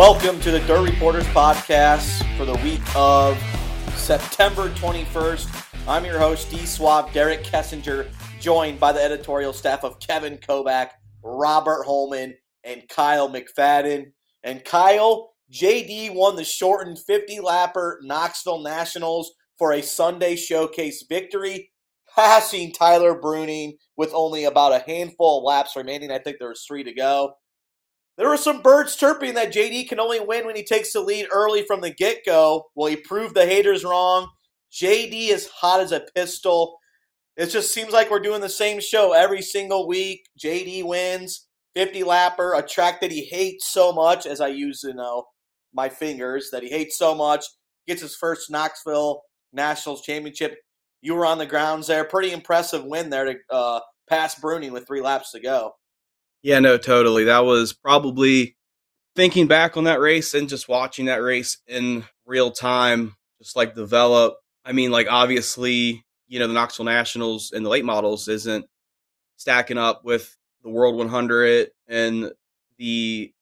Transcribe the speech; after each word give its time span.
Welcome 0.00 0.40
to 0.40 0.50
the 0.50 0.60
Dirt 0.60 0.82
Reporters 0.82 1.26
podcast 1.26 2.24
for 2.38 2.46
the 2.46 2.56
week 2.64 2.80
of 2.96 3.38
September 3.96 4.70
21st. 4.70 5.76
I'm 5.86 6.06
your 6.06 6.18
host, 6.18 6.50
D 6.50 6.64
Swab 6.64 7.12
Derek 7.12 7.44
Kessinger, 7.44 8.08
joined 8.40 8.80
by 8.80 8.92
the 8.92 9.02
editorial 9.02 9.52
staff 9.52 9.84
of 9.84 10.00
Kevin 10.00 10.38
Kovac, 10.38 10.92
Robert 11.22 11.84
Holman, 11.84 12.34
and 12.64 12.88
Kyle 12.88 13.28
McFadden. 13.28 14.12
And 14.42 14.64
Kyle, 14.64 15.34
JD 15.52 16.14
won 16.14 16.34
the 16.34 16.44
shortened 16.44 16.98
50 16.98 17.40
lapper 17.40 17.96
Knoxville 18.00 18.62
Nationals 18.62 19.30
for 19.58 19.74
a 19.74 19.82
Sunday 19.82 20.34
showcase 20.34 21.04
victory, 21.10 21.72
passing 22.16 22.72
Tyler 22.72 23.20
Bruening 23.20 23.72
with 23.98 24.14
only 24.14 24.44
about 24.44 24.72
a 24.72 24.82
handful 24.90 25.40
of 25.40 25.44
laps 25.44 25.76
remaining. 25.76 26.10
I 26.10 26.20
think 26.20 26.38
there 26.38 26.48
was 26.48 26.64
three 26.66 26.84
to 26.84 26.94
go. 26.94 27.34
There 28.20 28.28
were 28.28 28.36
some 28.36 28.60
birds 28.60 28.96
chirping 28.96 29.32
that 29.36 29.50
JD 29.50 29.88
can 29.88 29.98
only 29.98 30.20
win 30.20 30.44
when 30.44 30.54
he 30.54 30.62
takes 30.62 30.92
the 30.92 31.00
lead 31.00 31.28
early 31.32 31.64
from 31.66 31.80
the 31.80 31.88
get 31.88 32.18
go. 32.26 32.66
Well, 32.74 32.90
he 32.90 32.96
proved 32.96 33.34
the 33.34 33.46
haters 33.46 33.82
wrong. 33.82 34.28
JD 34.70 35.30
is 35.30 35.48
hot 35.48 35.80
as 35.80 35.90
a 35.90 36.04
pistol. 36.14 36.76
It 37.38 37.46
just 37.46 37.72
seems 37.72 37.94
like 37.94 38.10
we're 38.10 38.20
doing 38.20 38.42
the 38.42 38.50
same 38.50 38.78
show 38.78 39.14
every 39.14 39.40
single 39.40 39.88
week. 39.88 40.26
JD 40.38 40.84
wins, 40.84 41.48
50 41.74 42.02
lapper, 42.02 42.58
a 42.58 42.60
track 42.60 43.00
that 43.00 43.10
he 43.10 43.24
hates 43.24 43.72
so 43.72 43.90
much, 43.90 44.26
as 44.26 44.42
I 44.42 44.48
use, 44.48 44.82
you 44.84 44.92
know, 44.92 45.24
my 45.72 45.88
fingers, 45.88 46.50
that 46.52 46.62
he 46.62 46.68
hates 46.68 46.98
so 46.98 47.14
much. 47.14 47.42
Gets 47.88 48.02
his 48.02 48.16
first 48.16 48.50
Knoxville 48.50 49.22
Nationals 49.54 50.02
championship. 50.02 50.58
You 51.00 51.14
were 51.14 51.24
on 51.24 51.38
the 51.38 51.46
grounds 51.46 51.86
there. 51.86 52.04
Pretty 52.04 52.32
impressive 52.32 52.84
win 52.84 53.08
there 53.08 53.24
to 53.24 53.34
uh, 53.48 53.80
pass 54.10 54.38
Bruening 54.38 54.72
with 54.72 54.86
three 54.86 55.00
laps 55.00 55.30
to 55.30 55.40
go. 55.40 55.72
Yeah, 56.42 56.58
no, 56.60 56.78
totally. 56.78 57.24
That 57.24 57.44
was 57.44 57.72
probably 57.72 58.56
thinking 59.14 59.46
back 59.46 59.76
on 59.76 59.84
that 59.84 60.00
race 60.00 60.32
and 60.34 60.48
just 60.48 60.68
watching 60.68 61.06
that 61.06 61.22
race 61.22 61.58
in 61.66 62.04
real 62.24 62.50
time, 62.50 63.14
just 63.38 63.56
like 63.56 63.74
develop. 63.74 64.36
I 64.64 64.72
mean, 64.72 64.90
like 64.90 65.06
obviously, 65.10 66.04
you 66.28 66.38
know, 66.38 66.46
the 66.46 66.54
Knoxville 66.54 66.86
Nationals 66.86 67.52
and 67.52 67.64
the 67.64 67.70
late 67.70 67.84
models 67.84 68.28
isn't 68.28 68.64
stacking 69.36 69.78
up 69.78 70.04
with 70.04 70.36
the 70.62 70.70
World 70.70 70.96
100 70.96 71.70
and 71.88 72.32
the 72.78 73.32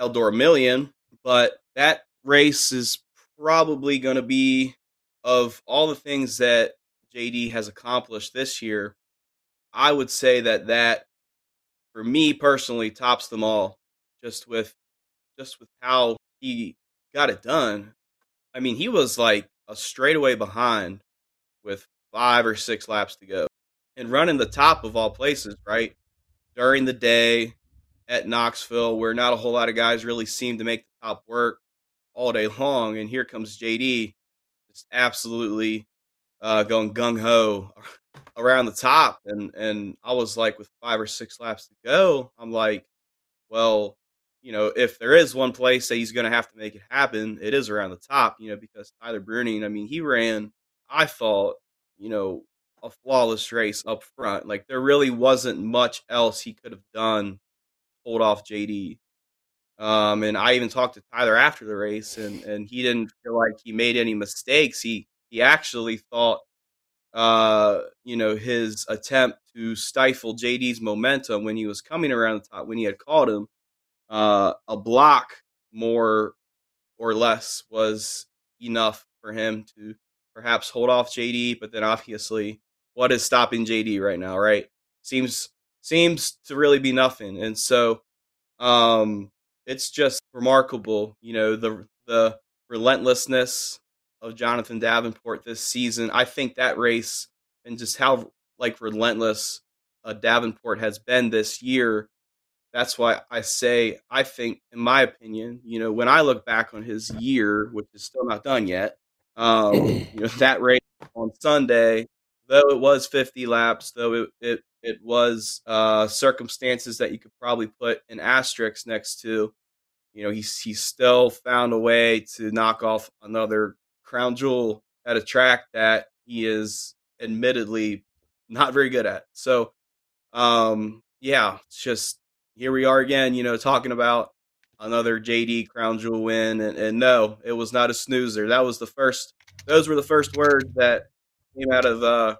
Eldora 0.00 0.34
Million, 0.34 0.92
but 1.22 1.52
that 1.76 2.02
race 2.24 2.72
is 2.72 2.98
probably 3.38 3.98
going 3.98 4.16
to 4.16 4.22
be 4.22 4.74
of 5.22 5.62
all 5.66 5.86
the 5.88 5.94
things 5.94 6.38
that 6.38 6.72
JD 7.14 7.52
has 7.52 7.68
accomplished 7.68 8.32
this 8.34 8.62
year. 8.62 8.96
I 9.72 9.92
would 9.92 10.10
say 10.10 10.40
that 10.40 10.68
that 10.68 11.04
for 11.98 12.04
me 12.04 12.32
personally 12.32 12.92
tops 12.92 13.26
them 13.26 13.42
all 13.42 13.76
just 14.22 14.46
with 14.46 14.72
just 15.36 15.58
with 15.58 15.68
how 15.82 16.16
he 16.38 16.76
got 17.12 17.28
it 17.28 17.42
done. 17.42 17.92
I 18.54 18.60
mean, 18.60 18.76
he 18.76 18.88
was 18.88 19.18
like 19.18 19.48
a 19.66 19.74
straightaway 19.74 20.36
behind 20.36 21.00
with 21.64 21.88
five 22.12 22.46
or 22.46 22.54
six 22.54 22.86
laps 22.86 23.16
to 23.16 23.26
go 23.26 23.48
and 23.96 24.12
running 24.12 24.36
the 24.36 24.46
top 24.46 24.84
of 24.84 24.94
all 24.94 25.10
places, 25.10 25.56
right? 25.66 25.92
During 26.54 26.84
the 26.84 26.92
day 26.92 27.54
at 28.06 28.28
Knoxville, 28.28 28.96
where 28.96 29.12
not 29.12 29.32
a 29.32 29.36
whole 29.36 29.50
lot 29.50 29.68
of 29.68 29.74
guys 29.74 30.04
really 30.04 30.26
seem 30.26 30.58
to 30.58 30.64
make 30.64 30.84
the 30.84 31.08
top 31.08 31.24
work 31.26 31.58
all 32.14 32.30
day 32.30 32.46
long. 32.46 32.96
And 32.96 33.10
here 33.10 33.24
comes 33.24 33.58
JD, 33.58 34.14
just 34.70 34.86
absolutely 34.92 35.88
uh, 36.40 36.62
going 36.62 36.94
gung 36.94 37.18
ho 37.18 37.72
around 38.36 38.66
the 38.66 38.72
top, 38.72 39.20
and 39.26 39.54
and 39.54 39.96
I 40.02 40.12
was 40.12 40.36
like, 40.36 40.58
with 40.58 40.70
five 40.82 41.00
or 41.00 41.06
six 41.06 41.40
laps 41.40 41.68
to 41.68 41.74
go, 41.84 42.32
I'm 42.38 42.52
like, 42.52 42.86
well, 43.50 43.96
you 44.42 44.52
know, 44.52 44.66
if 44.66 44.98
there 44.98 45.14
is 45.14 45.34
one 45.34 45.52
place 45.52 45.88
that 45.88 45.96
he's 45.96 46.12
going 46.12 46.24
to 46.24 46.34
have 46.34 46.50
to 46.50 46.58
make 46.58 46.74
it 46.74 46.82
happen, 46.90 47.38
it 47.42 47.54
is 47.54 47.68
around 47.70 47.90
the 47.90 47.96
top, 47.96 48.36
you 48.40 48.50
know, 48.50 48.56
because 48.56 48.92
Tyler 49.02 49.20
Bruening, 49.20 49.64
I 49.64 49.68
mean, 49.68 49.86
he 49.86 50.00
ran, 50.00 50.52
I 50.88 51.06
thought, 51.06 51.56
you 51.98 52.08
know, 52.08 52.44
a 52.82 52.90
flawless 52.90 53.50
race 53.52 53.82
up 53.86 54.02
front. 54.04 54.46
Like 54.46 54.66
there 54.66 54.80
really 54.80 55.10
wasn't 55.10 55.60
much 55.60 56.02
else 56.08 56.40
he 56.40 56.54
could 56.54 56.72
have 56.72 56.84
done 56.94 57.40
hold 58.04 58.22
off 58.22 58.44
JD. 58.44 58.98
Um, 59.78 60.22
and 60.24 60.36
I 60.36 60.54
even 60.54 60.68
talked 60.68 60.94
to 60.94 61.02
Tyler 61.12 61.36
after 61.36 61.64
the 61.64 61.76
race, 61.76 62.18
and 62.18 62.42
and 62.44 62.66
he 62.68 62.82
didn't 62.82 63.12
feel 63.22 63.36
like 63.36 63.54
he 63.62 63.72
made 63.72 63.96
any 63.96 64.14
mistakes. 64.14 64.80
He 64.80 65.06
he 65.30 65.40
actually 65.42 65.98
thought 65.98 66.40
uh, 67.18 67.80
you 68.04 68.16
know, 68.16 68.36
his 68.36 68.86
attempt 68.88 69.38
to 69.52 69.74
stifle 69.74 70.36
JD's 70.36 70.80
momentum 70.80 71.42
when 71.42 71.56
he 71.56 71.66
was 71.66 71.80
coming 71.80 72.12
around 72.12 72.42
the 72.44 72.48
top, 72.48 72.68
when 72.68 72.78
he 72.78 72.84
had 72.84 72.96
called 72.96 73.28
him, 73.28 73.48
uh, 74.08 74.52
a 74.68 74.76
block 74.76 75.42
more 75.72 76.34
or 76.96 77.14
less 77.14 77.64
was 77.70 78.26
enough 78.62 79.04
for 79.20 79.32
him 79.32 79.64
to 79.74 79.96
perhaps 80.32 80.70
hold 80.70 80.90
off 80.90 81.10
JD. 81.10 81.58
But 81.58 81.72
then 81.72 81.82
obviously, 81.82 82.60
what 82.94 83.10
is 83.10 83.24
stopping 83.24 83.66
JD 83.66 84.00
right 84.00 84.18
now, 84.18 84.38
right? 84.38 84.68
Seems 85.02 85.48
seems 85.80 86.38
to 86.46 86.54
really 86.54 86.78
be 86.78 86.92
nothing. 86.92 87.42
And 87.42 87.58
so 87.58 88.02
um 88.60 89.32
it's 89.66 89.90
just 89.90 90.22
remarkable, 90.32 91.16
you 91.20 91.32
know, 91.32 91.56
the 91.56 91.88
the 92.06 92.38
relentlessness 92.68 93.80
of 94.20 94.34
Jonathan 94.34 94.78
Davenport 94.78 95.44
this 95.44 95.60
season. 95.60 96.10
I 96.10 96.24
think 96.24 96.54
that 96.54 96.78
race 96.78 97.28
and 97.64 97.78
just 97.78 97.96
how 97.96 98.32
like 98.58 98.80
relentless 98.80 99.60
uh, 100.04 100.12
Davenport 100.12 100.80
has 100.80 100.98
been 100.98 101.30
this 101.30 101.62
year. 101.62 102.08
That's 102.72 102.98
why 102.98 103.20
I 103.30 103.40
say 103.42 103.98
I 104.10 104.22
think, 104.24 104.60
in 104.72 104.78
my 104.78 105.02
opinion, 105.02 105.60
you 105.64 105.78
know, 105.78 105.92
when 105.92 106.08
I 106.08 106.20
look 106.20 106.44
back 106.44 106.74
on 106.74 106.82
his 106.82 107.10
year, 107.10 107.70
which 107.72 107.86
is 107.94 108.04
still 108.04 108.24
not 108.24 108.44
done 108.44 108.66
yet, 108.66 108.98
um, 109.36 109.74
you 109.74 110.20
know, 110.20 110.26
that 110.38 110.60
race 110.60 110.80
on 111.14 111.30
Sunday, 111.40 112.06
though 112.46 112.70
it 112.70 112.80
was 112.80 113.06
50 113.06 113.46
laps, 113.46 113.92
though 113.92 114.14
it 114.14 114.28
it, 114.40 114.60
it 114.82 114.98
was 115.02 115.62
uh, 115.66 116.08
circumstances 116.08 116.98
that 116.98 117.12
you 117.12 117.18
could 117.18 117.32
probably 117.40 117.68
put 117.68 118.00
an 118.08 118.20
asterisk 118.20 118.86
next 118.86 119.20
to. 119.22 119.52
You 120.14 120.24
know, 120.24 120.30
he's 120.30 120.58
he 120.58 120.74
still 120.74 121.30
found 121.30 121.72
a 121.72 121.78
way 121.78 122.20
to 122.36 122.50
knock 122.50 122.82
off 122.82 123.10
another 123.22 123.76
crown 124.08 124.34
jewel 124.36 124.82
at 125.06 125.16
a 125.16 125.22
track 125.22 125.64
that 125.74 126.06
he 126.24 126.46
is 126.46 126.94
admittedly 127.20 128.04
not 128.48 128.72
very 128.72 128.88
good 128.88 129.06
at. 129.06 129.24
So, 129.32 129.72
um, 130.32 131.02
yeah, 131.20 131.58
it's 131.66 131.82
just 131.82 132.18
here 132.54 132.72
we 132.72 132.84
are 132.86 132.98
again, 132.98 133.34
you 133.34 133.42
know, 133.42 133.56
talking 133.56 133.92
about 133.92 134.30
another 134.80 135.20
JD 135.20 135.68
crown 135.68 135.98
jewel 135.98 136.22
win. 136.22 136.60
And, 136.60 136.78
and 136.78 136.98
no, 136.98 137.38
it 137.44 137.52
was 137.52 137.72
not 137.72 137.90
a 137.90 137.94
snoozer. 137.94 138.48
That 138.48 138.64
was 138.64 138.78
the 138.78 138.86
first, 138.86 139.34
those 139.66 139.88
were 139.88 139.96
the 139.96 140.02
first 140.02 140.36
words 140.36 140.72
that 140.76 141.04
came 141.56 141.70
out 141.72 141.84
of, 141.84 142.02
uh, 142.02 142.36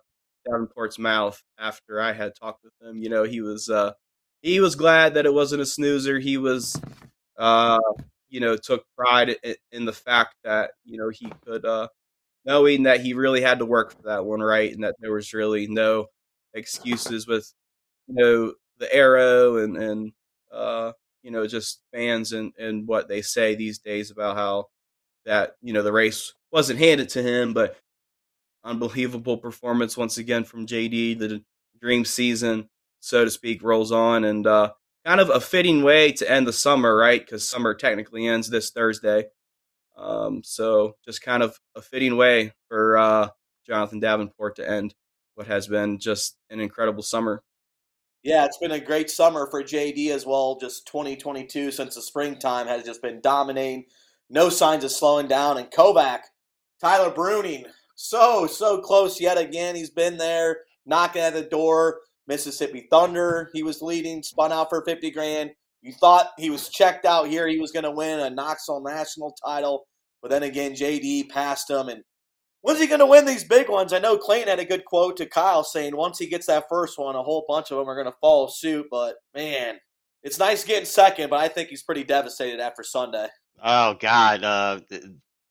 Davenport's 0.48 0.98
mouth 0.98 1.42
after 1.58 2.00
I 2.00 2.12
had 2.12 2.32
talked 2.34 2.64
with 2.64 2.72
him. 2.80 3.02
You 3.02 3.10
know, 3.10 3.24
he 3.24 3.42
was, 3.42 3.68
uh, 3.68 3.92
he 4.40 4.60
was 4.60 4.76
glad 4.76 5.14
that 5.14 5.26
it 5.26 5.34
wasn't 5.34 5.60
a 5.60 5.66
snoozer. 5.66 6.18
He 6.18 6.38
was, 6.38 6.80
uh, 7.36 7.78
you 8.28 8.40
know, 8.40 8.56
took 8.56 8.84
pride 8.96 9.36
in, 9.72 9.84
the 9.84 9.92
fact 9.92 10.34
that 10.44 10.72
you 10.84 10.98
know 10.98 11.10
he 11.10 11.30
could, 11.46 11.64
uh, 11.64 11.88
knowing 12.46 12.84
that 12.84 13.00
he 13.02 13.14
really 13.14 13.40
had 13.42 13.58
to 13.60 13.66
work 13.66 13.92
for 13.96 14.02
that 14.04 14.24
one, 14.24 14.40
right, 14.40 14.72
and 14.72 14.84
that 14.84 14.96
there 15.00 15.12
was 15.12 15.34
really 15.34 15.66
no 15.68 16.06
excuses 16.54 17.26
with 17.26 17.52
you 18.08 18.14
know 18.16 18.54
the 18.78 18.92
aero 18.94 19.58
and 19.58 19.76
and 19.76 20.12
uh, 20.52 20.92
you 21.22 21.30
know 21.30 21.46
just 21.46 21.82
fans 21.94 22.32
and 22.32 22.52
and 22.58 22.86
what 22.88 23.08
they 23.08 23.22
say 23.22 23.54
these 23.54 23.78
days 23.78 24.10
about 24.10 24.36
how 24.36 24.66
that 25.26 25.56
you 25.62 25.72
know 25.72 25.82
the 25.82 25.92
race 25.92 26.34
wasn't 26.52 26.78
handed 26.78 27.08
to 27.10 27.22
him, 27.22 27.52
but 27.54 27.76
unbelievable 28.64 29.38
performance 29.38 29.96
once 29.96 30.18
again 30.18 30.44
from 30.44 30.66
JD. 30.66 31.18
The 31.18 31.42
dream 31.80 32.04
season, 32.04 32.68
so 33.00 33.24
to 33.24 33.30
speak, 33.30 33.62
rolls 33.62 33.92
on, 33.92 34.24
and 34.24 34.46
uh, 34.46 34.72
kind 35.08 35.22
of 35.22 35.30
a 35.30 35.40
fitting 35.40 35.82
way 35.82 36.12
to 36.12 36.30
end 36.30 36.46
the 36.46 36.52
summer, 36.52 36.94
right? 36.94 37.22
Because 37.22 37.48
summer 37.48 37.72
technically 37.72 38.26
ends 38.26 38.50
this 38.50 38.68
Thursday. 38.68 39.24
Um, 39.96 40.42
so 40.44 40.96
just 41.02 41.22
kind 41.22 41.42
of 41.42 41.58
a 41.74 41.80
fitting 41.80 42.18
way 42.18 42.52
for 42.68 42.98
uh, 42.98 43.28
Jonathan 43.66 44.00
Davenport 44.00 44.56
to 44.56 44.70
end 44.70 44.94
what 45.34 45.46
has 45.46 45.66
been 45.66 45.98
just 45.98 46.36
an 46.50 46.60
incredible 46.60 47.02
summer. 47.02 47.42
Yeah, 48.22 48.44
it's 48.44 48.58
been 48.58 48.72
a 48.72 48.80
great 48.80 49.08
summer 49.10 49.48
for 49.50 49.62
JD 49.62 50.10
as 50.10 50.26
well. 50.26 50.58
Just 50.60 50.86
2022 50.88 51.70
since 51.70 51.94
the 51.94 52.02
springtime 52.02 52.66
has 52.66 52.84
just 52.84 53.00
been 53.00 53.22
dominating. 53.22 53.86
No 54.28 54.50
signs 54.50 54.84
of 54.84 54.90
slowing 54.90 55.26
down. 55.26 55.56
And 55.56 55.70
Kovac, 55.70 56.20
Tyler 56.82 57.10
Bruening, 57.10 57.64
so, 57.94 58.46
so 58.46 58.82
close 58.82 59.22
yet 59.22 59.38
again. 59.38 59.74
He's 59.74 59.88
been 59.88 60.18
there 60.18 60.58
knocking 60.84 61.22
at 61.22 61.32
the 61.32 61.44
door. 61.44 62.00
Mississippi 62.28 62.86
Thunder, 62.90 63.50
he 63.52 63.62
was 63.62 63.82
leading, 63.82 64.22
spun 64.22 64.52
out 64.52 64.68
for 64.68 64.84
50 64.84 65.10
grand. 65.10 65.50
You 65.80 65.92
thought 65.92 66.28
he 66.38 66.50
was 66.50 66.68
checked 66.68 67.04
out 67.04 67.28
here. 67.28 67.48
He 67.48 67.58
was 67.58 67.72
going 67.72 67.84
to 67.84 67.90
win 67.90 68.20
a 68.20 68.30
Knoxville 68.30 68.82
national 68.82 69.34
title. 69.44 69.86
But 70.20 70.30
then 70.30 70.42
again, 70.42 70.72
JD 70.72 71.30
passed 71.30 71.70
him. 71.70 71.88
And 71.88 72.02
when's 72.60 72.80
he 72.80 72.86
going 72.86 73.00
to 73.00 73.06
win 73.06 73.24
these 73.24 73.44
big 73.44 73.68
ones? 73.68 73.92
I 73.92 73.98
know 73.98 74.18
Clayton 74.18 74.48
had 74.48 74.58
a 74.58 74.64
good 74.64 74.84
quote 74.84 75.16
to 75.16 75.26
Kyle 75.26 75.64
saying 75.64 75.96
once 75.96 76.18
he 76.18 76.26
gets 76.26 76.46
that 76.46 76.64
first 76.68 76.98
one, 76.98 77.16
a 77.16 77.22
whole 77.22 77.44
bunch 77.48 77.70
of 77.70 77.78
them 77.78 77.88
are 77.88 77.94
going 77.94 78.12
to 78.12 78.18
follow 78.20 78.48
suit. 78.48 78.86
But 78.90 79.16
man, 79.34 79.78
it's 80.22 80.38
nice 80.38 80.64
getting 80.64 80.84
second, 80.84 81.30
but 81.30 81.40
I 81.40 81.48
think 81.48 81.68
he's 81.68 81.84
pretty 81.84 82.04
devastated 82.04 82.60
after 82.60 82.82
Sunday. 82.82 83.28
Oh 83.62 83.94
God, 83.98 84.44
uh, 84.44 84.80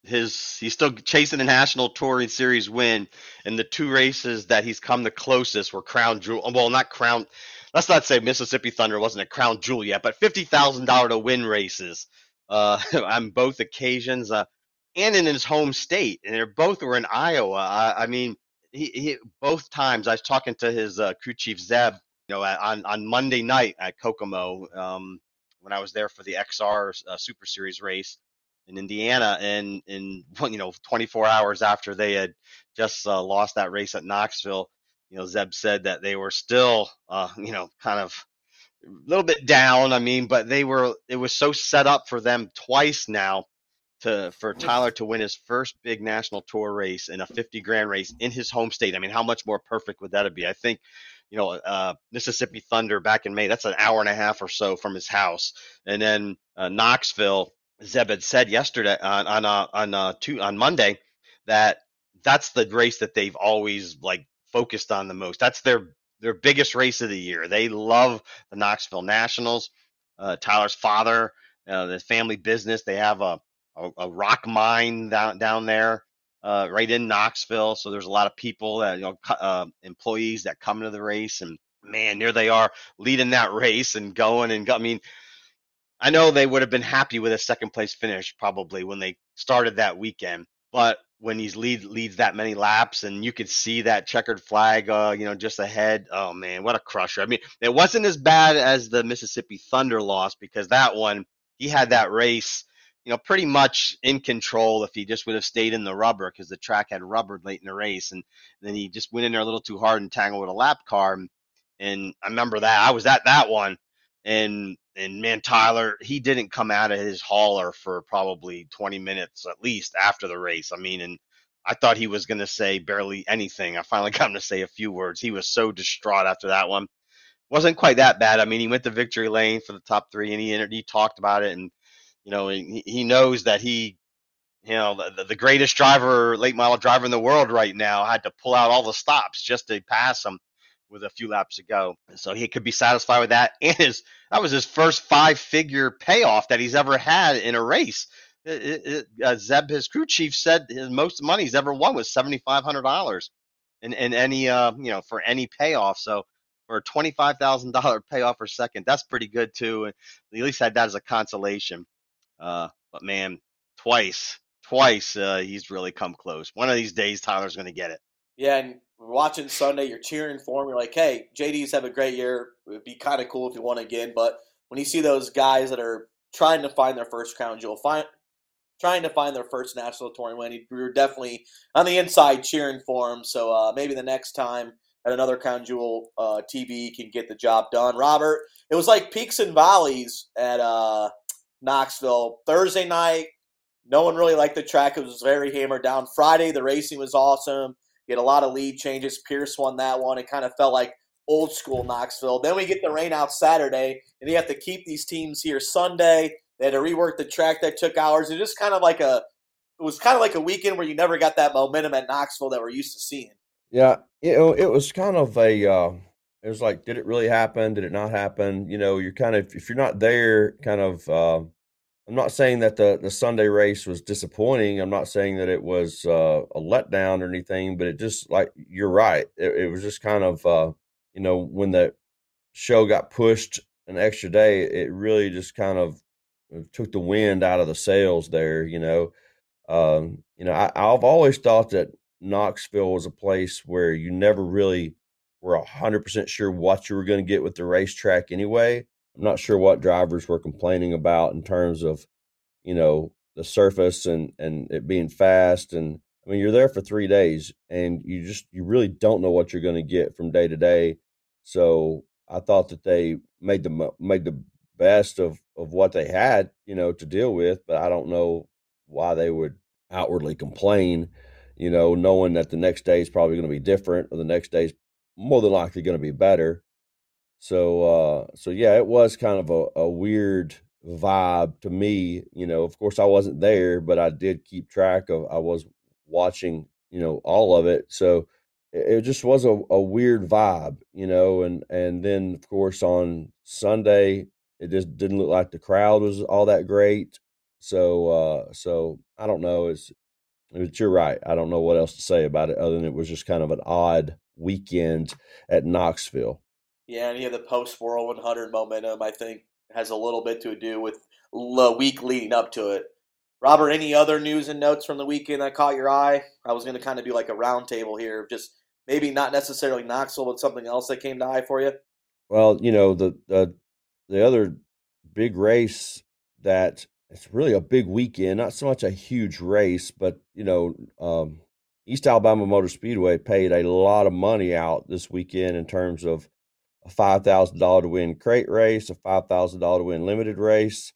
his 0.07 0.57
he's 0.57 0.73
still 0.73 0.91
chasing 0.91 1.41
a 1.41 1.43
national 1.43 1.89
touring 1.89 2.29
series 2.29 2.69
win, 2.69 3.07
and 3.45 3.57
the 3.57 3.63
two 3.63 3.91
races 3.91 4.47
that 4.47 4.63
he's 4.63 4.79
come 4.79 5.03
the 5.03 5.11
closest 5.11 5.73
were 5.73 5.81
Crown 5.81 6.19
Jewel. 6.19 6.51
Well, 6.53 6.69
not 6.69 6.89
Crown. 6.89 7.27
Let's 7.73 7.89
not 7.89 8.05
say 8.05 8.19
Mississippi 8.19 8.71
Thunder 8.71 8.99
wasn't 8.99 9.23
a 9.23 9.27
Crown 9.27 9.61
Jewel 9.61 9.83
yet, 9.83 10.03
but 10.03 10.15
fifty 10.15 10.43
thousand 10.45 10.85
dollar 10.85 11.09
to 11.09 11.19
win 11.19 11.45
races 11.45 12.07
uh, 12.49 12.79
on 12.93 13.31
both 13.31 13.59
occasions, 13.59 14.31
uh, 14.31 14.45
and 14.95 15.15
in 15.15 15.25
his 15.25 15.43
home 15.43 15.73
state, 15.73 16.21
and 16.25 16.33
they're 16.33 16.45
both 16.47 16.81
were 16.81 16.97
in 16.97 17.05
Iowa. 17.05 17.57
I, 17.57 18.03
I 18.03 18.07
mean, 18.07 18.35
he, 18.71 18.85
he 18.87 19.17
both 19.41 19.69
times 19.69 20.07
I 20.07 20.13
was 20.13 20.21
talking 20.21 20.55
to 20.55 20.71
his 20.71 20.99
uh, 20.99 21.13
crew 21.21 21.33
chief 21.33 21.59
Zeb, 21.59 21.93
you 22.27 22.35
know, 22.35 22.43
on 22.43 22.85
on 22.85 23.05
Monday 23.05 23.41
night 23.43 23.75
at 23.79 23.99
Kokomo 23.99 24.67
um, 24.75 25.19
when 25.61 25.73
I 25.73 25.79
was 25.79 25.91
there 25.91 26.09
for 26.09 26.23
the 26.23 26.35
XR 26.35 26.93
uh, 27.07 27.17
Super 27.17 27.45
Series 27.45 27.81
race 27.81 28.17
in 28.67 28.77
Indiana, 28.77 29.37
and 29.39 29.81
in 29.87 30.23
you 30.49 30.57
know 30.57 30.73
24 30.89 31.25
hours 31.25 31.61
after 31.61 31.95
they 31.95 32.13
had 32.13 32.33
just 32.75 33.05
uh, 33.07 33.21
lost 33.21 33.55
that 33.55 33.71
race 33.71 33.95
at 33.95 34.03
Knoxville, 34.03 34.69
you 35.09 35.17
know 35.17 35.25
Zeb 35.25 35.53
said 35.53 35.83
that 35.83 36.01
they 36.01 36.15
were 36.15 36.31
still 36.31 36.89
uh, 37.09 37.29
you 37.37 37.51
know 37.51 37.69
kind 37.81 37.99
of 37.99 38.13
a 38.85 38.89
little 39.05 39.23
bit 39.23 39.45
down. 39.45 39.93
I 39.93 39.99
mean, 39.99 40.27
but 40.27 40.47
they 40.47 40.63
were 40.63 40.93
it 41.07 41.17
was 41.17 41.33
so 41.33 41.51
set 41.51 41.87
up 41.87 42.07
for 42.07 42.21
them 42.21 42.51
twice 42.55 43.07
now 43.09 43.45
to 44.01 44.31
for 44.39 44.53
Tyler 44.53 44.91
to 44.91 45.05
win 45.05 45.21
his 45.21 45.35
first 45.47 45.75
big 45.83 46.01
national 46.01 46.41
tour 46.43 46.71
race 46.71 47.09
in 47.09 47.21
a 47.21 47.25
50 47.25 47.61
grand 47.61 47.89
race 47.89 48.13
in 48.19 48.31
his 48.31 48.51
home 48.51 48.71
state. 48.71 48.95
I 48.95 48.99
mean, 48.99 49.11
how 49.11 49.23
much 49.23 49.45
more 49.45 49.59
perfect 49.59 50.01
would 50.01 50.11
that 50.11 50.33
be? 50.35 50.45
I 50.45 50.53
think 50.53 50.79
you 51.29 51.37
know, 51.37 51.51
uh, 51.51 51.93
Mississippi 52.11 52.61
Thunder 52.61 52.99
back 52.99 53.25
in 53.25 53.35
May. 53.35 53.47
That's 53.47 53.65
an 53.65 53.75
hour 53.77 53.99
and 53.99 54.09
a 54.09 54.15
half 54.15 54.41
or 54.41 54.47
so 54.47 54.75
from 54.75 54.95
his 54.95 55.07
house, 55.07 55.53
and 55.85 56.01
then 56.01 56.37
uh, 56.55 56.69
Knoxville 56.69 57.51
Zeb 57.83 58.09
had 58.09 58.23
said 58.23 58.49
yesterday 58.49 58.97
on 59.01 59.27
on 59.27 59.45
uh, 59.45 59.67
on 59.73 59.93
uh, 59.93 60.13
two, 60.19 60.41
on 60.41 60.57
Monday 60.57 60.99
that 61.45 61.79
that's 62.23 62.51
the 62.51 62.67
race 62.67 62.99
that 62.99 63.13
they've 63.13 63.35
always 63.35 63.97
like 64.01 64.25
focused 64.51 64.91
on 64.91 65.07
the 65.07 65.13
most. 65.13 65.39
That's 65.39 65.61
their 65.61 65.89
their 66.19 66.33
biggest 66.33 66.75
race 66.75 67.01
of 67.01 67.09
the 67.09 67.19
year. 67.19 67.47
They 67.47 67.69
love 67.69 68.21
the 68.51 68.57
Knoxville 68.57 69.03
Nationals. 69.03 69.69
Uh, 70.19 70.35
Tyler's 70.37 70.73
father, 70.73 71.31
uh, 71.67 71.85
the 71.85 71.99
family 71.99 72.37
business. 72.37 72.83
They 72.83 72.95
have 72.95 73.21
a, 73.21 73.39
a, 73.75 73.89
a 73.99 74.09
rock 74.09 74.47
mine 74.47 75.09
down 75.09 75.37
down 75.37 75.65
there, 75.67 76.03
uh, 76.43 76.67
right 76.71 76.89
in 76.89 77.07
Knoxville. 77.07 77.75
So 77.75 77.91
there's 77.91 78.05
a 78.07 78.11
lot 78.11 78.27
of 78.27 78.35
people 78.35 78.79
that 78.79 78.95
you 78.95 79.01
know 79.03 79.17
uh, 79.29 79.67
employees 79.83 80.43
that 80.43 80.59
come 80.59 80.81
to 80.81 80.89
the 80.89 81.01
race, 81.01 81.41
and 81.41 81.57
man, 81.83 82.19
there 82.19 82.31
they 82.31 82.49
are 82.49 82.71
leading 82.97 83.31
that 83.31 83.53
race 83.53 83.95
and 83.95 84.15
going 84.15 84.51
and 84.51 84.65
go. 84.65 84.75
I 84.75 84.79
mean, 84.79 84.99
I 85.99 86.09
know 86.11 86.31
they 86.31 86.45
would 86.45 86.61
have 86.61 86.69
been 86.69 86.81
happy 86.81 87.19
with 87.19 87.31
a 87.33 87.37
second 87.37 87.71
place 87.73 87.93
finish 87.93 88.35
probably 88.37 88.83
when 88.83 88.99
they 88.99 89.17
started 89.35 89.77
that 89.77 89.97
weekend, 89.97 90.45
but 90.71 90.99
when 91.19 91.39
he's 91.39 91.55
lead 91.55 91.83
leads 91.83 92.17
that 92.17 92.35
many 92.35 92.53
laps 92.53 93.03
and 93.03 93.25
you 93.25 93.33
could 93.33 93.49
see 93.49 93.81
that 93.81 94.05
checkered 94.07 94.41
flag, 94.41 94.89
uh, 94.89 95.15
you 95.17 95.25
know, 95.25 95.33
just 95.33 95.59
ahead. 95.59 96.05
Oh 96.11 96.33
man, 96.33 96.63
what 96.63 96.75
a 96.75 96.79
crusher! 96.79 97.21
I 97.21 97.25
mean, 97.25 97.39
it 97.61 97.73
wasn't 97.73 98.05
as 98.05 98.17
bad 98.17 98.55
as 98.55 98.89
the 98.89 99.03
Mississippi 99.03 99.57
Thunder 99.57 100.01
loss 100.01 100.35
because 100.35 100.67
that 100.67 100.95
one 100.95 101.25
he 101.57 101.67
had 101.69 101.89
that 101.89 102.11
race, 102.11 102.63
you 103.03 103.11
know, 103.11 103.17
pretty 103.17 103.45
much 103.45 103.97
in 104.03 104.19
control 104.19 104.83
if 104.83 104.91
he 104.93 105.05
just 105.05 105.25
would 105.25 105.35
have 105.35 105.45
stayed 105.45 105.73
in 105.73 105.83
the 105.83 105.95
rubber 105.95 106.31
because 106.31 106.49
the 106.49 106.57
track 106.57 106.87
had 106.91 107.01
rubbered 107.01 107.43
late 107.43 107.61
in 107.61 107.67
the 107.67 107.73
race, 107.73 108.11
and 108.11 108.23
then 108.61 108.75
he 108.75 108.89
just 108.89 109.11
went 109.11 109.25
in 109.25 109.31
there 109.31 109.41
a 109.41 109.45
little 109.45 109.61
too 109.61 109.79
hard 109.79 110.01
and 110.01 110.11
tangled 110.11 110.41
with 110.41 110.49
a 110.49 110.53
lap 110.53 110.79
car. 110.87 111.17
And 111.79 112.13
I 112.23 112.27
remember 112.27 112.59
that 112.59 112.87
I 112.87 112.91
was 112.91 113.05
at 113.05 113.25
that 113.25 113.49
one, 113.49 113.77
and 114.27 114.77
and 114.97 115.21
man, 115.21 115.41
Tyler, 115.41 115.95
he 116.01 116.19
didn't 116.19 116.51
come 116.51 116.69
out 116.69 116.91
of 116.91 116.99
his 116.99 117.21
hauler 117.21 117.71
for 117.71 118.01
probably 118.03 118.67
20 118.71 118.99
minutes 118.99 119.45
at 119.47 119.63
least 119.63 119.95
after 119.99 120.27
the 120.27 120.37
race. 120.37 120.71
I 120.73 120.77
mean, 120.77 121.01
and 121.01 121.17
I 121.65 121.75
thought 121.75 121.97
he 121.97 122.07
was 122.07 122.25
going 122.25 122.39
to 122.39 122.47
say 122.47 122.79
barely 122.79 123.23
anything. 123.27 123.77
I 123.77 123.83
finally 123.83 124.11
got 124.13 124.27
him 124.29 124.33
to 124.33 124.41
say 124.41 124.61
a 124.61 124.67
few 124.67 124.91
words. 124.91 125.21
He 125.21 125.31
was 125.31 125.47
so 125.47 125.71
distraught 125.71 126.27
after 126.27 126.49
that 126.49 126.67
one. 126.67 126.87
Wasn't 127.49 127.77
quite 127.77 127.97
that 127.97 128.19
bad. 128.19 128.41
I 128.41 128.45
mean, 128.45 128.59
he 128.59 128.67
went 128.67 128.83
to 128.83 128.89
victory 128.89 129.29
lane 129.29 129.61
for 129.65 129.71
the 129.71 129.79
top 129.79 130.11
three, 130.11 130.33
and 130.33 130.41
he 130.41 130.53
entered, 130.53 130.73
he 130.73 130.83
talked 130.83 131.19
about 131.19 131.43
it, 131.43 131.53
and 131.53 131.71
you 132.25 132.31
know, 132.31 132.49
he, 132.49 132.83
he 132.85 133.05
knows 133.05 133.45
that 133.45 133.61
he, 133.61 133.97
you 134.63 134.73
know, 134.73 134.99
the, 135.15 135.23
the 135.23 135.35
greatest 135.35 135.77
driver, 135.77 136.35
late 136.35 136.57
model 136.57 136.75
driver 136.75 137.05
in 137.05 137.11
the 137.11 137.19
world 137.19 137.49
right 137.49 137.73
now, 137.73 138.03
had 138.03 138.23
to 138.23 138.33
pull 138.43 138.53
out 138.53 138.71
all 138.71 138.83
the 138.83 138.91
stops 138.91 139.41
just 139.41 139.67
to 139.67 139.81
pass 139.83 140.25
him 140.25 140.37
with 140.89 141.03
a 141.03 141.09
few 141.09 141.27
laps 141.27 141.57
to 141.57 141.63
go. 141.63 141.95
So 142.15 142.33
he 142.33 142.47
could 142.47 142.63
be 142.63 142.71
satisfied 142.71 143.19
with 143.19 143.29
that. 143.29 143.53
And 143.61 143.75
his 143.75 144.03
that 144.31 144.41
was 144.41 144.51
his 144.51 144.65
first 144.65 145.03
five 145.03 145.39
figure 145.39 145.91
payoff 145.91 146.49
that 146.49 146.59
he's 146.59 146.75
ever 146.75 146.97
had 146.97 147.37
in 147.37 147.55
a 147.55 147.63
race. 147.63 148.07
It, 148.45 148.85
it, 148.85 149.07
uh, 149.23 149.35
Zeb, 149.35 149.69
his 149.69 149.87
crew 149.87 150.05
chief, 150.05 150.33
said 150.33 150.67
his 150.69 150.89
most 150.89 151.21
money 151.21 151.43
he's 151.43 151.55
ever 151.55 151.73
won 151.73 151.95
was 151.95 152.11
seventy 152.13 152.37
five 152.39 152.63
hundred 152.63 152.83
dollars, 152.83 153.31
in, 153.81 153.93
in 153.93 154.13
any 154.13 154.49
uh 154.49 154.71
you 154.77 154.91
know 154.91 155.01
for 155.01 155.21
any 155.21 155.47
payoff. 155.59 155.97
So 155.97 156.23
for 156.67 156.77
a 156.77 156.83
twenty 156.83 157.11
five 157.11 157.37
thousand 157.39 157.71
dollar 157.73 158.01
payoff 158.11 158.37
per 158.37 158.47
second, 158.47 158.85
that's 158.85 159.03
pretty 159.03 159.27
good 159.27 159.51
too. 159.55 159.85
And 159.85 159.93
at 160.33 160.41
least 160.41 160.59
had 160.59 160.75
that 160.75 160.85
as 160.85 160.95
a 160.95 161.01
consolation. 161.01 161.85
Uh, 162.39 162.69
but 162.91 163.03
man, 163.03 163.39
twice, 163.77 164.39
twice 164.67 165.15
uh, 165.15 165.37
he's 165.37 165.71
really 165.71 165.91
come 165.91 166.13
close. 166.13 166.51
One 166.53 166.69
of 166.69 166.75
these 166.75 166.93
days, 166.93 167.21
Tyler's 167.21 167.55
going 167.55 167.65
to 167.65 167.71
get 167.71 167.91
it. 167.91 167.99
Yeah, 168.37 168.57
and 168.57 168.75
watching 168.99 169.49
Sunday, 169.49 169.85
you're 169.85 169.99
cheering 169.99 170.39
for 170.39 170.61
him. 170.61 170.69
You're 170.69 170.77
like, 170.77 170.93
hey, 170.93 171.27
JD's 171.37 171.71
have 171.71 171.83
a 171.83 171.89
great 171.89 172.15
year. 172.15 172.49
It'd 172.67 172.83
be 172.83 172.95
kind 172.95 173.21
of 173.21 173.29
cool 173.29 173.47
if 173.47 173.53
he 173.53 173.59
won 173.59 173.77
again. 173.77 174.13
But 174.15 174.39
when 174.69 174.79
you 174.79 174.85
see 174.85 175.01
those 175.01 175.29
guys 175.29 175.69
that 175.69 175.79
are 175.79 176.07
trying 176.35 176.61
to 176.63 176.69
find 176.69 176.97
their 176.97 177.05
first 177.05 177.37
crown 177.37 177.59
jewel, 177.59 177.77
find, 177.77 178.05
trying 178.79 179.03
to 179.03 179.09
find 179.09 179.35
their 179.35 179.45
first 179.49 179.75
national 179.75 180.11
touring 180.11 180.37
win, 180.37 180.65
you're 180.69 180.93
definitely 180.93 181.45
on 181.75 181.85
the 181.85 181.97
inside 181.97 182.43
cheering 182.43 182.81
for 182.85 183.11
him. 183.11 183.23
So 183.23 183.51
uh, 183.51 183.73
maybe 183.75 183.93
the 183.93 184.03
next 184.03 184.33
time 184.33 184.73
at 185.05 185.13
another 185.13 185.37
crown 185.37 185.63
jewel 185.63 186.11
uh, 186.17 186.41
TV 186.53 186.93
can 186.95 187.09
get 187.11 187.27
the 187.27 187.35
job 187.35 187.65
done. 187.71 187.95
Robert, 187.95 188.41
it 188.69 188.75
was 188.75 188.87
like 188.87 189.11
peaks 189.11 189.39
and 189.39 189.53
valleys 189.53 190.27
at 190.37 190.59
uh, 190.59 191.09
Knoxville 191.61 192.39
Thursday 192.45 192.87
night. 192.87 193.27
No 193.89 194.03
one 194.03 194.15
really 194.15 194.35
liked 194.35 194.55
the 194.55 194.63
track. 194.63 194.97
It 194.97 195.05
was 195.05 195.21
very 195.23 195.53
hammered 195.53 195.83
down. 195.83 196.07
Friday, 196.13 196.51
the 196.51 196.61
racing 196.61 196.99
was 196.99 197.13
awesome. 197.13 197.75
You 198.07 198.15
had 198.15 198.21
a 198.21 198.25
lot 198.25 198.43
of 198.43 198.53
lead 198.53 198.77
changes. 198.77 199.19
Pierce 199.27 199.57
won 199.57 199.77
that 199.77 199.99
one. 199.99 200.17
It 200.17 200.29
kind 200.29 200.45
of 200.45 200.53
felt 200.57 200.73
like 200.73 200.93
old 201.27 201.51
school 201.51 201.83
Knoxville. 201.83 202.39
Then 202.39 202.55
we 202.55 202.65
get 202.65 202.81
the 202.81 202.89
rain 202.89 203.13
out 203.13 203.33
Saturday, 203.33 204.01
and 204.21 204.29
you 204.29 204.35
have 204.35 204.47
to 204.47 204.55
keep 204.55 204.85
these 204.85 205.05
teams 205.05 205.41
here 205.41 205.59
Sunday. 205.59 206.33
They 206.59 206.65
had 206.65 206.73
to 206.73 206.79
rework 206.79 207.17
the 207.17 207.25
track 207.25 207.61
that 207.61 207.77
took 207.77 207.97
hours. 207.97 208.29
It 208.29 208.37
just 208.37 208.57
kind 208.57 208.73
of 208.73 208.81
like 208.81 209.01
a 209.01 209.23
it 209.79 209.83
was 209.83 209.99
kind 209.99 210.15
of 210.15 210.21
like 210.21 210.35
a 210.35 210.41
weekend 210.41 210.77
where 210.77 210.87
you 210.87 210.95
never 210.95 211.17
got 211.17 211.35
that 211.35 211.53
momentum 211.53 211.93
at 211.93 212.07
Knoxville 212.07 212.49
that 212.49 212.59
we're 212.59 212.69
used 212.69 212.93
to 212.93 212.99
seeing. 212.99 213.31
Yeah, 213.69 213.97
you 214.21 214.33
know, 214.33 214.53
it 214.53 214.65
was 214.65 214.91
kind 214.91 215.15
of 215.15 215.37
a 215.37 215.67
uh, 215.67 215.91
it 216.41 216.49
was 216.49 216.61
like, 216.61 216.85
did 216.85 216.97
it 216.97 217.05
really 217.05 217.27
happen? 217.27 217.73
Did 217.73 217.83
it 217.83 217.91
not 217.91 218.11
happen? 218.11 218.69
You 218.69 218.77
know, 218.77 218.97
you're 218.97 219.11
kind 219.11 219.35
of 219.35 219.53
if 219.53 219.69
you're 219.69 219.77
not 219.77 219.99
there, 219.99 220.53
kind 220.63 220.81
of 220.81 221.09
uh, 221.09 221.43
I'm 222.07 222.15
not 222.15 222.31
saying 222.31 222.59
that 222.59 222.77
the 222.77 222.97
the 223.01 223.11
Sunday 223.11 223.47
race 223.47 223.85
was 223.85 224.01
disappointing. 224.01 224.79
I'm 224.79 224.89
not 224.89 225.09
saying 225.09 225.37
that 225.37 225.49
it 225.49 225.61
was 225.61 226.05
uh, 226.05 226.43
a 226.55 226.59
letdown 226.59 227.21
or 227.21 227.27
anything, 227.27 227.77
but 227.77 227.87
it 227.87 227.99
just 227.99 228.29
like 228.29 228.51
you're 228.55 228.89
right. 228.89 229.25
It, 229.35 229.55
it 229.57 229.67
was 229.67 229.81
just 229.81 230.01
kind 230.01 230.23
of 230.23 230.45
uh, 230.45 230.71
you 231.13 231.21
know 231.21 231.37
when 231.37 231.71
the 231.71 231.93
show 232.53 232.85
got 232.85 233.11
pushed 233.11 233.59
an 233.87 233.97
extra 233.97 234.29
day, 234.29 234.63
it 234.63 234.91
really 234.91 235.29
just 235.29 235.55
kind 235.55 235.77
of 235.77 236.01
uh, 236.55 236.61
took 236.71 236.91
the 236.93 236.99
wind 236.99 237.43
out 237.43 237.59
of 237.59 237.67
the 237.67 237.75
sails 237.75 238.29
there. 238.29 238.63
You 238.63 238.79
know, 238.79 239.13
um, 239.67 240.23
you 240.37 240.45
know 240.45 240.53
I, 240.53 240.71
I've 240.75 241.03
always 241.03 241.37
thought 241.37 241.71
that 241.71 241.89
Knoxville 242.21 242.93
was 242.93 243.05
a 243.05 243.11
place 243.11 243.63
where 243.65 243.91
you 243.93 244.11
never 244.11 244.43
really 244.45 244.95
were 245.41 245.61
hundred 245.61 246.03
percent 246.03 246.29
sure 246.29 246.51
what 246.51 246.89
you 246.89 246.95
were 246.95 247.03
going 247.03 247.25
to 247.25 247.29
get 247.29 247.43
with 247.43 247.55
the 247.55 247.65
racetrack 247.65 248.31
anyway. 248.31 248.85
I'm 249.17 249.23
not 249.23 249.39
sure 249.39 249.57
what 249.57 249.81
drivers 249.81 250.27
were 250.27 250.39
complaining 250.39 250.93
about 250.93 251.33
in 251.33 251.43
terms 251.43 251.83
of, 251.83 252.05
you 252.63 252.75
know, 252.75 253.11
the 253.35 253.43
surface 253.43 254.05
and 254.05 254.33
and 254.39 254.69
it 254.71 254.87
being 254.87 255.09
fast 255.09 255.73
and 255.73 255.99
I 256.25 256.29
mean 256.29 256.39
you're 256.39 256.51
there 256.51 256.69
for 256.69 256.81
3 256.81 257.07
days 257.07 257.53
and 257.69 258.01
you 258.03 258.23
just 258.25 258.47
you 258.51 258.63
really 258.63 258.87
don't 258.87 259.21
know 259.21 259.31
what 259.31 259.53
you're 259.53 259.61
going 259.61 259.75
to 259.75 259.83
get 259.83 260.15
from 260.17 260.31
day 260.31 260.47
to 260.47 260.57
day. 260.57 260.97
So 261.43 262.03
I 262.29 262.39
thought 262.39 262.69
that 262.69 262.83
they 262.83 263.17
made 263.39 263.63
the 263.63 263.91
made 263.99 264.25
the 264.25 264.43
best 264.77 265.19
of 265.19 265.39
of 265.55 265.73
what 265.73 265.91
they 265.91 266.07
had, 266.07 266.51
you 266.65 266.75
know, 266.75 266.91
to 266.93 267.05
deal 267.05 267.33
with, 267.33 267.65
but 267.67 267.77
I 267.77 267.89
don't 267.89 268.09
know 268.09 268.47
why 268.87 269.13
they 269.13 269.29
would 269.29 269.55
outwardly 269.91 270.35
complain, 270.35 271.09
you 271.55 271.69
know, 271.69 271.95
knowing 271.95 272.33
that 272.33 272.49
the 272.49 272.57
next 272.57 272.85
day 272.85 273.01
is 273.01 273.09
probably 273.09 273.35
going 273.35 273.47
to 273.47 273.53
be 273.53 273.59
different 273.59 274.09
or 274.11 274.17
the 274.17 274.23
next 274.23 274.51
day 274.51 274.65
is 274.65 274.73
more 275.15 275.41
than 275.41 275.51
likely 275.51 275.81
going 275.81 275.97
to 275.97 276.01
be 276.01 276.11
better. 276.11 276.63
So 277.39 277.83
uh 277.83 278.27
so 278.35 278.49
yeah, 278.51 278.77
it 278.77 278.87
was 278.87 279.17
kind 279.17 279.39
of 279.39 279.49
a, 279.49 279.79
a 279.79 279.89
weird 279.89 280.55
vibe 280.85 281.59
to 281.61 281.69
me. 281.69 282.23
You 282.33 282.47
know, 282.47 282.63
of 282.63 282.77
course 282.79 282.99
I 282.99 283.05
wasn't 283.05 283.41
there, 283.41 283.81
but 283.81 283.99
I 283.99 284.09
did 284.09 284.45
keep 284.45 284.69
track 284.69 285.09
of 285.09 285.27
I 285.31 285.37
was 285.37 285.65
watching, 286.07 286.67
you 286.89 286.99
know, 286.99 287.21
all 287.23 287.55
of 287.55 287.67
it. 287.67 287.85
So 287.89 288.27
it, 288.73 289.01
just 289.01 289.23
was 289.23 289.45
a, 289.45 289.59
a 289.69 289.79
weird 289.81 290.27
vibe, 290.29 290.77
you 290.93 291.07
know, 291.07 291.43
and 291.43 291.63
and 291.69 292.03
then 292.03 292.35
of 292.35 292.47
course 292.49 292.83
on 292.83 293.31
Sunday 293.43 294.27
it 294.59 294.71
just 294.71 294.97
didn't 294.97 295.17
look 295.19 295.29
like 295.29 295.51
the 295.51 295.59
crowd 295.59 296.01
was 296.01 296.21
all 296.23 296.45
that 296.47 296.67
great. 296.67 297.19
So, 297.59 298.09
uh, 298.09 298.53
so 298.53 298.99
I 299.17 299.27
don't 299.27 299.41
know. 299.41 299.67
It's, 299.67 299.91
but 300.51 300.79
you're 300.79 300.89
right. 300.89 301.19
I 301.25 301.35
don't 301.35 301.49
know 301.49 301.61
what 301.61 301.77
else 301.77 301.93
to 301.95 302.01
say 302.01 302.25
about 302.25 302.49
it 302.49 302.57
other 302.57 302.75
than 302.75 302.85
it 302.85 302.93
was 302.93 303.09
just 303.09 303.25
kind 303.25 303.43
of 303.43 303.51
an 303.51 303.61
odd 303.65 304.17
weekend 304.35 305.13
at 305.49 305.65
Knoxville. 305.65 306.41
Yeah, 306.87 307.11
you 307.11 307.23
have 307.23 307.33
the 307.33 307.39
post 307.39 307.79
World 307.81 308.17
100 308.17 308.51
momentum. 308.51 309.01
I 309.01 309.11
think 309.11 309.41
has 309.73 309.89
a 309.89 309.95
little 309.95 310.23
bit 310.23 310.41
to 310.41 310.55
do 310.55 310.79
with 310.79 311.05
the 311.33 311.75
week 311.77 312.01
leading 312.01 312.33
up 312.33 312.51
to 312.53 312.71
it. 312.71 312.85
Robert, 313.41 313.69
any 313.69 313.93
other 313.93 314.19
news 314.19 314.47
and 314.47 314.59
notes 314.59 314.85
from 314.85 314.97
the 314.97 315.05
weekend 315.05 315.41
that 315.41 315.53
caught 315.53 315.75
your 315.75 315.89
eye? 315.89 316.23
I 316.45 316.53
was 316.53 316.63
going 316.63 316.75
to 316.75 316.81
kind 316.81 316.97
of 316.97 317.05
do 317.05 317.13
like 317.13 317.29
a 317.29 317.33
roundtable 317.33 317.99
here, 317.99 318.25
just 318.29 318.55
maybe 318.87 319.11
not 319.11 319.31
necessarily 319.31 319.83
Knoxville, 319.83 320.25
but 320.25 320.39
something 320.39 320.65
else 320.65 320.87
that 320.87 321.01
came 321.01 321.19
to 321.19 321.25
eye 321.25 321.41
for 321.41 321.61
you. 321.61 321.73
Well, 322.29 322.57
you 322.61 322.71
know 322.71 322.93
the 322.93 323.17
the 323.27 323.53
the 324.09 324.25
other 324.25 324.57
big 325.13 325.37
race 325.37 326.03
that 326.41 326.87
it's 327.09 327.33
really 327.33 327.53
a 327.53 327.61
big 327.61 327.87
weekend, 327.87 328.37
not 328.37 328.53
so 328.53 328.65
much 328.65 328.83
a 328.83 328.89
huge 328.89 329.39
race, 329.39 329.91
but 329.91 330.19
you 330.33 330.43
know, 330.43 330.75
um, 330.99 331.39
East 331.85 332.07
Alabama 332.07 332.45
Motor 332.45 332.67
Speedway 332.67 333.17
paid 333.17 333.51
a 333.51 333.69
lot 333.69 334.07
of 334.07 334.13
money 334.13 334.55
out 334.55 334.89
this 334.89 335.09
weekend 335.09 335.55
in 335.55 335.65
terms 335.65 336.03
of 336.03 336.27
a 336.87 336.89
five 336.91 337.23
thousand 337.23 337.59
dollar 337.59 337.83
to 337.83 337.89
win 337.89 338.15
crate 338.15 338.49
race, 338.49 338.89
a 338.89 338.95
five 338.95 339.27
thousand 339.27 339.59
dollar 339.59 339.79
to 339.79 339.83
win 339.83 340.05
limited 340.05 340.37
race. 340.37 340.93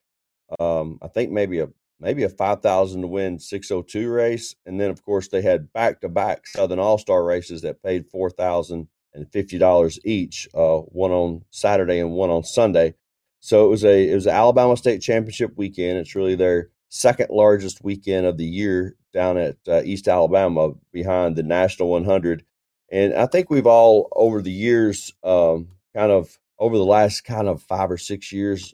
Um, 0.60 1.00
I 1.02 1.08
think 1.08 1.32
maybe 1.32 1.60
a 1.60 1.70
maybe 2.00 2.24
a 2.24 2.30
five 2.30 2.62
thousand 2.62 3.02
to 3.02 3.08
win 3.08 3.40
six 3.40 3.72
oh 3.72 3.82
two 3.82 4.10
race, 4.10 4.56
and 4.66 4.80
then 4.80 4.90
of 4.90 5.04
course 5.04 5.28
they 5.28 5.42
had 5.42 5.72
back 5.74 6.02
to 6.02 6.10
back 6.10 6.48
Southern 6.48 6.80
All 6.80 6.98
Star 6.98 7.24
races 7.24 7.62
that 7.62 7.84
paid 7.84 8.08
four 8.08 8.30
thousand 8.30 8.88
and 9.14 9.32
fifty 9.32 9.58
dollars 9.58 10.00
each, 10.06 10.48
uh, 10.54 10.78
one 10.78 11.12
on 11.12 11.44
Saturday 11.52 12.00
and 12.00 12.12
one 12.12 12.30
on 12.30 12.44
Sunday. 12.44 12.96
So 13.42 13.66
it 13.66 13.70
was 13.70 13.84
a 13.84 14.10
it 14.10 14.16
was 14.16 14.28
an 14.28 14.34
Alabama 14.34 14.78
State 14.78 15.02
Championship 15.02 15.54
weekend. 15.58 16.00
It's 16.00 16.16
really 16.16 16.36
their 16.36 16.70
second 16.90 17.30
largest 17.32 17.84
weekend 17.84 18.26
of 18.26 18.38
the 18.38 18.46
year 18.46 18.96
down 19.14 19.38
at 19.38 19.58
uh, 19.68 19.82
East 19.84 20.08
Alabama 20.08 20.72
behind 20.92 21.36
the 21.36 21.44
National 21.44 21.90
100. 21.90 22.44
And 22.92 23.14
I 23.14 23.26
think 23.26 23.50
we've 23.50 23.68
all 23.68 24.10
over 24.14 24.42
the 24.42 24.52
years, 24.52 25.14
um, 25.24 25.70
kind 25.96 26.12
of 26.12 26.38
over 26.60 26.78
the 26.78 26.86
last 26.86 27.22
kind 27.22 27.48
of 27.48 27.62
five 27.64 27.92
or 27.92 27.98
six 27.98 28.32
years, 28.32 28.74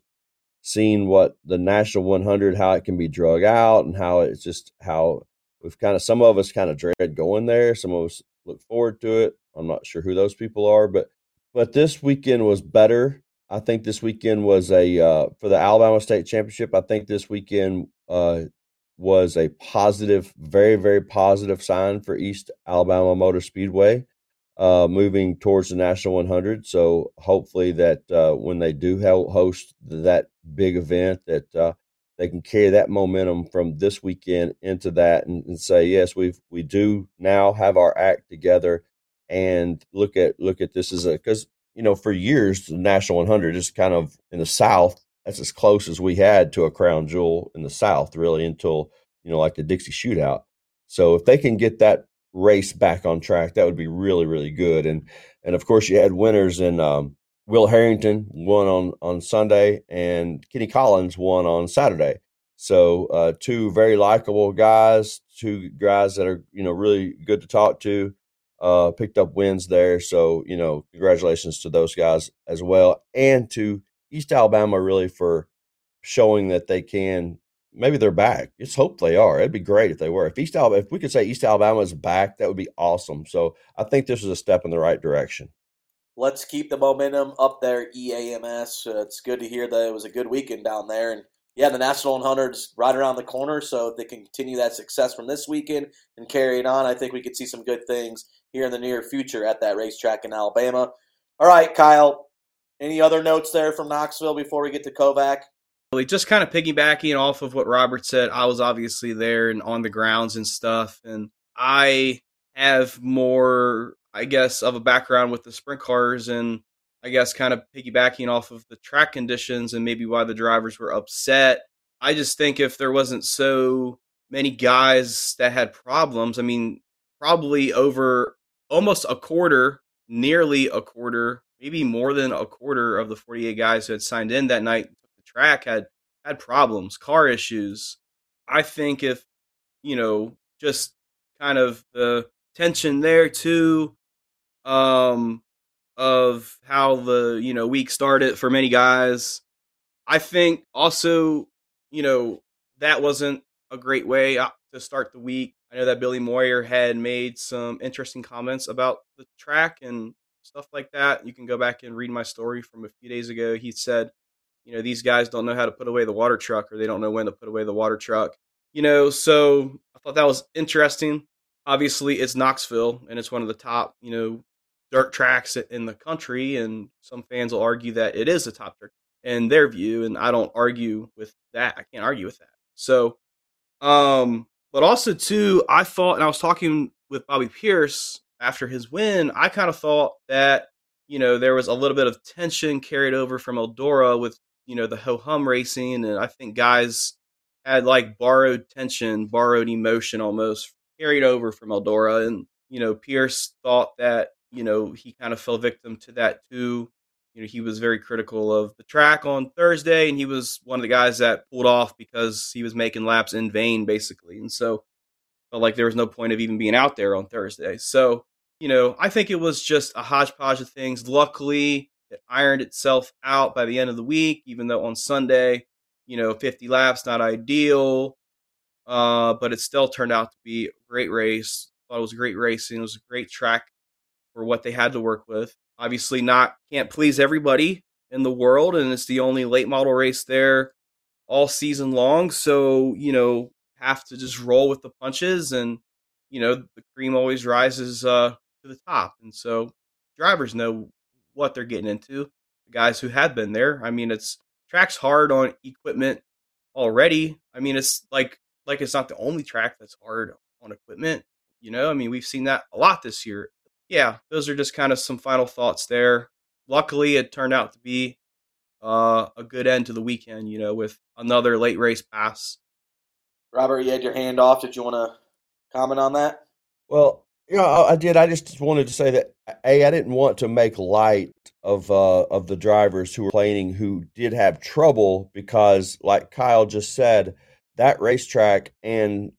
seen 0.61 1.07
what 1.07 1.37
the 1.45 1.57
National 1.57 2.03
100 2.03 2.57
how 2.57 2.73
it 2.73 2.83
can 2.83 2.97
be 2.97 3.07
drug 3.07 3.43
out 3.43 3.85
and 3.85 3.95
how 3.95 4.21
it's 4.21 4.43
just 4.43 4.71
how 4.81 5.21
we've 5.63 5.79
kind 5.79 5.95
of 5.95 6.01
some 6.01 6.21
of 6.21 6.37
us 6.37 6.51
kind 6.51 6.69
of 6.69 6.77
dread 6.77 7.15
going 7.15 7.45
there. 7.45 7.75
Some 7.75 7.91
of 7.91 8.05
us 8.05 8.21
look 8.45 8.61
forward 8.61 9.01
to 9.01 9.11
it. 9.23 9.37
I'm 9.55 9.67
not 9.67 9.85
sure 9.85 10.01
who 10.01 10.13
those 10.13 10.35
people 10.35 10.65
are, 10.65 10.87
but 10.87 11.09
but 11.53 11.73
this 11.73 12.03
weekend 12.03 12.45
was 12.45 12.61
better 12.61 13.23
I 13.49 13.59
think 13.59 13.83
this 13.83 14.01
weekend 14.01 14.43
was 14.43 14.71
a 14.71 14.99
uh, 14.99 15.27
for 15.39 15.49
the 15.49 15.57
Alabama 15.57 16.01
State 16.01 16.25
Championship. 16.25 16.75
I 16.75 16.81
think 16.81 17.07
this 17.07 17.29
weekend 17.29 17.87
uh, 18.09 18.41
was 18.97 19.37
a 19.37 19.49
positive, 19.49 20.33
very 20.37 20.75
very 20.75 21.01
positive 21.01 21.63
sign 21.63 22.01
for 22.01 22.17
East 22.17 22.51
Alabama 22.67 23.15
Motor 23.15 23.41
Speedway, 23.41 24.05
uh, 24.57 24.87
moving 24.89 25.37
towards 25.37 25.69
the 25.69 25.75
National 25.75 26.15
100. 26.15 26.65
So 26.65 27.11
hopefully 27.17 27.71
that 27.73 28.09
uh, 28.11 28.33
when 28.33 28.59
they 28.59 28.73
do 28.73 28.99
host 28.99 29.75
that 29.85 30.27
big 30.55 30.77
event, 30.77 31.21
that 31.27 31.55
uh, 31.55 31.73
they 32.17 32.27
can 32.27 32.41
carry 32.41 32.69
that 32.71 32.89
momentum 32.89 33.45
from 33.45 33.77
this 33.77 34.01
weekend 34.01 34.55
into 34.61 34.91
that 34.91 35.27
and, 35.27 35.45
and 35.45 35.59
say 35.59 35.85
yes, 35.85 36.15
we 36.15 36.33
we 36.49 36.63
do 36.63 37.07
now 37.19 37.53
have 37.53 37.77
our 37.77 37.97
act 37.97 38.29
together 38.29 38.83
and 39.29 39.85
look 39.93 40.17
at 40.17 40.39
look 40.39 40.61
at 40.61 40.73
this 40.73 40.91
as 40.91 41.05
a 41.05 41.13
because 41.13 41.47
you 41.77 41.83
know, 41.83 41.93
for 41.93 42.11
years, 42.11 42.65
the 42.65 42.75
National 42.75 43.19
100 43.19 43.55
is 43.55 43.69
kind 43.69 43.93
of 43.93 44.17
in 44.31 44.39
the 44.39 44.47
South. 44.47 44.99
That's 45.23 45.39
as 45.39 45.51
close 45.51 45.87
as 45.87 46.01
we 46.01 46.15
had 46.15 46.51
to 46.53 46.65
a 46.65 46.71
crown 46.71 47.07
jewel 47.07 47.51
in 47.53 47.61
the 47.61 47.69
South, 47.69 48.15
really, 48.15 48.43
until, 48.43 48.89
you 49.23 49.29
know, 49.29 49.37
like 49.37 49.53
the 49.53 49.61
Dixie 49.61 49.91
Shootout. 49.91 50.41
So 50.87 51.13
if 51.13 51.25
they 51.25 51.37
can 51.37 51.55
get 51.55 51.77
that 51.77 52.05
race 52.37 52.71
back 52.73 53.05
on 53.05 53.19
track, 53.19 53.55
that 53.55 53.65
would 53.65 53.75
be 53.75 53.87
really, 53.87 54.25
really 54.25 54.51
good. 54.51 54.85
And, 54.85 55.09
and 55.43 55.55
of 55.55 55.65
course, 55.65 55.89
you 55.89 55.97
had 55.97 56.13
winners 56.13 56.59
in 56.59 56.79
um, 56.79 57.15
Will 57.47 57.67
Harrington 57.67 58.27
won 58.29 58.67
on, 58.67 58.93
on 59.01 59.21
Sunday 59.21 59.81
and 59.89 60.45
Kenny 60.51 60.67
Collins 60.67 61.17
won 61.17 61.45
on 61.45 61.67
Saturday. 61.67 62.19
So 62.55 63.07
uh, 63.07 63.33
two 63.39 63.71
very 63.71 63.97
likable 63.97 64.51
guys, 64.51 65.21
two 65.37 65.69
guys 65.69 66.15
that 66.15 66.27
are, 66.27 66.43
you 66.51 66.63
know, 66.63 66.71
really 66.71 67.13
good 67.25 67.41
to 67.41 67.47
talk 67.47 67.79
to 67.81 68.13
uh, 68.59 68.91
picked 68.91 69.17
up 69.17 69.35
wins 69.35 69.67
there. 69.67 69.99
So, 69.99 70.43
you 70.45 70.57
know, 70.57 70.85
congratulations 70.91 71.59
to 71.61 71.69
those 71.69 71.95
guys 71.95 72.31
as 72.47 72.63
well. 72.63 73.03
And 73.13 73.49
to 73.51 73.81
East 74.11 74.31
Alabama, 74.31 74.79
really, 74.81 75.07
for 75.07 75.47
showing 76.01 76.47
that 76.49 76.67
they 76.67 76.81
can. 76.81 77.39
Maybe 77.73 77.97
they're 77.97 78.11
back. 78.11 78.51
Let's 78.59 78.75
hope 78.75 78.99
they 78.99 79.15
are. 79.15 79.39
It'd 79.39 79.51
be 79.51 79.59
great 79.59 79.91
if 79.91 79.99
they 79.99 80.09
were. 80.09 80.27
If 80.27 80.39
East 80.39 80.55
Alabama, 80.55 80.81
if 80.81 80.91
we 80.91 80.99
could 80.99 81.11
say 81.11 81.25
East 81.25 81.43
Alabama 81.43 81.79
is 81.81 81.93
back, 81.93 82.37
that 82.37 82.47
would 82.47 82.57
be 82.57 82.69
awesome. 82.77 83.25
So 83.25 83.55
I 83.77 83.83
think 83.83 84.07
this 84.07 84.23
is 84.23 84.29
a 84.29 84.35
step 84.35 84.61
in 84.65 84.71
the 84.71 84.79
right 84.79 85.01
direction. 85.01 85.49
Let's 86.15 86.45
keep 86.45 86.71
the 86.71 86.77
momentum 86.77 87.33
up 87.37 87.59
there, 87.61 87.91
EAMS. 87.95 88.87
Uh, 88.87 89.01
it's 89.01 89.21
good 89.21 89.39
to 89.39 89.47
hear 89.47 89.67
that 89.67 89.87
it 89.87 89.93
was 89.93 90.05
a 90.05 90.09
good 90.09 90.25
weekend 90.25 90.63
down 90.63 90.87
there, 90.87 91.11
and 91.11 91.21
yeah, 91.57 91.69
the 91.69 91.77
National 91.77 92.19
100's 92.19 92.73
right 92.77 92.95
around 92.95 93.15
the 93.15 93.23
corner, 93.23 93.61
so 93.61 93.87
if 93.87 93.97
they 93.97 94.03
can 94.03 94.23
continue 94.23 94.57
that 94.57 94.73
success 94.73 95.15
from 95.15 95.25
this 95.25 95.47
weekend 95.47 95.87
and 96.17 96.29
carry 96.29 96.59
it 96.59 96.67
on, 96.67 96.85
I 96.85 96.93
think 96.93 97.13
we 97.13 97.21
could 97.21 97.35
see 97.35 97.47
some 97.47 97.63
good 97.63 97.81
things 97.87 98.25
here 98.53 98.65
in 98.65 98.71
the 98.71 98.77
near 98.77 99.01
future 99.01 99.43
at 99.43 99.59
that 99.61 99.75
racetrack 99.75 100.23
in 100.23 100.33
Alabama. 100.33 100.91
All 101.39 101.47
right, 101.47 101.73
Kyle, 101.73 102.27
any 102.79 103.01
other 103.01 103.23
notes 103.23 103.51
there 103.51 103.71
from 103.71 103.89
Knoxville 103.89 104.35
before 104.35 104.61
we 104.61 104.69
get 104.69 104.83
to 104.83 104.91
Kovac? 104.91 105.41
Just 106.05 106.27
kind 106.27 106.43
of 106.43 106.49
piggybacking 106.49 107.17
off 107.17 107.41
of 107.41 107.53
what 107.53 107.65
Robert 107.65 108.05
said, 108.05 108.29
I 108.29 108.45
was 108.45 108.59
obviously 108.59 109.13
there 109.13 109.49
and 109.49 109.61
on 109.61 109.83
the 109.83 109.89
grounds 109.89 110.35
and 110.35 110.45
stuff, 110.45 110.99
and 111.05 111.29
I 111.55 112.19
have 112.55 113.01
more, 113.01 113.95
I 114.13 114.25
guess, 114.25 114.63
of 114.63 114.75
a 114.75 114.81
background 114.81 115.31
with 115.31 115.43
the 115.43 115.51
sprint 115.51 115.79
cars 115.79 116.27
and 116.27 116.59
I 117.03 117.09
guess 117.09 117.33
kind 117.33 117.53
of 117.53 117.63
piggybacking 117.73 118.29
off 118.29 118.51
of 118.51 118.65
the 118.69 118.75
track 118.75 119.13
conditions 119.13 119.73
and 119.73 119.85
maybe 119.85 120.05
why 120.05 120.25
the 120.25 120.33
drivers 120.33 120.77
were 120.77 120.91
upset. 120.91 121.61
I 122.01 122.13
just 122.13 122.37
think 122.37 122.59
if 122.59 122.77
there 122.77 122.91
wasn't 122.91 123.23
so 123.23 123.99
many 124.29 124.51
guys 124.51 125.35
that 125.39 125.53
had 125.53 125.71
problems, 125.71 126.37
I 126.37 126.41
mean, 126.41 126.81
probably 127.19 127.71
over 127.71 128.35
almost 128.69 129.05
a 129.07 129.15
quarter, 129.15 129.81
nearly 130.09 130.67
a 130.67 130.81
quarter, 130.81 131.43
maybe 131.61 131.85
more 131.85 132.13
than 132.13 132.33
a 132.33 132.45
quarter 132.45 132.97
of 132.97 133.07
the 133.07 133.15
48 133.15 133.53
guys 133.53 133.87
who 133.87 133.93
had 133.93 134.01
signed 134.01 134.33
in 134.33 134.47
that 134.47 134.63
night 134.63 134.89
track 135.27 135.65
had 135.65 135.85
had 136.25 136.39
problems, 136.39 136.97
car 136.97 137.27
issues. 137.27 137.97
I 138.47 138.61
think 138.61 139.03
if, 139.03 139.23
you 139.83 139.95
know, 139.95 140.37
just 140.59 140.93
kind 141.39 141.57
of 141.57 141.83
the 141.93 142.27
tension 142.55 143.01
there 143.01 143.29
too, 143.29 143.95
um, 144.65 145.43
of 145.97 146.57
how 146.63 146.97
the 146.97 147.39
you 147.41 147.53
know 147.53 147.67
week 147.67 147.89
started 147.89 148.37
for 148.37 148.49
many 148.49 148.69
guys. 148.69 149.41
I 150.07 150.19
think 150.19 150.63
also 150.73 151.47
you 151.91 152.03
know 152.03 152.41
that 152.79 153.01
wasn't 153.01 153.43
a 153.71 153.77
great 153.77 154.07
way 154.07 154.37
uh, 154.37 154.49
to 154.73 154.79
start 154.79 155.11
the 155.11 155.19
week. 155.19 155.55
I 155.71 155.77
know 155.77 155.85
that 155.85 155.99
Billy 155.99 156.19
Moyer 156.19 156.63
had 156.63 156.95
made 156.95 157.37
some 157.37 157.79
interesting 157.81 158.23
comments 158.23 158.67
about 158.67 158.99
the 159.17 159.25
track 159.37 159.79
and 159.81 160.13
stuff 160.43 160.67
like 160.71 160.91
that. 160.91 161.27
You 161.27 161.33
can 161.33 161.45
go 161.45 161.57
back 161.57 161.83
and 161.83 161.95
read 161.95 162.09
my 162.09 162.23
story 162.23 162.61
from 162.61 162.85
a 162.85 162.89
few 163.01 163.09
days 163.09 163.29
ago. 163.29 163.57
He 163.57 163.71
said, 163.71 164.11
you 164.67 164.75
know, 164.75 164.81
these 164.81 165.01
guys 165.01 165.29
don't 165.29 165.45
know 165.45 165.55
how 165.55 165.65
to 165.65 165.71
put 165.71 165.87
away 165.87 166.03
the 166.03 166.11
water 166.11 166.35
truck 166.35 166.71
or 166.71 166.77
they 166.77 166.85
don't 166.85 166.99
know 166.99 167.09
when 167.09 167.25
to 167.25 167.31
put 167.31 167.47
away 167.47 167.63
the 167.63 167.73
water 167.73 167.95
truck. 167.95 168.35
You 168.73 168.81
know, 168.81 169.09
so 169.09 169.79
I 169.95 169.99
thought 169.99 170.15
that 170.15 170.27
was 170.27 170.43
interesting. 170.53 171.25
Obviously, 171.65 172.15
it's 172.15 172.35
Knoxville 172.35 173.01
and 173.09 173.17
it's 173.17 173.31
one 173.31 173.41
of 173.41 173.47
the 173.47 173.53
top, 173.53 173.95
you 174.01 174.11
know, 174.11 174.43
dirt 174.91 175.13
tracks 175.13 175.55
in 175.55 175.85
the 175.85 175.93
country, 175.93 176.57
and 176.57 176.89
some 177.01 177.23
fans 177.23 177.53
will 177.53 177.61
argue 177.61 177.93
that 177.93 178.15
it 178.15 178.27
is 178.27 178.45
a 178.45 178.51
top 178.51 178.77
dirt 178.79 178.91
in 179.23 179.47
their 179.47 179.69
view, 179.69 180.03
and 180.03 180.17
I 180.17 180.31
don't 180.31 180.51
argue 180.53 181.09
with 181.15 181.33
that. 181.53 181.75
I 181.77 181.83
can't 181.91 182.03
argue 182.03 182.25
with 182.25 182.37
that. 182.39 182.49
So, 182.75 183.17
um, 183.81 184.47
but 184.73 184.83
also 184.83 185.13
too, 185.13 185.63
I 185.69 185.83
thought, 185.85 186.15
and 186.15 186.23
I 186.23 186.27
was 186.27 186.39
talking 186.39 186.91
with 187.09 187.25
Bobby 187.25 187.47
Pierce 187.47 188.21
after 188.39 188.67
his 188.67 188.91
win. 188.91 189.31
I 189.31 189.49
kind 189.49 189.69
of 189.69 189.77
thought 189.77 190.13
that 190.27 190.67
you 191.07 191.19
know 191.19 191.37
there 191.37 191.55
was 191.55 191.67
a 191.67 191.73
little 191.73 191.95
bit 191.95 192.07
of 192.07 192.21
tension 192.23 192.81
carried 192.81 193.13
over 193.13 193.39
from 193.39 193.55
Eldora 193.55 194.19
with 194.19 194.37
you 194.67 194.75
know 194.75 194.85
the 194.85 194.95
ho 194.95 195.17
hum 195.17 195.47
racing, 195.47 196.05
and 196.05 196.19
I 196.19 196.27
think 196.27 196.55
guys 196.55 197.13
had 197.65 197.85
like 197.85 198.19
borrowed 198.19 198.69
tension, 198.69 199.25
borrowed 199.25 199.69
emotion 199.69 200.21
almost 200.21 200.71
carried 200.99 201.23
over 201.23 201.51
from 201.51 201.69
Eldora, 201.69 202.27
and 202.27 202.45
you 202.69 202.79
know 202.79 202.93
Pierce 202.93 203.53
thought 203.63 203.97
that 203.97 204.29
you 204.51 204.63
know, 204.63 204.91
he 204.91 205.13
kind 205.13 205.33
of 205.33 205.39
fell 205.39 205.57
victim 205.57 205.97
to 205.97 206.11
that 206.13 206.41
too. 206.49 206.91
You 207.33 207.43
know, 207.43 207.47
he 207.47 207.61
was 207.61 207.79
very 207.79 207.99
critical 207.99 208.53
of 208.53 208.75
the 208.77 208.83
track 208.83 209.25
on 209.25 209.51
Thursday, 209.51 210.09
and 210.09 210.17
he 210.17 210.25
was 210.25 210.59
one 210.63 210.79
of 210.79 210.81
the 210.81 210.87
guys 210.87 211.19
that 211.19 211.49
pulled 211.51 211.67
off 211.67 211.97
because 211.97 212.49
he 212.53 212.63
was 212.63 212.73
making 212.73 213.05
laps 213.05 213.33
in 213.33 213.51
vain, 213.51 213.85
basically. 213.85 214.39
And 214.39 214.51
so, 214.51 214.83
felt 215.51 215.61
like 215.61 215.75
there 215.75 215.85
was 215.85 215.95
no 215.95 216.07
point 216.07 216.33
of 216.33 216.39
even 216.39 216.57
being 216.57 216.75
out 216.75 216.95
there 216.95 217.15
on 217.15 217.27
Thursday. 217.27 217.77
So, 217.77 218.25
you 218.59 218.67
know, 218.67 218.95
I 218.99 219.09
think 219.09 219.29
it 219.29 219.39
was 219.39 219.61
just 219.61 219.93
a 219.95 220.01
hodgepodge 220.01 220.61
of 220.61 220.69
things. 220.69 221.07
Luckily, 221.07 221.91
it 222.09 222.21
ironed 222.29 222.61
itself 222.61 223.11
out 223.23 223.53
by 223.53 223.65
the 223.65 223.79
end 223.79 223.89
of 223.89 223.95
the 223.95 224.03
week, 224.03 224.43
even 224.45 224.67
though 224.67 224.85
on 224.85 224.95
Sunday, 224.95 225.65
you 226.05 226.17
know, 226.17 226.33
50 226.33 226.67
laps, 226.67 227.05
not 227.05 227.21
ideal, 227.21 228.17
uh, 228.85 229.33
but 229.33 229.51
it 229.51 229.59
still 229.59 229.87
turned 229.87 230.11
out 230.11 230.31
to 230.31 230.37
be 230.43 230.67
a 230.67 230.71
great 230.89 231.11
race. 231.11 231.69
Thought 231.89 231.97
it 231.97 232.01
was 232.01 232.13
a 232.13 232.17
great 232.17 232.37
racing. 232.37 232.77
It 232.77 232.81
was 232.81 232.95
a 232.95 233.09
great 233.09 233.29
track 233.29 233.63
for 234.33 234.43
what 234.45 234.63
they 234.63 234.71
had 234.71 234.93
to 234.93 235.01
work 235.01 235.23
with. 235.27 235.55
Obviously, 235.79 236.21
not 236.21 236.55
can't 236.71 236.89
please 236.89 237.19
everybody 237.19 237.83
in 238.11 238.23
the 238.23 238.31
world, 238.31 238.75
and 238.75 238.91
it's 238.91 239.05
the 239.05 239.19
only 239.19 239.45
late 239.45 239.67
model 239.67 239.93
race 239.93 240.23
there 240.23 240.73
all 241.27 241.47
season 241.47 241.91
long. 241.91 242.31
So 242.31 242.93
you 242.95 243.11
know, 243.11 243.51
have 243.75 244.03
to 244.05 244.17
just 244.17 244.39
roll 244.39 244.69
with 244.69 244.81
the 244.81 244.89
punches, 245.01 245.51
and 245.51 245.79
you 246.29 246.41
know, 246.41 246.55
the 246.55 246.83
cream 246.95 247.15
always 247.15 247.45
rises 247.45 248.03
uh, 248.05 248.35
to 248.61 248.67
the 248.67 248.79
top, 248.87 249.15
and 249.21 249.33
so 249.33 249.71
drivers 250.17 250.55
know 250.55 250.89
what 251.37 251.53
they're 251.53 251.63
getting 251.63 251.89
into. 251.89 252.29
The 252.65 252.71
guys 252.71 252.99
who 252.99 253.07
have 253.09 253.35
been 253.35 253.53
there. 253.53 253.79
I 253.83 253.91
mean, 253.91 254.11
it's 254.11 254.39
tracks 254.69 254.97
hard 254.97 255.31
on 255.31 255.53
equipment 255.63 256.21
already. 256.75 257.39
I 257.53 257.59
mean, 257.59 257.77
it's 257.77 258.05
like 258.11 258.39
like 258.65 258.81
it's 258.81 258.93
not 258.93 259.07
the 259.07 259.15
only 259.17 259.43
track 259.43 259.77
that's 259.79 259.95
hard 260.03 260.33
on 260.61 260.71
equipment. 260.71 261.23
You 261.61 261.71
know, 261.71 261.89
I 261.89 261.93
mean, 261.93 262.09
we've 262.09 262.25
seen 262.25 262.43
that 262.45 262.63
a 262.73 262.77
lot 262.77 263.01
this 263.01 263.25
year. 263.25 263.49
Yeah, 263.87 264.17
those 264.29 264.49
are 264.49 264.55
just 264.55 264.73
kind 264.73 264.91
of 264.91 264.99
some 264.99 265.17
final 265.17 265.45
thoughts 265.45 265.85
there. 265.85 266.29
Luckily, 266.67 267.15
it 267.15 267.31
turned 267.31 267.53
out 267.53 267.73
to 267.73 267.79
be 267.79 268.17
uh, 268.81 269.27
a 269.37 269.43
good 269.43 269.67
end 269.67 269.85
to 269.85 269.93
the 269.93 270.01
weekend. 270.01 270.49
You 270.49 270.59
know, 270.59 270.73
with 270.73 270.99
another 271.17 271.57
late 271.57 271.79
race 271.79 272.01
pass. 272.01 272.57
Robert, 273.53 273.81
you 273.81 273.91
had 273.91 274.03
your 274.03 274.13
hand 274.13 274.39
off. 274.39 274.61
Did 274.61 274.75
you 274.75 274.83
want 274.83 274.95
to 274.95 275.77
comment 275.77 275.99
on 275.99 276.13
that? 276.13 276.47
Well, 276.89 277.26
yeah, 277.49 277.65
I 277.65 277.95
did. 277.95 278.17
I 278.17 278.27
just 278.27 278.59
wanted 278.59 278.87
to 278.87 278.93
say 278.93 279.11
that 279.11 279.33
a 279.65 279.85
I 279.85 279.91
didn't 279.91 280.13
want 280.13 280.39
to 280.39 280.47
make 280.47 280.77
light 280.77 281.33
of 281.63 281.89
uh, 281.89 282.23
of 282.23 282.47
the 282.47 282.57
drivers 282.57 283.15
who 283.15 283.23
were 283.23 283.31
complaining 283.31 283.73
who 283.73 284.05
did 284.15 284.33
have 284.33 284.59
trouble 284.59 285.31
because, 285.33 285.97
like 286.01 286.31
Kyle 286.31 286.65
just 286.65 286.93
said, 286.93 287.35
that 287.77 288.01
racetrack 288.01 288.73
and 288.83 289.31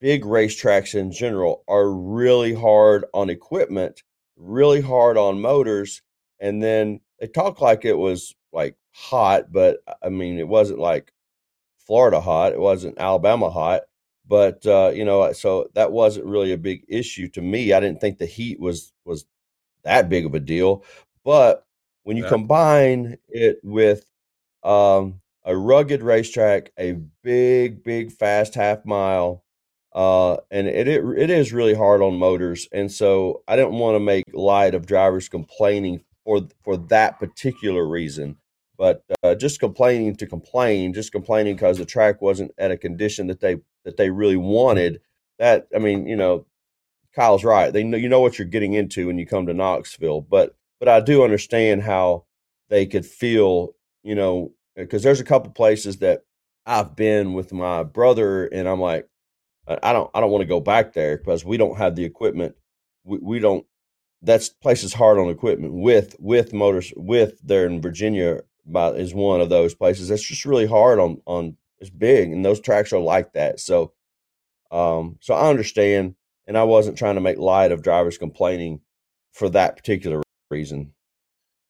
big 0.00 0.24
racetracks 0.24 0.94
in 0.94 1.12
general 1.12 1.64
are 1.66 1.90
really 1.90 2.52
hard 2.54 3.06
on 3.14 3.30
equipment, 3.30 4.02
really 4.36 4.82
hard 4.82 5.16
on 5.16 5.40
motors, 5.40 6.02
and 6.38 6.62
then 6.62 7.00
they 7.20 7.26
talk 7.26 7.60
like 7.62 7.84
it 7.86 7.96
was 7.96 8.34
like 8.52 8.76
hot, 8.92 9.50
but 9.50 9.78
I 10.02 10.10
mean 10.10 10.38
it 10.38 10.48
wasn't 10.48 10.78
like 10.78 11.12
Florida 11.86 12.20
hot, 12.20 12.52
it 12.52 12.60
wasn't 12.60 12.98
Alabama 12.98 13.48
hot 13.48 13.82
but 14.28 14.66
uh, 14.66 14.90
you 14.94 15.04
know, 15.04 15.32
so 15.32 15.70
that 15.74 15.92
wasn't 15.92 16.26
really 16.26 16.52
a 16.52 16.58
big 16.58 16.84
issue 16.88 17.28
to 17.28 17.40
me. 17.40 17.72
I 17.72 17.80
didn't 17.80 18.00
think 18.00 18.18
the 18.18 18.26
heat 18.26 18.60
was 18.60 18.92
was 19.04 19.24
that 19.84 20.08
big 20.08 20.26
of 20.26 20.34
a 20.34 20.40
deal. 20.40 20.84
But 21.24 21.66
when 22.02 22.16
you 22.16 22.24
yeah. 22.24 22.30
combine 22.30 23.18
it 23.28 23.60
with 23.62 24.08
um, 24.62 25.20
a 25.44 25.56
rugged 25.56 26.02
racetrack, 26.02 26.72
a 26.78 26.92
big, 27.22 27.82
big, 27.82 28.12
fast 28.12 28.54
half 28.54 28.84
mile, 28.84 29.44
uh, 29.94 30.36
and 30.50 30.66
it, 30.66 30.88
it 30.88 31.04
it 31.16 31.30
is 31.30 31.52
really 31.52 31.74
hard 31.74 32.02
on 32.02 32.18
motors. 32.18 32.68
And 32.72 32.90
so 32.90 33.42
I 33.48 33.56
didn't 33.56 33.78
want 33.78 33.94
to 33.94 34.00
make 34.00 34.24
light 34.32 34.74
of 34.74 34.86
drivers 34.86 35.28
complaining 35.28 36.04
for 36.24 36.42
for 36.62 36.76
that 36.76 37.18
particular 37.18 37.86
reason. 37.86 38.36
But 38.78 39.04
uh, 39.22 39.34
just 39.34 39.58
complaining 39.58 40.16
to 40.16 40.26
complain, 40.26 40.92
just 40.92 41.10
complaining 41.10 41.54
because 41.54 41.78
the 41.78 41.86
track 41.86 42.20
wasn't 42.20 42.52
at 42.58 42.70
a 42.70 42.76
condition 42.76 43.28
that 43.28 43.40
they 43.40 43.56
that 43.86 43.96
they 43.96 44.10
really 44.10 44.36
wanted. 44.36 45.00
That 45.38 45.68
I 45.74 45.78
mean, 45.78 46.06
you 46.06 46.16
know, 46.16 46.44
Kyle's 47.14 47.44
right. 47.44 47.72
They 47.72 47.82
know 47.82 47.96
you 47.96 48.10
know 48.10 48.20
what 48.20 48.38
you're 48.38 48.46
getting 48.46 48.74
into 48.74 49.06
when 49.06 49.18
you 49.18 49.26
come 49.26 49.46
to 49.46 49.54
Knoxville, 49.54 50.20
but 50.20 50.54
but 50.78 50.88
I 50.88 51.00
do 51.00 51.24
understand 51.24 51.82
how 51.82 52.26
they 52.68 52.84
could 52.84 53.06
feel, 53.06 53.74
you 54.02 54.14
know, 54.14 54.52
because 54.74 55.02
there's 55.02 55.20
a 55.20 55.24
couple 55.24 55.50
places 55.52 55.98
that 55.98 56.24
I've 56.66 56.94
been 56.94 57.32
with 57.32 57.52
my 57.52 57.84
brother, 57.84 58.46
and 58.46 58.68
I'm 58.68 58.80
like, 58.80 59.08
I 59.66 59.92
don't 59.92 60.10
I 60.14 60.20
don't 60.20 60.30
want 60.30 60.42
to 60.42 60.46
go 60.48 60.60
back 60.60 60.92
there 60.92 61.16
because 61.16 61.44
we 61.44 61.56
don't 61.56 61.78
have 61.78 61.96
the 61.96 62.04
equipment. 62.04 62.54
We 63.04 63.18
we 63.18 63.38
don't. 63.38 63.64
That's 64.22 64.48
place 64.48 64.82
is 64.82 64.92
hard 64.92 65.18
on 65.18 65.30
equipment 65.30 65.74
with 65.74 66.16
with 66.18 66.52
motors 66.52 66.92
with 66.96 67.40
there 67.42 67.66
in 67.66 67.80
Virginia 67.80 68.42
is 68.74 69.14
one 69.14 69.40
of 69.40 69.48
those 69.48 69.74
places 69.74 70.08
that's 70.08 70.22
just 70.22 70.44
really 70.44 70.66
hard 70.66 70.98
on 70.98 71.22
on 71.26 71.56
it's 71.78 71.90
big 71.90 72.32
and 72.32 72.44
those 72.44 72.60
tracks 72.60 72.92
are 72.92 72.98
like 72.98 73.32
that. 73.34 73.60
So, 73.60 73.92
um, 74.70 75.18
so 75.20 75.34
I 75.34 75.48
understand, 75.48 76.14
and 76.46 76.56
I 76.56 76.64
wasn't 76.64 76.98
trying 76.98 77.16
to 77.16 77.20
make 77.20 77.38
light 77.38 77.72
of 77.72 77.82
drivers 77.82 78.18
complaining 78.18 78.80
for 79.32 79.48
that 79.50 79.76
particular 79.76 80.22
reason. 80.50 80.92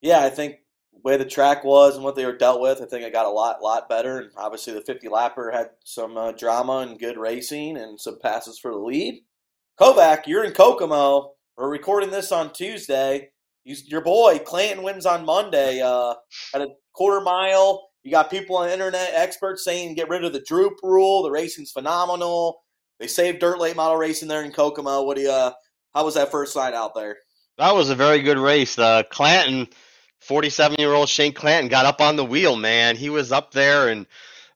Yeah, 0.00 0.24
I 0.24 0.30
think 0.30 0.56
way 1.02 1.16
the 1.16 1.24
track 1.24 1.62
was 1.62 1.94
and 1.94 2.04
what 2.04 2.16
they 2.16 2.26
were 2.26 2.36
dealt 2.36 2.60
with, 2.60 2.82
I 2.82 2.86
think 2.86 3.04
it 3.04 3.12
got 3.12 3.26
a 3.26 3.30
lot, 3.30 3.62
lot 3.62 3.88
better. 3.88 4.18
And 4.18 4.30
obviously, 4.36 4.72
the 4.74 4.80
50 4.80 5.08
lapper 5.08 5.52
had 5.52 5.70
some 5.84 6.16
uh, 6.16 6.32
drama 6.32 6.78
and 6.78 6.98
good 6.98 7.16
racing 7.16 7.76
and 7.76 8.00
some 8.00 8.18
passes 8.20 8.58
for 8.58 8.72
the 8.72 8.78
lead. 8.78 9.22
Kovac, 9.80 10.26
you're 10.26 10.44
in 10.44 10.52
Kokomo. 10.52 11.32
We're 11.56 11.70
recording 11.70 12.10
this 12.10 12.32
on 12.32 12.52
Tuesday. 12.52 13.30
your 13.64 14.00
boy 14.00 14.40
Clanton 14.44 14.82
wins 14.82 15.06
on 15.06 15.24
Monday 15.24 15.80
uh, 15.80 16.14
at 16.54 16.60
a 16.60 16.68
quarter 16.92 17.20
mile 17.20 17.88
you 18.06 18.12
got 18.12 18.30
people 18.30 18.56
on 18.56 18.68
the 18.68 18.72
internet, 18.72 19.10
experts 19.14 19.64
saying 19.64 19.96
get 19.96 20.08
rid 20.08 20.22
of 20.22 20.32
the 20.32 20.38
droop 20.38 20.74
rule. 20.84 21.24
The 21.24 21.30
racing's 21.32 21.72
phenomenal. 21.72 22.62
They 23.00 23.08
saved 23.08 23.40
dirt 23.40 23.58
late 23.58 23.74
model 23.74 23.96
racing 23.96 24.28
there 24.28 24.44
in 24.44 24.52
Kokomo. 24.52 25.02
What 25.02 25.16
do 25.16 25.24
you? 25.24 25.30
Uh, 25.30 25.50
how 25.92 26.04
was 26.04 26.14
that 26.14 26.30
first 26.30 26.54
night 26.54 26.72
out 26.72 26.94
there? 26.94 27.16
That 27.58 27.74
was 27.74 27.90
a 27.90 27.96
very 27.96 28.22
good 28.22 28.38
race. 28.38 28.78
Uh, 28.78 29.02
Clanton, 29.10 29.66
47 30.20 30.76
year 30.78 30.92
old 30.92 31.08
Shane 31.08 31.32
Clanton, 31.32 31.68
got 31.68 31.84
up 31.84 32.00
on 32.00 32.14
the 32.14 32.24
wheel. 32.24 32.54
Man, 32.54 32.94
he 32.94 33.10
was 33.10 33.32
up 33.32 33.50
there 33.50 33.88
and 33.88 34.06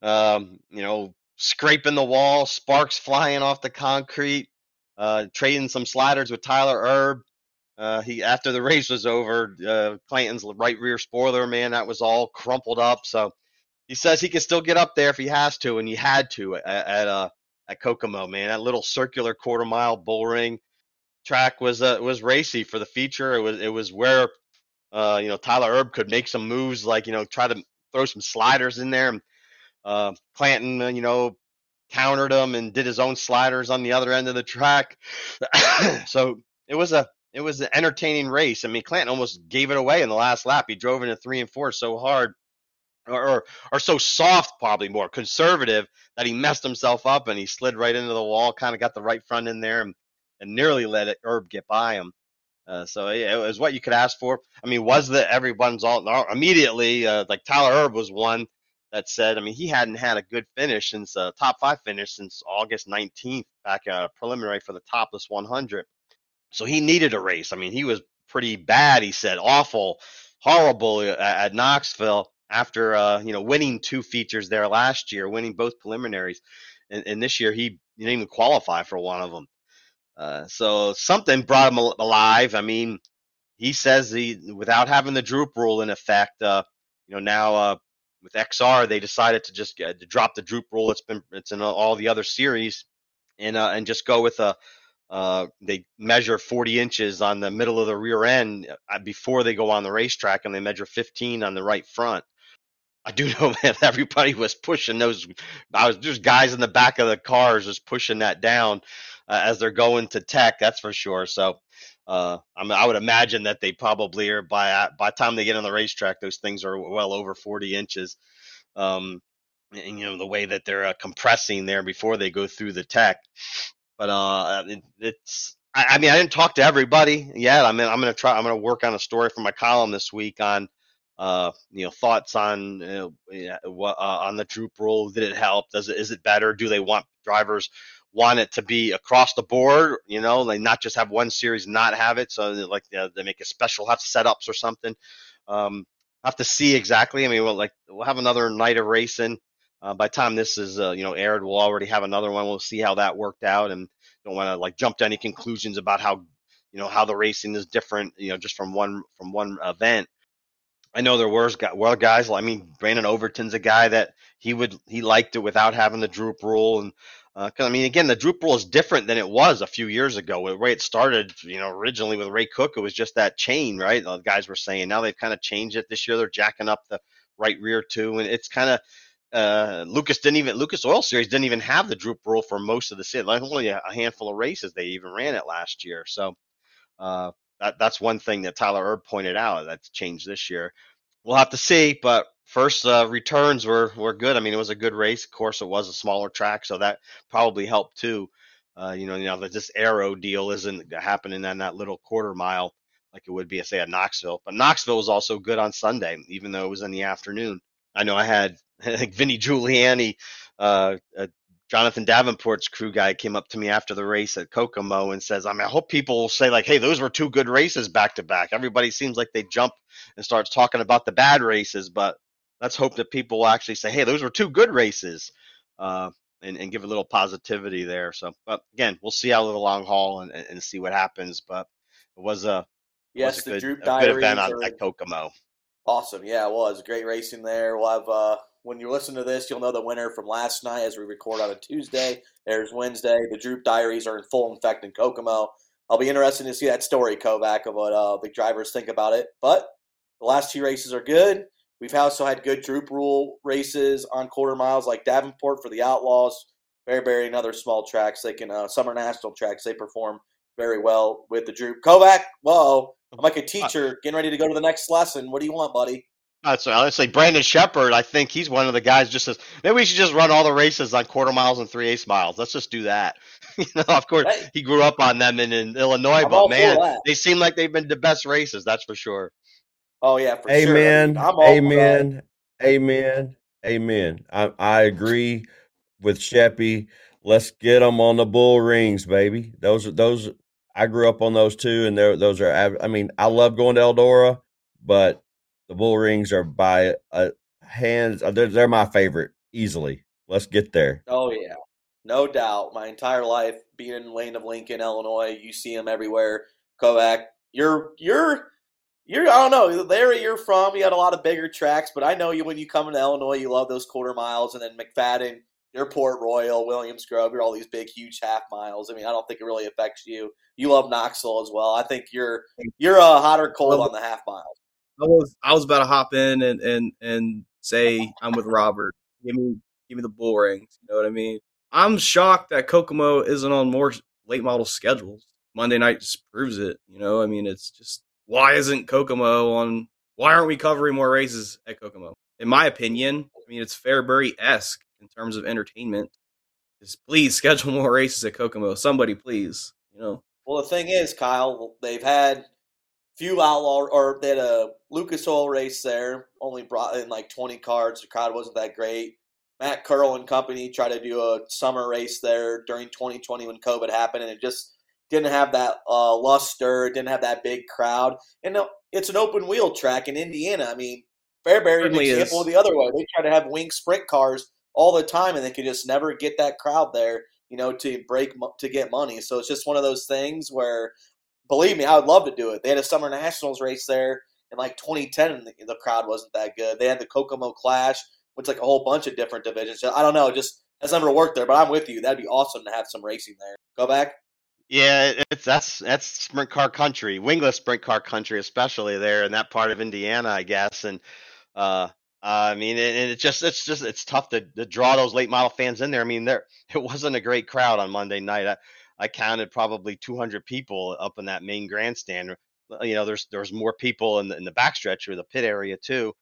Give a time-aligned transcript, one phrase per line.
[0.00, 4.48] um, you know scraping the wall, sparks flying off the concrete,
[4.96, 7.22] uh, trading some sliders with Tyler Erb.
[7.80, 12.02] Uh, he after the race was over, uh, Clanton's right rear spoiler, man, that was
[12.02, 13.06] all crumpled up.
[13.06, 13.32] So
[13.88, 16.30] he says he can still get up there if he has to, and he had
[16.32, 17.30] to at, at uh
[17.68, 18.48] at Kokomo, man.
[18.48, 20.60] That little circular quarter mile bull ring
[21.24, 23.34] track was uh, was racy for the feature.
[23.34, 24.28] It was it was where
[24.92, 27.62] uh, you know Tyler Erb could make some moves, like you know try to
[27.92, 29.08] throw some sliders in there.
[29.08, 29.20] And,
[29.84, 31.36] uh, Clanton, uh, you know,
[31.90, 34.98] countered him and did his own sliders on the other end of the track.
[36.06, 38.64] so it was a it was an entertaining race.
[38.64, 40.66] I mean, Clanton almost gave it away in the last lap.
[40.68, 42.34] He drove into three and four so hard,
[43.06, 47.46] or, or, or so soft, probably more conservative, that he messed himself up and he
[47.46, 48.52] slid right into the wall.
[48.52, 49.94] Kind of got the right front in there and,
[50.40, 52.12] and nearly let it, Erb get by him.
[52.66, 54.40] Uh, so yeah, it was what you could ask for.
[54.62, 58.46] I mean, was that everyone's all immediately uh, like Tyler Erb was one
[58.92, 62.14] that said, I mean, he hadn't had a good finish since uh, top five finish
[62.14, 65.84] since August 19th, back uh, preliminary for the topless 100.
[66.50, 67.52] So he needed a race.
[67.52, 69.02] I mean, he was pretty bad.
[69.02, 70.00] He said awful,
[70.38, 75.54] horrible at, at Knoxville after uh, you know winning two features there last year, winning
[75.54, 76.40] both preliminaries,
[76.90, 79.46] and, and this year he didn't even qualify for one of them.
[80.16, 82.54] Uh, so something brought him alive.
[82.54, 82.98] I mean,
[83.56, 86.42] he says he without having the droop rule in effect.
[86.42, 86.64] Uh,
[87.10, 87.76] you know now uh,
[88.22, 90.90] with XR they decided to just get, to drop the droop rule.
[90.90, 92.84] It's been it's in all the other series,
[93.38, 94.56] and uh, and just go with a
[95.10, 99.54] uh, they measure 40 inches on the middle of the rear end uh, before they
[99.54, 102.24] go on the racetrack, and they measure 15 on the right front.
[103.04, 105.26] I do know that everybody was pushing those.
[105.74, 108.82] I was just guys in the back of the cars just pushing that down
[109.28, 110.58] uh, as they're going to tech.
[110.60, 111.26] That's for sure.
[111.26, 111.58] So
[112.06, 115.34] uh, I, mean, I would imagine that they probably are by uh, by the time
[115.34, 118.16] they get on the racetrack, those things are well over 40 inches.
[118.76, 119.20] Um,
[119.72, 122.84] and, you know the way that they're uh, compressing there before they go through the
[122.84, 123.18] tech.
[124.00, 127.66] But uh, it, it's I, I, mean I didn't talk to everybody yet.
[127.66, 128.34] I mean I'm gonna try.
[128.34, 130.70] I'm gonna work on a story for my column this week on
[131.18, 135.10] uh, you know thoughts on uh, uh, on the droop rule.
[135.10, 135.68] Did it help?
[135.70, 136.54] Does it is it better?
[136.54, 137.68] Do they want drivers
[138.14, 139.98] want it to be across the board?
[140.06, 142.32] You know, like not just have one series not have it.
[142.32, 144.96] So like they make a special have setups or something.
[145.46, 145.84] Um,
[146.24, 147.26] have to see exactly.
[147.26, 149.36] I mean, we'll like we'll have another night of racing.
[149.82, 152.46] Uh, by time this is uh, you know aired, we'll already have another one.
[152.46, 153.88] We'll see how that worked out, and
[154.24, 156.24] don't want to like jump to any conclusions about how
[156.72, 158.14] you know how the racing is different.
[158.16, 160.08] You know, just from one from one event.
[160.92, 162.28] I know there were well guys.
[162.30, 166.08] I mean, Brandon Overton's a guy that he would he liked it without having the
[166.08, 166.92] droop rule, and
[167.34, 169.86] because uh, I mean, again, the droop rule is different than it was a few
[169.86, 170.46] years ago.
[170.48, 173.78] The way it started, you know, originally with Ray Cook, it was just that chain,
[173.78, 174.02] right?
[174.02, 176.16] The guys were saying now they've kind of changed it this year.
[176.16, 176.98] They're jacking up the
[177.38, 178.80] right rear too, and it's kind of
[179.32, 182.92] uh, Lucas didn't even Lucas Oil Series didn't even have the droop rule for most
[182.92, 183.26] of the season.
[183.26, 186.04] Like only a, handful of races they even ran it last year.
[186.06, 186.34] So
[186.98, 190.72] uh, that that's one thing that Tyler Erb pointed out that's changed this year.
[191.24, 194.36] We'll have to see, but first uh, returns were were good.
[194.36, 195.24] I mean, it was a good race.
[195.24, 196.98] Of course, it was a smaller track, so that
[197.30, 198.28] probably helped too.
[198.76, 202.72] Uh, you know, you know, this aero deal isn't happening on that little quarter mile
[203.12, 204.40] like it would be, say, at Knoxville.
[204.44, 207.60] But Knoxville was also good on Sunday, even though it was in the afternoon.
[207.94, 210.16] I know I had I think Vinnie Giuliani,
[210.58, 211.26] uh, uh,
[211.70, 215.46] Jonathan Davenport's crew guy, came up to me after the race at Kokomo and says,
[215.46, 218.16] "I mean, I hope people will say like, hey, those were two good races back
[218.16, 218.50] to back.
[218.52, 219.72] Everybody seems like they jump
[220.16, 222.16] and starts talking about the bad races, but
[222.60, 225.30] let's hope that people will actually say, "Hey, those were two good races,"
[225.78, 226.10] uh,
[226.42, 228.12] and, and give a little positivity there.
[228.12, 231.42] So, but again, we'll see out of the long haul and, and see what happens.
[231.46, 231.66] But
[232.16, 232.66] it was a
[233.14, 235.30] yes, was a the good, Droop a good event on, at Kokomo.
[235.86, 237.76] Awesome, yeah, it was great racing there.
[237.76, 240.82] We'll have uh, when you listen to this, you'll know the winner from last night
[240.82, 242.22] as we record on a Tuesday.
[242.46, 243.18] There's Wednesday.
[243.30, 245.48] The Droop Diaries are in full effect in Kokomo.
[245.88, 249.12] I'll be interested to see that story, Kovac, of what uh, the drivers think about
[249.12, 249.26] it.
[249.42, 249.66] But
[250.20, 251.44] the last two races are good.
[251.80, 256.52] We've also had good droop rule races on quarter miles like Davenport for the Outlaws,
[256.88, 258.20] Fairbury, and other small tracks.
[258.20, 259.64] They can uh, summer national tracks.
[259.64, 260.20] They perform
[260.58, 261.78] very well with the droop.
[261.84, 265.30] Kovac, whoa, I'm like a teacher getting ready to go to the next lesson.
[265.30, 266.06] What do you want, buddy?
[266.42, 267.92] Uh, so I would say Brandon Sheppard.
[267.92, 269.10] I think he's one of the guys.
[269.10, 271.88] Just says maybe we should just run all the races on quarter miles and three
[271.88, 272.38] eighths miles.
[272.38, 273.16] Let's just do that.
[273.58, 274.50] you know, of course, hey.
[274.54, 277.72] he grew up on them in, in Illinois, I'm but man, they seem like they've
[277.72, 278.64] been the best races.
[278.64, 279.32] That's for sure.
[280.00, 281.16] Oh yeah, for Amen.
[281.16, 281.24] sure.
[281.24, 282.22] I mean, Amen.
[282.62, 283.36] Amen.
[283.66, 284.24] Amen.
[284.32, 285.44] I, I agree
[286.00, 286.86] with Sheppy.
[287.22, 289.52] Let's get them on the bull rings, baby.
[289.58, 290.30] Those are those.
[290.74, 292.78] I grew up on those too, and those are.
[292.80, 294.40] I mean, I love going to Eldora,
[294.82, 295.22] but
[295.70, 297.30] the bull rings are by a
[297.62, 298.24] hands.
[298.24, 300.04] Uh, they're, they're my favorite easily.
[300.26, 301.04] Let's get there.
[301.06, 301.54] Oh yeah,
[302.04, 302.74] no doubt.
[302.74, 306.46] My entire life being in Land of Lincoln, Illinois, you see them everywhere.
[306.82, 308.48] Kovac, you're you're
[309.06, 310.74] you're I don't know the area you're from.
[310.74, 312.98] You had a lot of bigger tracks, but I know you when you come into
[312.98, 315.38] Illinois, you love those quarter miles, and then McFadden,
[315.72, 318.90] your Port Royal, Williams Grove, you're all these big, huge half miles.
[318.90, 320.32] I mean, I don't think it really affects you.
[320.56, 321.74] You love Knoxville as well.
[321.76, 322.42] I think you're
[322.78, 324.59] you're a uh, hot or cold on the half miles.
[325.00, 328.94] I was I was about to hop in and and and say I'm with Robert.
[329.24, 329.56] Give me
[329.88, 330.78] give me the bull rings.
[330.82, 331.38] You know what I mean?
[331.72, 333.92] I'm shocked that Kokomo isn't on more
[334.26, 335.24] late model schedules.
[335.54, 336.78] Monday night just proves it.
[336.88, 339.88] You know, I mean, it's just why isn't Kokomo on?
[340.16, 342.14] Why aren't we covering more races at Kokomo?
[342.38, 346.10] In my opinion, I mean it's Fairbury esque in terms of entertainment.
[346.80, 348.74] Just please schedule more races at Kokomo.
[348.74, 349.72] Somebody, please.
[349.94, 350.22] You know.
[350.46, 352.46] Well, the thing is, Kyle, they've had
[353.16, 356.26] few outlaw or they had uh, a Lucas Oil race there.
[356.40, 358.00] Only brought in like twenty cars.
[358.00, 359.16] The crowd wasn't that great.
[359.60, 363.90] Matt Curl and company tried to do a summer race there during 2020 when COVID
[363.90, 364.74] happened, and it just
[365.10, 368.56] didn't have that uh, luster, didn't have that big crowd, and
[368.90, 370.68] it's an open wheel track in Indiana.
[370.70, 371.02] I mean,
[371.46, 372.46] Fairbury an example is.
[372.46, 372.90] the other way.
[372.94, 376.14] They try to have wing sprint cars all the time, and they can just never
[376.14, 379.20] get that crowd there, you know, to break to get money.
[379.20, 380.92] So it's just one of those things where,
[381.48, 382.62] believe me, I would love to do it.
[382.62, 384.22] They had a summer nationals race there
[384.52, 386.78] in like 2010, and the, the crowd wasn't that good.
[386.78, 387.98] They had the Kokomo Clash,
[388.34, 389.84] which like a whole bunch of different divisions.
[389.84, 392.00] I don't know, just has never worked there, but I'm with you.
[392.00, 393.56] That'd be awesome to have some racing there.
[393.76, 394.14] Go back.
[394.68, 399.50] Yeah, it's that's that's sprint car country, wingless sprint car country, especially there in that
[399.50, 400.84] part of Indiana, I guess.
[400.84, 401.00] And
[401.56, 401.88] uh,
[402.22, 405.50] I mean, and it just it's just it's tough to, to draw those late model
[405.50, 406.02] fans in there.
[406.02, 408.46] I mean, there it wasn't a great crowd on Monday night.
[408.46, 408.56] I,
[408.98, 412.36] I counted probably 200 people up in that main grandstand.
[412.82, 415.76] You know, there's there's more people in the in the backstretch or the pit area
[415.76, 416.14] too.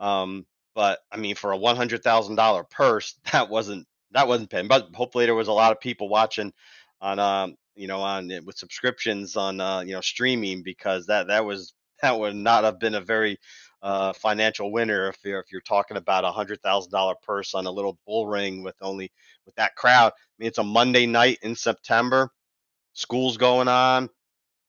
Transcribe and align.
Um, 0.00 0.46
but 0.74 1.00
I 1.10 1.16
mean, 1.16 1.34
for 1.34 1.52
a 1.52 1.56
one 1.56 1.76
hundred 1.76 2.02
thousand 2.02 2.36
dollar 2.36 2.64
purse, 2.64 3.18
that 3.32 3.48
wasn't 3.48 3.86
that 4.12 4.28
wasn't 4.28 4.50
paying. 4.50 4.68
But 4.68 4.88
hopefully, 4.94 5.26
there 5.26 5.34
was 5.34 5.48
a 5.48 5.52
lot 5.52 5.72
of 5.72 5.80
people 5.80 6.08
watching 6.08 6.52
on 7.00 7.18
um 7.18 7.56
you 7.74 7.86
know 7.88 8.00
on 8.00 8.30
with 8.44 8.56
subscriptions 8.56 9.36
on 9.36 9.60
uh 9.60 9.80
you 9.80 9.92
know 9.92 10.00
streaming 10.00 10.62
because 10.62 11.06
that 11.06 11.26
that 11.28 11.44
was 11.44 11.74
that 12.02 12.18
would 12.18 12.36
not 12.36 12.64
have 12.64 12.78
been 12.78 12.94
a 12.94 13.00
very 13.00 13.38
uh, 13.82 14.12
financial 14.14 14.72
winner 14.72 15.08
if 15.08 15.16
you're 15.24 15.40
if 15.40 15.46
you're 15.52 15.60
talking 15.60 15.96
about 15.96 16.24
a 16.24 16.32
hundred 16.32 16.60
thousand 16.62 16.90
dollar 16.90 17.14
purse 17.22 17.54
on 17.54 17.66
a 17.66 17.70
little 17.70 17.98
bull 18.06 18.26
ring 18.26 18.62
with 18.62 18.74
only 18.80 19.12
with 19.46 19.54
that 19.56 19.76
crowd. 19.76 20.12
I 20.12 20.32
mean, 20.38 20.48
it's 20.48 20.58
a 20.58 20.64
Monday 20.64 21.06
night 21.06 21.38
in 21.42 21.54
September. 21.54 22.30
School's 22.94 23.36
going 23.36 23.68
on. 23.68 24.08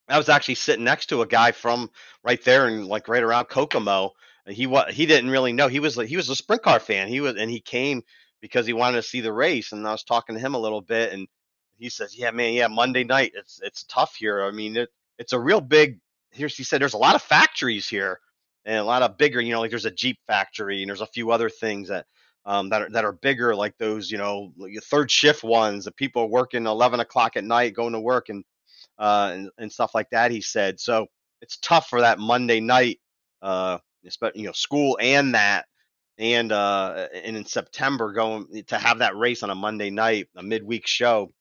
I 0.10 0.18
was 0.18 0.30
actually 0.30 0.56
sitting 0.56 0.86
next 0.86 1.08
to 1.08 1.22
a 1.22 1.28
guy 1.28 1.52
from 1.52 1.90
right 2.24 2.42
there 2.44 2.68
and 2.68 2.88
like 2.88 3.08
right 3.08 3.24
around 3.24 3.46
Kokomo. 3.46 4.12
He 4.48 4.66
was 4.66 4.94
he 4.94 5.06
didn't 5.06 5.30
really 5.30 5.52
know 5.52 5.68
he 5.68 5.80
was 5.80 5.96
he 5.96 6.16
was 6.16 6.30
a 6.30 6.36
sprint 6.36 6.64
car 6.64 6.80
fan. 6.80 7.08
He 7.08 7.20
was 7.20 7.36
and 7.36 7.52
he 7.52 7.60
came 7.60 8.02
because 8.42 8.66
he 8.66 8.74
wanted 8.74 8.98
to 8.98 9.04
see 9.04 9.22
the 9.22 9.34
race. 9.34 9.72
And 9.72 9.86
I 9.88 9.92
was 9.92 10.04
talking 10.04 10.36
to 10.36 10.42
him 10.42 10.56
a 10.56 10.60
little 10.60 10.82
bit, 10.82 11.12
and 11.12 11.28
he 11.78 11.90
says, 11.90 12.18
"Yeah, 12.18 12.32
man, 12.32 12.54
yeah, 12.54 12.68
Monday 12.68 13.04
night 13.04 13.34
it's 13.36 13.60
it's 13.64 13.84
tough 13.84 14.16
here. 14.16 14.44
I 14.44 14.52
mean, 14.52 14.78
it, 14.78 14.90
it's 15.18 15.34
a 15.34 15.40
real 15.40 15.62
big." 15.62 16.00
He 16.32 16.48
said, 16.48 16.82
"There's 16.82 16.94
a 16.94 16.98
lot 16.98 17.16
of 17.16 17.22
factories 17.22 17.88
here." 17.88 18.20
And 18.66 18.78
a 18.78 18.84
lot 18.84 19.02
of 19.02 19.18
bigger, 19.18 19.40
you 19.40 19.54
know, 19.54 19.62
like 19.62 19.70
there's 19.70 19.86
a 19.86 19.92
Jeep 19.92 20.20
factory 20.28 20.82
and 20.82 20.90
there's 20.90 21.00
a 21.00 21.06
few 21.08 21.32
other 21.32 21.50
things 21.50 21.88
that 21.88 22.06
um, 22.46 22.70
that 22.70 22.82
are 22.82 22.90
that 22.90 23.06
are 23.06 23.14
bigger, 23.14 23.56
like 23.56 23.78
those, 23.78 24.12
you 24.12 24.18
know, 24.18 24.54
third 24.84 25.10
shift 25.10 25.44
ones 25.44 25.86
that 25.86 25.96
people 25.96 26.24
are 26.24 26.28
working 26.28 26.66
11 26.66 27.00
o'clock 27.00 27.38
at 27.38 27.46
night, 27.46 27.74
going 27.74 27.94
to 27.94 28.00
work 28.00 28.28
and 28.30 28.44
uh, 29.00 29.32
and, 29.34 29.50
and 29.58 29.72
stuff 29.72 29.92
like 29.96 30.10
that. 30.12 30.32
He 30.32 30.42
said 30.42 30.80
so. 30.80 31.08
It's 31.42 31.58
tough 31.58 31.88
for 31.88 32.02
that 32.02 32.18
Monday 32.18 32.60
night, 32.60 33.00
uh, 33.44 33.78
you 34.34 34.46
know, 34.46 34.54
school 34.54 34.98
and 35.00 35.36
that, 35.36 35.66
and 36.18 36.52
uh, 36.52 37.08
and 37.14 37.38
in 37.38 37.46
September 37.46 38.12
going 38.14 38.64
to 38.68 38.78
have 38.78 39.00
that 39.00 39.16
race 39.16 39.44
on 39.44 39.52
a 39.52 39.56
Monday 39.56 39.92
night, 39.92 40.28
a 40.36 40.42
midweek 40.42 40.88
show, 40.88 41.32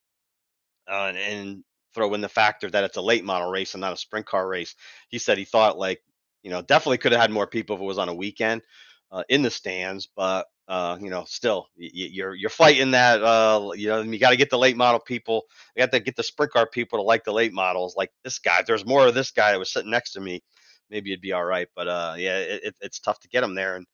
uh, 0.90 1.12
and, 1.14 1.16
and 1.16 1.64
throw 1.94 2.12
in 2.12 2.20
the 2.20 2.28
factor 2.28 2.70
that 2.70 2.84
it's 2.84 2.98
a 2.98 3.02
late 3.02 3.24
model 3.24 3.50
race 3.50 3.74
and 3.74 3.80
not 3.80 3.94
a 3.94 3.96
sprint 3.96 4.26
car 4.26 4.46
race. 4.46 4.74
He 5.08 5.18
said 5.18 5.38
he 5.38 5.44
thought 5.46 5.78
like, 5.78 6.02
you 6.42 6.50
know, 6.50 6.60
definitely 6.60 6.98
could 6.98 7.12
have 7.12 7.20
had 7.22 7.30
more 7.30 7.46
people 7.46 7.76
if 7.76 7.82
it 7.82 7.86
was 7.86 7.98
on 7.98 8.10
a 8.10 8.14
weekend 8.14 8.62
uh, 9.10 9.24
in 9.28 9.42
the 9.42 9.50
stands, 9.50 10.08
but 10.14 10.46
uh, 10.68 10.98
you 11.00 11.10
know, 11.10 11.24
still 11.26 11.68
you're 11.76 12.34
you're 12.34 12.50
fighting 12.50 12.92
that. 12.92 13.22
Uh, 13.22 13.70
you 13.74 13.88
know, 13.88 14.02
you 14.02 14.18
got 14.18 14.30
to 14.30 14.36
get 14.36 14.50
the 14.50 14.58
late 14.58 14.76
model 14.76 15.00
people. 15.00 15.44
You 15.76 15.82
got 15.82 15.92
to 15.92 16.00
get 16.00 16.16
the 16.16 16.22
sprint 16.22 16.52
car 16.52 16.66
people 16.66 16.98
to 16.98 17.02
like 17.02 17.24
the 17.24 17.32
late 17.32 17.52
models, 17.52 17.94
like 17.96 18.10
this 18.24 18.38
guy. 18.38 18.60
If 18.60 18.66
there's 18.66 18.86
more 18.86 19.06
of 19.06 19.14
this 19.14 19.30
guy 19.30 19.52
that 19.52 19.58
was 19.58 19.72
sitting 19.72 19.90
next 19.90 20.12
to 20.12 20.20
me, 20.20 20.42
maybe 20.90 21.12
it'd 21.12 21.20
be 21.22 21.32
all 21.32 21.44
right. 21.44 21.68
But 21.76 21.88
uh, 21.88 22.14
yeah, 22.18 22.38
it, 22.38 22.74
it's 22.80 22.98
tough 23.00 23.20
to 23.20 23.28
get 23.28 23.42
them 23.42 23.54
there, 23.54 23.76
and 23.76 23.86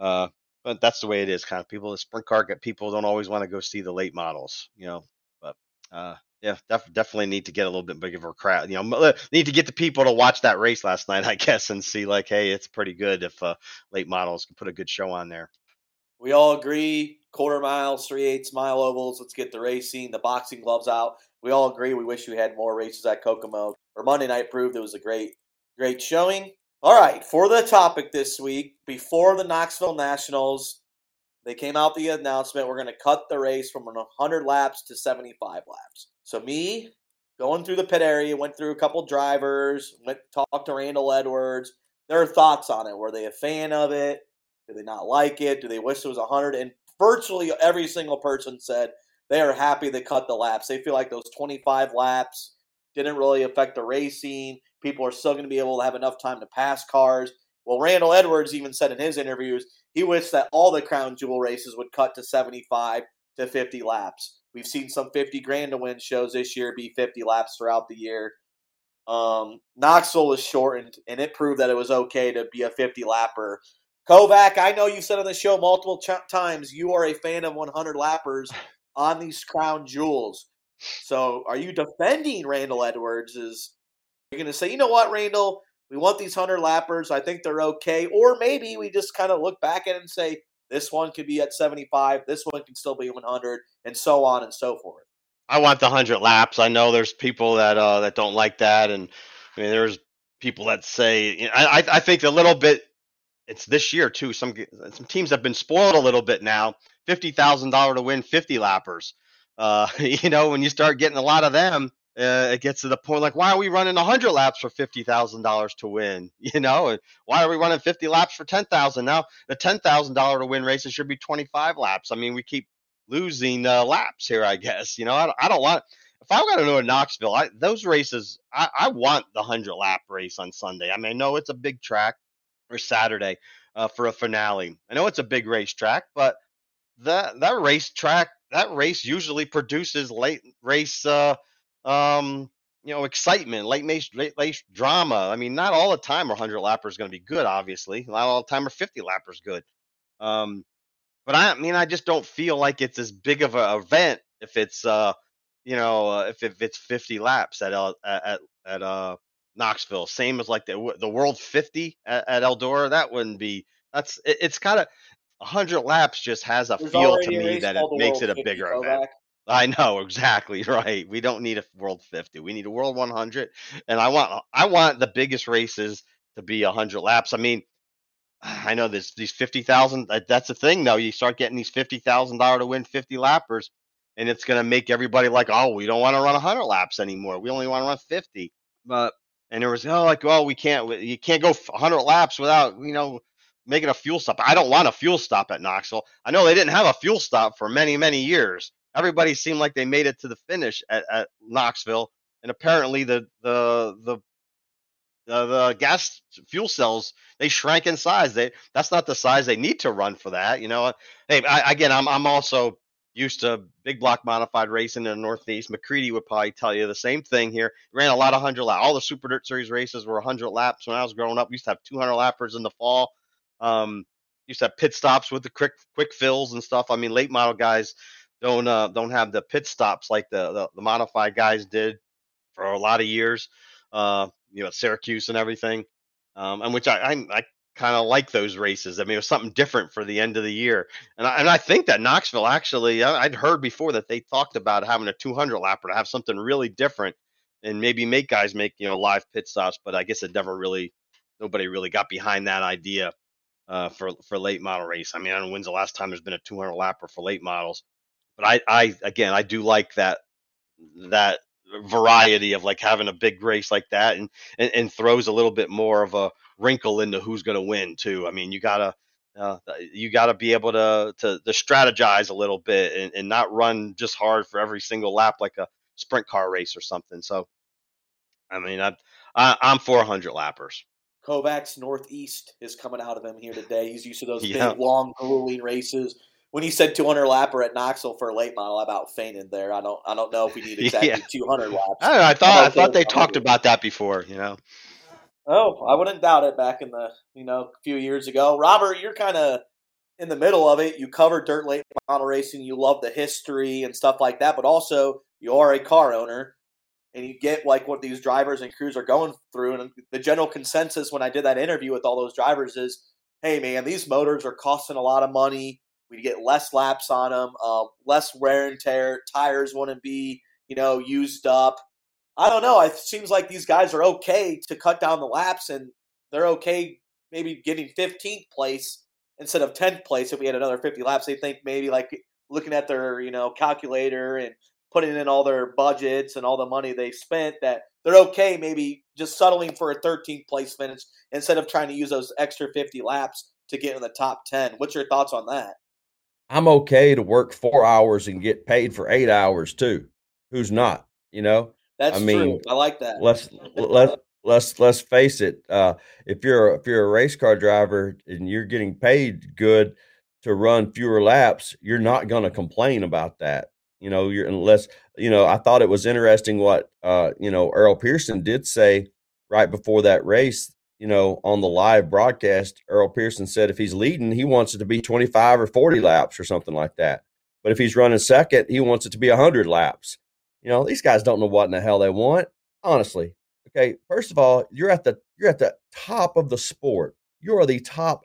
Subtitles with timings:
[0.00, 0.28] uh,
[0.64, 1.44] but that's the way it is.
[1.44, 4.14] Kind of people, the sprint car people don't always want to go see the late
[4.14, 5.04] models, you know.
[5.40, 5.56] But
[5.92, 8.70] uh, yeah, def- definitely need to get a little bit bigger of a crowd.
[8.70, 11.70] You know, need to get the people to watch that race last night, I guess,
[11.70, 13.54] and see like, hey, it's pretty good if uh,
[13.92, 15.50] late models can put a good show on there.
[16.22, 19.20] We all agree quarter miles, three eighths mile ovals.
[19.20, 21.16] Let's get the racing, the boxing gloves out.
[21.42, 21.94] We all agree.
[21.94, 23.74] We wish we had more races at Kokomo.
[23.96, 25.32] Or Monday night proved it was a great,
[25.76, 26.52] great showing.
[26.80, 30.82] All right, for the topic this week, before the Knoxville Nationals,
[31.44, 34.96] they came out the announcement we're going to cut the race from 100 laps to
[34.96, 36.08] 75 laps.
[36.22, 36.90] So me
[37.36, 41.72] going through the pit area, went through a couple drivers, went talked to Randall Edwards.
[42.08, 42.96] Their thoughts on it.
[42.96, 44.20] Were they a fan of it?
[44.72, 45.60] Do they not like it?
[45.60, 46.54] Do they wish it was 100?
[46.54, 48.90] And virtually every single person said
[49.28, 50.68] they are happy they cut the laps.
[50.68, 52.54] They feel like those 25 laps
[52.94, 54.58] didn't really affect the racing.
[54.82, 57.32] People are still going to be able to have enough time to pass cars.
[57.64, 61.38] Well, Randall Edwards even said in his interviews he wished that all the crown jewel
[61.38, 63.02] races would cut to 75
[63.38, 64.40] to 50 laps.
[64.54, 67.96] We've seen some 50 grand to win shows this year be 50 laps throughout the
[67.96, 68.32] year.
[69.06, 73.02] Um, Knoxville was shortened, and it proved that it was okay to be a 50
[73.02, 73.56] lapper.
[74.08, 77.44] Kovac, I know you've said on the show multiple ch- times you are a fan
[77.44, 78.50] of 100 lappers
[78.96, 80.46] on these crown jewels.
[80.78, 83.36] So, are you defending Randall Edwards?
[83.36, 83.74] Is
[84.30, 87.10] you're going to say, you know what, Randall, we want these 100 lappers.
[87.10, 88.06] I think they're okay.
[88.06, 90.38] Or maybe we just kind of look back at it and say,
[90.70, 94.42] this one could be at 75, this one can still be 100, and so on
[94.42, 95.04] and so forth.
[95.48, 96.58] I want the 100 laps.
[96.58, 98.90] I know there's people that uh, that don't like that.
[98.90, 99.10] And
[99.56, 99.98] I mean, there's
[100.40, 102.82] people that say, you know, I, I think a little bit
[103.46, 104.32] it's this year too.
[104.32, 104.54] Some
[104.92, 106.74] some teams have been spoiled a little bit now.
[107.06, 109.14] Fifty thousand dollar to win fifty lappers.
[109.58, 112.88] Uh, you know, when you start getting a lot of them, uh, it gets to
[112.88, 116.30] the point like, why are we running hundred laps for fifty thousand dollars to win?
[116.40, 119.04] You know, why are we running fifty laps for ten thousand?
[119.04, 122.12] Now the ten thousand dollar to win races should be twenty five laps.
[122.12, 122.68] I mean, we keep
[123.08, 124.44] losing uh, laps here.
[124.44, 125.82] I guess you know, I I don't want.
[126.20, 129.74] If I got to know in Knoxville, I, those races, I, I want the hundred
[129.74, 130.88] lap race on Sunday.
[130.92, 132.14] I mean, no, it's a big track
[132.72, 133.36] or Saturday
[133.74, 134.76] uh, for a finale.
[134.90, 136.36] I know it's a big racetrack, but
[136.98, 141.36] that that racetrack that race usually produces late race uh,
[141.84, 142.50] um,
[142.84, 145.30] you know excitement, late race, late race drama.
[145.32, 147.46] I mean, not all the time are 100 lappers going to be good.
[147.46, 149.64] Obviously, not all the time are 50 lappers good.
[150.20, 150.64] Um,
[151.24, 154.20] but I, I mean, I just don't feel like it's as big of an event
[154.40, 155.12] if it's uh,
[155.64, 157.72] you know, uh, if, if it's 50 laps at
[158.04, 159.16] at at uh
[159.56, 162.90] Knoxville, same as like the the World 50 at, at Eldora.
[162.90, 163.66] That wouldn't be.
[163.92, 164.86] That's it, it's kind of
[165.38, 168.42] 100 laps just has a There's feel to me that it makes World it a
[168.44, 169.06] bigger event.
[169.46, 171.08] I know exactly right.
[171.08, 172.40] We don't need a World 50.
[172.40, 173.50] We need a World 100,
[173.88, 176.02] and I want I want the biggest races
[176.36, 177.32] to be 100 laps.
[177.32, 177.62] I mean,
[178.42, 180.10] I know this these 50,000.
[180.28, 180.96] That's the thing though.
[180.96, 183.70] You start getting these 50,000 dollar to win 50 lappers,
[184.16, 187.00] and it's going to make everybody like, oh, we don't want to run 100 laps
[187.00, 187.40] anymore.
[187.40, 188.52] We only want to run 50.
[188.84, 189.14] But
[189.52, 192.92] and there was oh like oh we can't you can't go 100 laps without you
[192.92, 193.20] know
[193.64, 194.40] making a fuel stop.
[194.44, 196.02] I don't want a fuel stop at Knoxville.
[196.24, 198.72] I know they didn't have a fuel stop for many many years.
[198.96, 202.10] Everybody seemed like they made it to the finish at, at Knoxville,
[202.42, 204.18] and apparently the the the
[205.32, 208.34] uh, the gas fuel cells they shrank in size.
[208.34, 210.62] They that's not the size they need to run for that.
[210.62, 210.92] You know,
[211.28, 212.78] hey, I, again, I'm I'm also
[213.14, 215.70] used to big block modified racing in the Northeast.
[215.70, 217.72] McCreadie would probably tell you the same thing here.
[217.92, 218.80] Ran a lot of hundred lap.
[218.82, 221.50] All the Super Dirt Series races were 100 laps when I was growing up.
[221.50, 223.12] We used to have 200 lappers in the fall.
[223.60, 224.04] Um,
[224.46, 226.86] used to have pit stops with the quick quick fills and stuff.
[226.90, 227.94] I mean, late model guys
[228.40, 231.98] don't uh, don't have the pit stops like the, the, the modified guys did
[232.54, 233.48] for a lot of years.
[233.92, 235.84] Uh, you know, Syracuse and everything,
[236.36, 237.42] um, and which I I, I
[237.82, 239.00] kind of like those races.
[239.00, 240.86] I mean, it was something different for the end of the year,
[241.18, 244.54] and I, and I think that Knoxville actually I, would heard before that they talked
[244.54, 247.16] about having a 200 lapper to have something really different
[247.64, 250.56] and maybe make guys make you know live pit stops, but I guess it never
[250.56, 250.92] really
[251.40, 253.10] nobody really got behind that idea
[253.66, 255.10] uh, for for late model race.
[255.16, 257.24] I mean, I don't know when's the last time there's been a 200 lapper for
[257.24, 257.82] late models,
[258.36, 260.20] but I I again I do like that
[261.10, 261.40] that
[261.84, 265.50] variety of like having a big race like that and, and, and throws a little
[265.50, 268.26] bit more of a wrinkle into who's going to win too.
[268.26, 268.94] I mean, you gotta
[269.36, 269.58] uh,
[269.92, 273.94] you gotta be able to, to, to strategize a little bit and, and not run
[273.96, 277.22] just hard for every single lap like a sprint car race or something.
[277.22, 277.48] So,
[278.50, 278.94] I mean, I,
[279.34, 280.82] I I'm 400 lappers.
[281.26, 283.90] Kovac's Northeast is coming out of him here today.
[283.90, 284.70] He's used to those yeah.
[284.70, 286.16] big, long, grueling races
[286.52, 289.72] when he said 200 lapper at Knoxville for a late model, I about fainted there.
[289.72, 291.16] I don't, I don't know if we need exactly yeah.
[291.30, 291.84] 200 laps.
[292.02, 294.24] I, know, I thought, I, thought they talked about that before.
[294.28, 294.56] You know.
[295.46, 296.56] Oh, I wouldn't doubt it.
[296.58, 299.60] Back in the, you know, a few years ago, Robert, you're kind of
[300.18, 300.98] in the middle of it.
[300.98, 302.60] You cover dirt late model racing.
[302.60, 306.54] You love the history and stuff like that, but also you are a car owner,
[307.14, 309.80] and you get like what these drivers and crews are going through.
[309.80, 313.02] And the general consensus when I did that interview with all those drivers is,
[313.40, 315.80] hey man, these motors are costing a lot of money
[316.12, 319.22] we get less laps on them, uh, less wear and tear.
[319.34, 321.76] Tires wouldn't be, you know, used up.
[322.36, 322.80] I don't know.
[322.82, 325.90] It seems like these guys are okay to cut down the laps, and
[326.30, 326.98] they're okay
[327.30, 329.04] maybe getting 15th place
[329.38, 331.26] instead of 10th place if we had another 50 laps.
[331.26, 332.10] They think maybe like
[332.50, 334.54] looking at their, you know, calculator and
[334.92, 339.04] putting in all their budgets and all the money they spent that they're okay maybe
[339.16, 343.00] just settling for a 13th place finish instead of trying to use those extra 50
[343.00, 344.74] laps to get in the top 10.
[344.76, 345.74] What's your thoughts on that?
[346.52, 350.08] I'm okay to work four hours and get paid for eight hours too.
[350.50, 351.06] Who's not?
[351.30, 352.60] You know, that's I mean, true.
[352.68, 353.22] I like that.
[353.22, 355.62] Let's let's let's let's face it.
[355.70, 355.94] Uh,
[356.26, 359.96] if you're if you're a race car driver and you're getting paid good
[360.42, 363.70] to run fewer laps, you're not going to complain about that.
[363.98, 365.46] You know, you're unless you know.
[365.46, 369.06] I thought it was interesting what uh, you know Earl Pearson did say
[369.48, 370.70] right before that race
[371.02, 374.78] you know, on the live broadcast, Earl Pearson said if he's leading, he wants it
[374.78, 377.24] to be 25 or 40 laps or something like that.
[377.64, 380.18] But if he's running second, he wants it to be 100 laps.
[380.62, 382.46] You know, these guys don't know what in the hell they want,
[382.84, 383.34] honestly.
[383.66, 387.16] Okay, first of all, you're at the you're at the top of the sport.
[387.40, 388.24] You are the top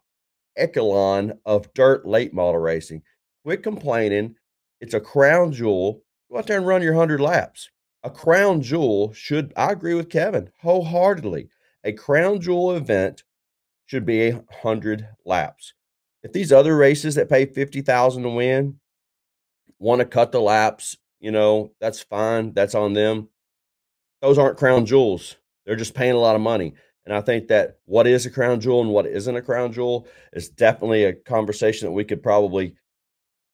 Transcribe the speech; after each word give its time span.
echelon 0.56 1.40
of 1.48 1.74
dirt 1.74 2.06
late 2.06 2.32
model 2.32 2.62
racing. 2.62 3.02
Quit 3.44 3.63
complaining. 3.63 4.36
It's 4.82 4.94
a 4.94 5.00
crown 5.00 5.52
jewel. 5.52 6.04
Go 6.30 6.38
out 6.38 6.46
there 6.46 6.58
and 6.58 6.68
run 6.68 6.84
your 6.84 6.94
100 6.94 7.20
laps. 7.20 7.72
A 8.04 8.12
crown 8.12 8.62
jewel 8.62 9.13
should, 9.13 9.52
I 9.58 9.72
agree 9.72 9.96
with 9.96 10.12
Kevin 10.12 10.52
wholeheartedly 10.62 11.50
a 11.88 11.93
crown 11.93 12.41
jewel 12.41 12.76
event 12.76 13.23
should 13.86 14.06
be 14.06 14.28
a 14.28 14.43
hundred 14.62 15.08
laps. 15.26 15.73
If 16.21 16.34
these 16.34 16.52
other 16.52 16.76
races 16.76 17.15
that 17.15 17.30
pay 17.30 17.45
fifty 17.45 17.82
thousand 17.82 18.23
to 18.23 18.30
win 18.30 18.80
want 19.80 20.00
to 20.00 20.06
cut 20.06 20.34
the 20.34 20.41
laps, 20.41 20.97
you 21.19 21.32
know 21.32 21.71
that's 21.80 22.02
fine. 22.02 22.52
That's 22.54 22.76
on 22.76 22.93
them. 22.93 23.30
Those 24.21 24.38
aren't 24.38 24.58
crown 24.58 24.86
jewels. 24.86 25.38
They're 25.65 25.78
just 25.78 25.93
paying 25.93 26.13
a 26.13 26.19
lot 26.19 26.36
of 26.36 26.41
money. 26.41 26.73
And 27.06 27.15
I 27.15 27.21
think 27.21 27.47
that 27.47 27.78
what 27.86 28.06
is 28.06 28.26
a 28.26 28.30
crown 28.32 28.60
jewel 28.60 28.82
and 28.82 28.91
what 28.91 29.06
isn't 29.06 29.36
a 29.36 29.41
crown 29.41 29.71
jewel 29.71 30.08
is 30.34 30.50
definitely 30.50 31.06
a 31.06 31.13
conversation 31.13 31.88
that 31.88 31.93
we 31.93 32.04
could 32.04 32.21
probably, 32.21 32.76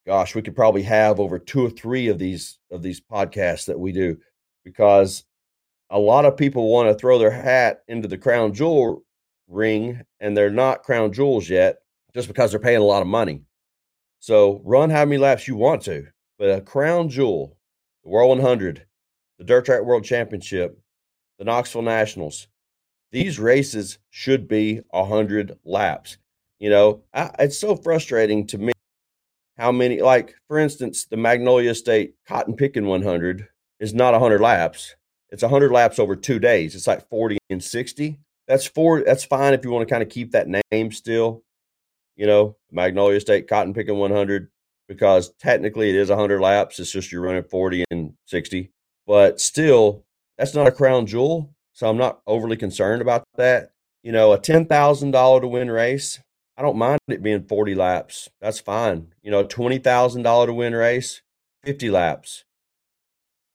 gosh, 0.07 0.33
we 0.33 0.41
could 0.41 0.55
probably 0.55 0.81
have 0.81 1.19
over 1.19 1.37
two 1.37 1.63
or 1.63 1.69
three 1.69 2.07
of 2.07 2.17
these 2.17 2.57
of 2.71 2.81
these 2.81 2.99
podcasts 2.99 3.67
that 3.67 3.79
we 3.79 3.91
do, 3.91 4.17
because 4.63 5.23
a 5.93 5.99
lot 5.99 6.25
of 6.25 6.35
people 6.35 6.71
want 6.71 6.89
to 6.89 6.95
throw 6.95 7.19
their 7.19 7.31
hat 7.31 7.83
into 7.87 8.07
the 8.07 8.17
crown 8.17 8.51
jewel 8.51 9.03
ring 9.47 10.01
and 10.19 10.35
they're 10.35 10.49
not 10.49 10.81
crown 10.81 11.13
jewels 11.13 11.47
yet 11.47 11.77
just 12.15 12.27
because 12.27 12.49
they're 12.49 12.59
paying 12.59 12.81
a 12.81 12.83
lot 12.83 13.03
of 13.03 13.07
money. 13.07 13.43
So 14.19 14.59
run 14.65 14.89
how 14.89 15.05
many 15.05 15.19
laps 15.19 15.47
you 15.47 15.55
want 15.55 15.83
to, 15.83 16.07
but 16.39 16.49
a 16.49 16.61
crown 16.61 17.09
jewel, 17.09 17.57
the 18.03 18.09
World 18.09 18.39
100, 18.39 18.87
the 19.37 19.43
Dirt 19.43 19.65
Track 19.65 19.83
World 19.83 20.03
Championship, 20.03 20.79
the 21.37 21.45
Knoxville 21.45 21.83
Nationals, 21.83 22.47
these 23.11 23.37
races 23.37 23.99
should 24.09 24.47
be 24.47 24.81
100 24.89 25.59
laps. 25.63 26.17
You 26.57 26.71
know, 26.71 27.03
I, 27.13 27.29
it's 27.37 27.59
so 27.59 27.75
frustrating 27.75 28.47
to 28.47 28.57
me 28.57 28.73
how 29.59 29.71
many, 29.71 30.01
like, 30.01 30.33
for 30.47 30.57
instance, 30.57 31.05
the 31.05 31.17
Magnolia 31.17 31.75
State 31.75 32.15
Cotton 32.27 32.55
Picking 32.55 32.87
100 32.87 33.47
is 33.79 33.93
not 33.93 34.13
100 34.13 34.41
laps 34.41 34.95
it's 35.33 35.41
100 35.41 35.71
laps 35.71 35.97
over 35.97 36.15
two 36.15 36.37
days. 36.37 36.75
It's 36.75 36.85
like 36.85 37.09
40 37.09 37.39
and 37.49 37.61
60. 37.61 38.19
That's 38.47 38.67
four. 38.67 39.03
That's 39.03 39.25
fine 39.25 39.55
if 39.55 39.65
you 39.65 39.71
want 39.71 39.87
to 39.87 39.91
kind 39.91 40.03
of 40.03 40.09
keep 40.09 40.31
that 40.31 40.47
name 40.71 40.91
still. 40.91 41.43
You 42.15 42.27
know, 42.27 42.55
Magnolia 42.71 43.19
State 43.19 43.47
Cotton 43.47 43.73
Picking 43.73 43.97
100 43.97 44.49
because 44.87 45.33
technically 45.39 45.89
it 45.89 45.95
is 45.95 46.09
100 46.09 46.39
laps. 46.39 46.79
It's 46.79 46.91
just 46.91 47.11
you're 47.11 47.23
running 47.23 47.43
40 47.43 47.85
and 47.89 48.13
60, 48.27 48.71
but 49.07 49.41
still, 49.41 50.05
that's 50.37 50.53
not 50.53 50.67
a 50.67 50.71
crown 50.71 51.07
jewel. 51.07 51.49
So 51.73 51.89
I'm 51.89 51.97
not 51.97 52.21
overly 52.27 52.55
concerned 52.55 53.01
about 53.01 53.23
that. 53.35 53.71
You 54.03 54.11
know, 54.11 54.33
a 54.33 54.39
$10,000 54.39 55.41
to 55.41 55.47
win 55.47 55.71
race, 55.71 56.19
I 56.55 56.61
don't 56.61 56.77
mind 56.77 56.99
it 57.07 57.23
being 57.23 57.45
40 57.45 57.73
laps. 57.73 58.29
That's 58.39 58.59
fine. 58.59 59.07
You 59.23 59.31
know, 59.31 59.43
$20,000 59.43 60.45
to 60.45 60.53
win 60.53 60.75
race, 60.75 61.23
50 61.63 61.89
laps. 61.89 62.43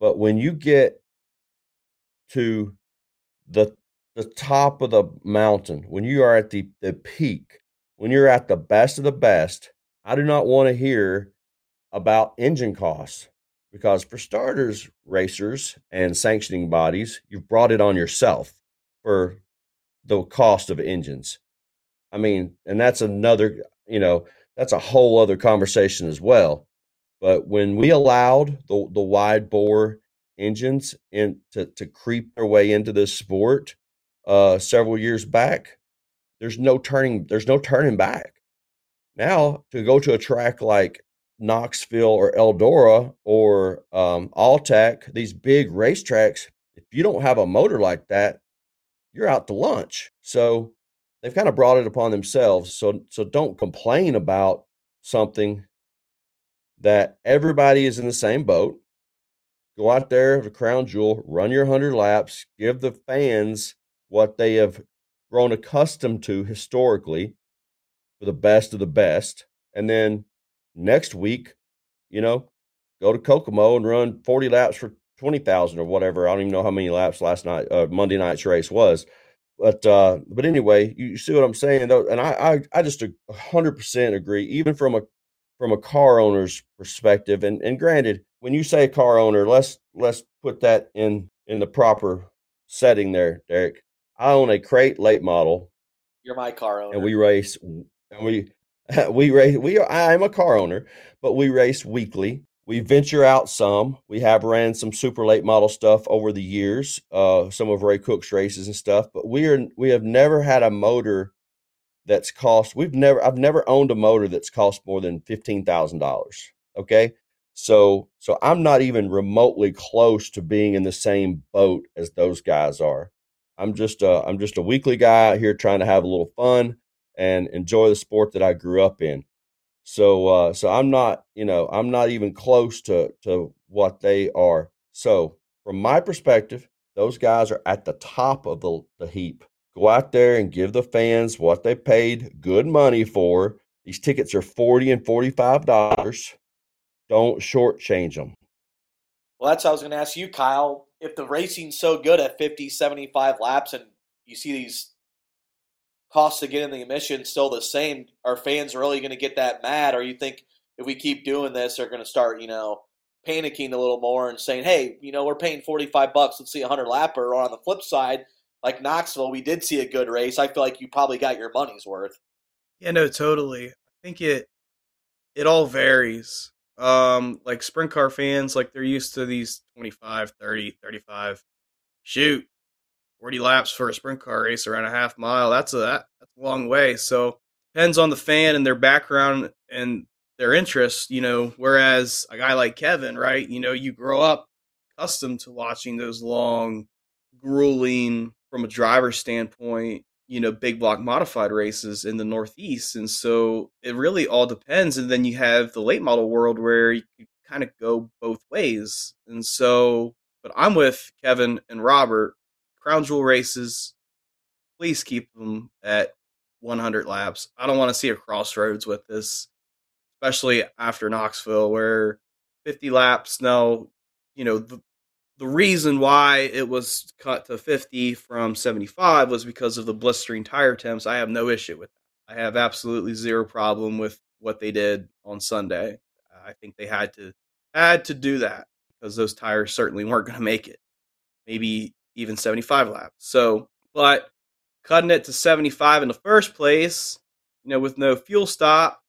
But 0.00 0.18
when 0.18 0.38
you 0.38 0.50
get 0.50 1.00
to 2.30 2.74
the 3.48 3.76
the 4.14 4.24
top 4.24 4.82
of 4.82 4.90
the 4.90 5.04
mountain, 5.22 5.84
when 5.88 6.02
you 6.02 6.24
are 6.24 6.36
at 6.36 6.50
the, 6.50 6.68
the 6.80 6.92
peak, 6.92 7.60
when 7.98 8.10
you're 8.10 8.26
at 8.26 8.48
the 8.48 8.56
best 8.56 8.98
of 8.98 9.04
the 9.04 9.12
best, 9.12 9.70
I 10.04 10.16
do 10.16 10.24
not 10.24 10.44
want 10.44 10.68
to 10.68 10.74
hear 10.74 11.30
about 11.92 12.34
engine 12.36 12.74
costs 12.74 13.28
because 13.70 14.02
for 14.02 14.18
starters, 14.18 14.90
racers 15.06 15.78
and 15.92 16.16
sanctioning 16.16 16.68
bodies, 16.68 17.20
you've 17.28 17.46
brought 17.46 17.70
it 17.70 17.80
on 17.80 17.94
yourself 17.94 18.54
for 19.04 19.36
the 20.04 20.24
cost 20.24 20.68
of 20.68 20.80
engines. 20.80 21.38
I 22.10 22.18
mean, 22.18 22.54
and 22.66 22.80
that's 22.80 23.02
another, 23.02 23.62
you 23.86 24.00
know, 24.00 24.26
that's 24.56 24.72
a 24.72 24.80
whole 24.80 25.20
other 25.20 25.36
conversation 25.36 26.08
as 26.08 26.20
well. 26.20 26.66
But 27.20 27.46
when 27.46 27.76
we 27.76 27.90
allowed 27.90 28.58
the 28.68 28.88
the 28.90 29.00
wide 29.00 29.50
bore 29.50 30.00
engines 30.38 30.94
in 31.10 31.40
to, 31.52 31.66
to 31.66 31.86
creep 31.86 32.34
their 32.34 32.46
way 32.46 32.72
into 32.72 32.92
this 32.92 33.12
sport 33.12 33.76
uh, 34.26 34.58
several 34.58 34.98
years 34.98 35.24
back, 35.24 35.78
there's 36.40 36.58
no 36.58 36.78
turning 36.78 37.26
there's 37.26 37.46
no 37.46 37.58
turning 37.58 37.96
back. 37.96 38.34
Now 39.16 39.64
to 39.72 39.82
go 39.82 39.98
to 39.98 40.14
a 40.14 40.18
track 40.18 40.60
like 40.60 41.02
Knoxville 41.38 42.08
or 42.08 42.32
Eldora 42.32 43.14
or 43.24 43.84
um, 43.92 44.30
these 45.12 45.32
big 45.32 45.70
racetracks, 45.70 46.48
if 46.76 46.84
you 46.92 47.02
don't 47.02 47.22
have 47.22 47.38
a 47.38 47.46
motor 47.46 47.78
like 47.78 48.08
that, 48.08 48.40
you're 49.12 49.28
out 49.28 49.46
to 49.48 49.54
lunch. 49.54 50.10
So 50.22 50.72
they've 51.22 51.34
kind 51.34 51.48
of 51.48 51.56
brought 51.56 51.78
it 51.78 51.86
upon 51.86 52.10
themselves. 52.10 52.74
So 52.74 53.02
so 53.08 53.24
don't 53.24 53.58
complain 53.58 54.14
about 54.14 54.64
something 55.02 55.64
that 56.80 57.18
everybody 57.24 57.86
is 57.86 57.98
in 57.98 58.06
the 58.06 58.12
same 58.12 58.44
boat. 58.44 58.78
Go 59.78 59.90
out 59.90 60.10
there, 60.10 60.40
the 60.40 60.50
crown 60.50 60.86
jewel, 60.86 61.22
run 61.24 61.52
your 61.52 61.64
100 61.64 61.94
laps, 61.94 62.46
give 62.58 62.80
the 62.80 62.90
fans 62.90 63.76
what 64.08 64.36
they 64.36 64.54
have 64.54 64.82
grown 65.30 65.52
accustomed 65.52 66.22
to 66.24 66.42
historically 66.44 67.34
for 68.18 68.26
the 68.26 68.32
best 68.32 68.72
of 68.72 68.80
the 68.80 68.86
best. 68.86 69.46
And 69.74 69.88
then 69.88 70.24
next 70.74 71.14
week, 71.14 71.54
you 72.10 72.20
know, 72.20 72.50
go 73.00 73.12
to 73.12 73.20
Kokomo 73.20 73.76
and 73.76 73.86
run 73.86 74.20
40 74.24 74.48
laps 74.48 74.76
for 74.76 74.94
20,000 75.18 75.78
or 75.78 75.84
whatever. 75.84 76.28
I 76.28 76.32
don't 76.32 76.40
even 76.40 76.52
know 76.52 76.64
how 76.64 76.72
many 76.72 76.90
laps 76.90 77.20
last 77.20 77.44
night, 77.44 77.70
uh, 77.70 77.86
Monday 77.88 78.18
night's 78.18 78.46
race 78.46 78.70
was. 78.72 79.06
But 79.60 79.84
uh, 79.84 80.20
but 80.28 80.44
anyway, 80.44 80.94
you 80.96 81.16
see 81.16 81.34
what 81.34 81.42
I'm 81.42 81.52
saying 81.54 81.88
though, 81.88 82.06
and 82.06 82.20
I 82.20 82.30
I, 82.72 82.78
I 82.78 82.82
just 82.82 83.02
hundred 83.28 83.72
percent 83.76 84.14
agree. 84.14 84.44
Even 84.44 84.74
from 84.74 84.94
a 84.94 85.00
from 85.58 85.72
a 85.72 85.78
car 85.78 86.20
owner's 86.20 86.62
perspective, 86.78 87.44
and 87.44 87.60
and 87.62 87.78
granted, 87.78 88.24
when 88.40 88.54
you 88.54 88.62
say 88.62 88.88
car 88.88 89.18
owner, 89.18 89.46
let's 89.46 89.78
let's 89.94 90.22
put 90.42 90.60
that 90.60 90.90
in 90.94 91.28
in 91.46 91.58
the 91.58 91.66
proper 91.66 92.24
setting 92.66 93.12
there, 93.12 93.42
Derek. 93.48 93.82
I 94.18 94.32
own 94.32 94.50
a 94.50 94.58
crate 94.58 94.98
late 94.98 95.22
model. 95.22 95.70
You're 96.22 96.36
my 96.36 96.50
car 96.50 96.82
owner, 96.82 96.94
and 96.94 97.04
we 97.04 97.14
race. 97.14 97.56
And 97.62 97.86
we 98.22 98.50
we 99.10 99.30
race. 99.30 99.58
We 99.58 99.78
are, 99.78 99.90
I'm 99.90 100.22
a 100.22 100.28
car 100.28 100.58
owner, 100.58 100.86
but 101.20 101.34
we 101.34 101.48
race 101.48 101.84
weekly. 101.84 102.42
We 102.66 102.80
venture 102.80 103.24
out 103.24 103.48
some. 103.48 103.96
We 104.08 104.20
have 104.20 104.44
ran 104.44 104.74
some 104.74 104.92
super 104.92 105.24
late 105.24 105.44
model 105.44 105.70
stuff 105.70 106.06
over 106.06 106.32
the 106.32 106.42
years, 106.42 107.00
uh, 107.10 107.48
some 107.48 107.70
of 107.70 107.82
Ray 107.82 107.98
Cook's 107.98 108.30
races 108.30 108.66
and 108.66 108.76
stuff. 108.76 109.06
But 109.12 109.26
we 109.26 109.46
are 109.46 109.66
we 109.76 109.88
have 109.90 110.02
never 110.02 110.42
had 110.42 110.62
a 110.62 110.70
motor 110.70 111.32
that's 112.08 112.32
cost. 112.32 112.74
We've 112.74 112.94
never 112.94 113.24
I've 113.24 113.38
never 113.38 113.68
owned 113.68 113.92
a 113.92 113.94
motor 113.94 114.26
that's 114.26 114.50
cost 114.50 114.82
more 114.86 115.00
than 115.00 115.20
fifteen 115.20 115.64
thousand 115.64 116.00
dollars. 116.00 116.50
Okay, 116.76 117.12
so 117.54 118.08
so 118.18 118.38
I'm 118.42 118.62
not 118.62 118.82
even 118.82 119.10
remotely 119.10 119.72
close 119.72 120.30
to 120.30 120.42
being 120.42 120.74
in 120.74 120.82
the 120.82 120.92
same 120.92 121.44
boat 121.52 121.86
as 121.96 122.10
those 122.10 122.40
guys 122.40 122.80
are. 122.80 123.12
I'm 123.58 123.74
just 123.74 124.02
a, 124.02 124.24
I'm 124.26 124.38
just 124.38 124.58
a 124.58 124.62
weekly 124.62 124.96
guy 124.96 125.30
out 125.30 125.38
here 125.38 125.54
trying 125.54 125.80
to 125.80 125.86
have 125.86 126.04
a 126.04 126.08
little 126.08 126.32
fun 126.36 126.78
and 127.16 127.48
enjoy 127.48 127.88
the 127.88 127.96
sport 127.96 128.32
that 128.32 128.42
I 128.42 128.52
grew 128.54 128.82
up 128.82 129.02
in. 129.02 129.24
So 129.84 130.28
uh, 130.28 130.52
so 130.52 130.68
I'm 130.68 130.90
not, 130.90 131.24
you 131.34 131.44
know, 131.44 131.68
I'm 131.70 131.90
not 131.90 132.08
even 132.08 132.34
close 132.34 132.80
to 132.82 133.14
to 133.22 133.54
what 133.68 134.00
they 134.00 134.30
are. 134.30 134.70
So 134.92 135.36
from 135.64 135.80
my 135.80 136.00
perspective, 136.00 136.68
those 136.96 137.18
guys 137.18 137.50
are 137.50 137.62
at 137.66 137.84
the 137.84 137.92
top 137.92 138.46
of 138.46 138.60
the, 138.60 138.80
the 138.98 139.06
heap. 139.06 139.44
Go 139.76 139.88
out 139.88 140.12
there 140.12 140.36
and 140.36 140.50
give 140.50 140.72
the 140.72 140.82
fans 140.82 141.38
what 141.38 141.62
they 141.62 141.74
paid 141.74 142.40
good 142.40 142.66
money 142.66 143.04
for. 143.04 143.56
These 143.84 144.00
tickets 144.00 144.34
are 144.34 144.42
40 144.42 144.90
and 144.90 145.04
$45. 145.04 146.34
Don't 147.08 147.40
shortchange 147.40 148.14
them. 148.16 148.34
Well, 149.38 149.50
that's 149.50 149.64
what 149.64 149.70
I 149.70 149.72
was 149.72 149.80
going 149.80 149.92
to 149.92 149.98
ask 149.98 150.16
you, 150.16 150.28
Kyle. 150.28 150.88
If 151.00 151.14
the 151.14 151.26
racing's 151.26 151.78
so 151.78 151.96
good 151.96 152.18
at 152.18 152.38
50, 152.38 152.68
75 152.68 153.36
laps 153.40 153.72
and 153.72 153.84
you 154.26 154.34
see 154.34 154.52
these 154.52 154.92
costs 156.12 156.40
to 156.40 156.48
get 156.48 156.64
in 156.64 156.70
the 156.70 156.82
emission 156.82 157.24
still 157.24 157.48
the 157.48 157.62
same, 157.62 158.06
are 158.24 158.36
fans 158.36 158.74
really 158.74 159.00
going 159.00 159.10
to 159.10 159.16
get 159.16 159.36
that 159.36 159.62
mad? 159.62 159.94
Or 159.94 160.02
you 160.02 160.14
think 160.14 160.42
if 160.76 160.86
we 160.86 160.94
keep 160.94 161.24
doing 161.24 161.52
this, 161.52 161.76
they're 161.76 161.88
going 161.88 162.02
to 162.02 162.08
start, 162.08 162.40
you 162.40 162.48
know, 162.48 162.80
panicking 163.26 163.72
a 163.72 163.76
little 163.76 164.00
more 164.00 164.28
and 164.28 164.40
saying, 164.40 164.64
hey, 164.64 164.96
you 165.00 165.12
know, 165.12 165.24
we're 165.24 165.34
paying 165.34 165.62
45 165.62 166.12
bucks, 166.12 166.36
let's 166.40 166.52
see 166.52 166.62
a 166.62 166.68
100 166.68 166.88
lapper. 166.90 167.18
Or 167.18 167.36
on 167.36 167.50
the 167.50 167.58
flip 167.58 167.82
side, 167.82 168.24
like 168.62 168.82
Knoxville, 168.82 169.30
we 169.30 169.40
did 169.40 169.64
see 169.64 169.80
a 169.80 169.88
good 169.88 170.08
race. 170.08 170.38
I 170.38 170.48
feel 170.48 170.62
like 170.62 170.80
you 170.80 170.88
probably 170.88 171.18
got 171.18 171.38
your 171.38 171.50
money's 171.52 171.86
worth. 171.86 172.18
Yeah, 172.80 172.90
no, 172.92 173.08
totally. 173.08 173.68
I 173.68 173.72
think 174.02 174.20
it 174.20 174.48
it 175.34 175.46
all 175.46 175.66
varies. 175.66 176.52
Um, 176.76 177.40
like 177.44 177.62
sprint 177.62 177.90
car 177.90 178.10
fans, 178.10 178.54
like 178.54 178.72
they're 178.72 178.82
used 178.82 179.14
to 179.14 179.26
these 179.26 179.62
25, 179.74 180.32
30, 180.40 180.78
35. 180.82 181.42
Shoot, 182.02 182.46
40 183.20 183.38
laps 183.40 183.70
for 183.70 183.88
a 183.88 183.94
sprint 183.94 184.20
car 184.20 184.42
race 184.42 184.66
around 184.66 184.84
a 184.84 184.90
half 184.90 185.18
mile. 185.18 185.50
That's 185.50 185.74
a 185.74 185.78
that, 185.78 186.04
that's 186.20 186.32
a 186.36 186.40
long 186.40 186.68
way. 186.68 186.96
So 186.96 187.38
depends 187.74 187.98
on 187.98 188.10
the 188.10 188.16
fan 188.16 188.54
and 188.54 188.64
their 188.64 188.76
background 188.76 189.50
and 189.70 190.06
their 190.38 190.54
interests, 190.54 191.10
you 191.10 191.20
know, 191.20 191.52
whereas 191.56 192.26
a 192.30 192.36
guy 192.36 192.54
like 192.54 192.76
Kevin, 192.76 193.18
right, 193.18 193.48
you 193.48 193.60
know, 193.60 193.72
you 193.72 193.92
grow 193.92 194.20
up 194.20 194.46
accustomed 194.96 195.40
to 195.40 195.50
watching 195.50 195.96
those 195.96 196.22
long, 196.22 196.86
grueling 197.40 198.32
from 198.50 198.64
a 198.64 198.68
driver 198.68 199.12
standpoint, 199.12 200.04
you 200.26 200.40
know, 200.40 200.52
big 200.52 200.78
block 200.78 201.00
modified 201.00 201.52
races 201.52 202.04
in 202.04 202.16
the 202.16 202.24
Northeast. 202.24 202.96
And 202.96 203.08
so 203.08 203.70
it 203.82 203.94
really 203.94 204.26
all 204.26 204.46
depends. 204.46 204.98
And 204.98 205.10
then 205.10 205.24
you 205.24 205.36
have 205.36 205.72
the 205.72 205.82
late 205.82 206.02
model 206.02 206.28
world 206.28 206.58
where 206.58 206.92
you 206.92 207.02
kind 207.48 207.62
of 207.62 207.70
go 207.80 208.10
both 208.20 208.40
ways. 208.50 209.14
And 209.26 209.44
so, 209.44 210.14
but 210.42 210.52
I'm 210.56 210.74
with 210.74 211.10
Kevin 211.22 211.60
and 211.68 211.82
Robert 211.82 212.34
crown 212.88 213.04
jewel 213.04 213.22
races, 213.24 213.94
please 214.78 215.04
keep 215.04 215.32
them 215.34 215.70
at 215.82 216.14
100 216.60 217.06
laps. 217.06 217.48
I 217.56 217.66
don't 217.66 217.78
want 217.78 217.90
to 217.90 217.94
see 217.94 218.08
a 218.08 218.16
crossroads 218.16 218.86
with 218.86 219.06
this, 219.06 219.48
especially 220.16 220.64
after 220.78 221.10
Knoxville, 221.10 221.70
where 221.70 222.18
50 222.64 222.90
laps. 222.90 223.40
Now, 223.42 223.88
you 224.34 224.44
know, 224.44 224.58
the, 224.58 224.80
the 225.38 225.46
reason 225.46 226.00
why 226.00 226.38
it 226.52 226.68
was 226.68 227.12
cut 227.18 227.46
to 227.46 227.58
50 227.58 228.14
from 228.14 228.54
75 228.54 229.30
was 229.30 229.44
because 229.44 229.78
of 229.78 229.86
the 229.86 229.94
blistering 229.94 230.44
tire 230.44 230.74
temps. 230.74 231.06
I 231.06 231.18
have 231.18 231.28
no 231.28 231.48
issue 231.48 231.78
with 231.78 231.90
that. 231.92 232.34
I 232.34 232.40
have 232.40 232.56
absolutely 232.56 233.14
zero 233.14 233.44
problem 233.44 233.98
with 233.98 234.20
what 234.40 234.60
they 234.60 234.72
did 234.72 235.08
on 235.24 235.40
Sunday. 235.40 235.98
I 236.46 236.52
think 236.52 236.76
they 236.76 236.86
had 236.86 237.12
to 237.14 237.32
had 237.74 238.06
to 238.06 238.14
do 238.14 238.38
that 238.38 238.66
because 238.88 239.14
those 239.16 239.34
tires 239.34 239.72
certainly 239.72 240.04
weren't 240.04 240.26
going 240.26 240.38
to 240.38 240.44
make 240.44 240.66
it. 240.66 240.80
Maybe 241.46 241.94
even 242.14 242.36
75 242.36 242.88
laps. 242.88 243.14
So, 243.18 243.68
but 243.94 244.28
cutting 244.82 245.10
it 245.10 245.24
to 245.24 245.32
75 245.32 246.02
in 246.02 246.08
the 246.08 246.14
first 246.14 246.54
place, 246.54 247.18
you 247.64 247.70
know, 247.70 247.78
with 247.78 247.98
no 247.98 248.16
fuel 248.16 248.46
stop, 248.46 249.02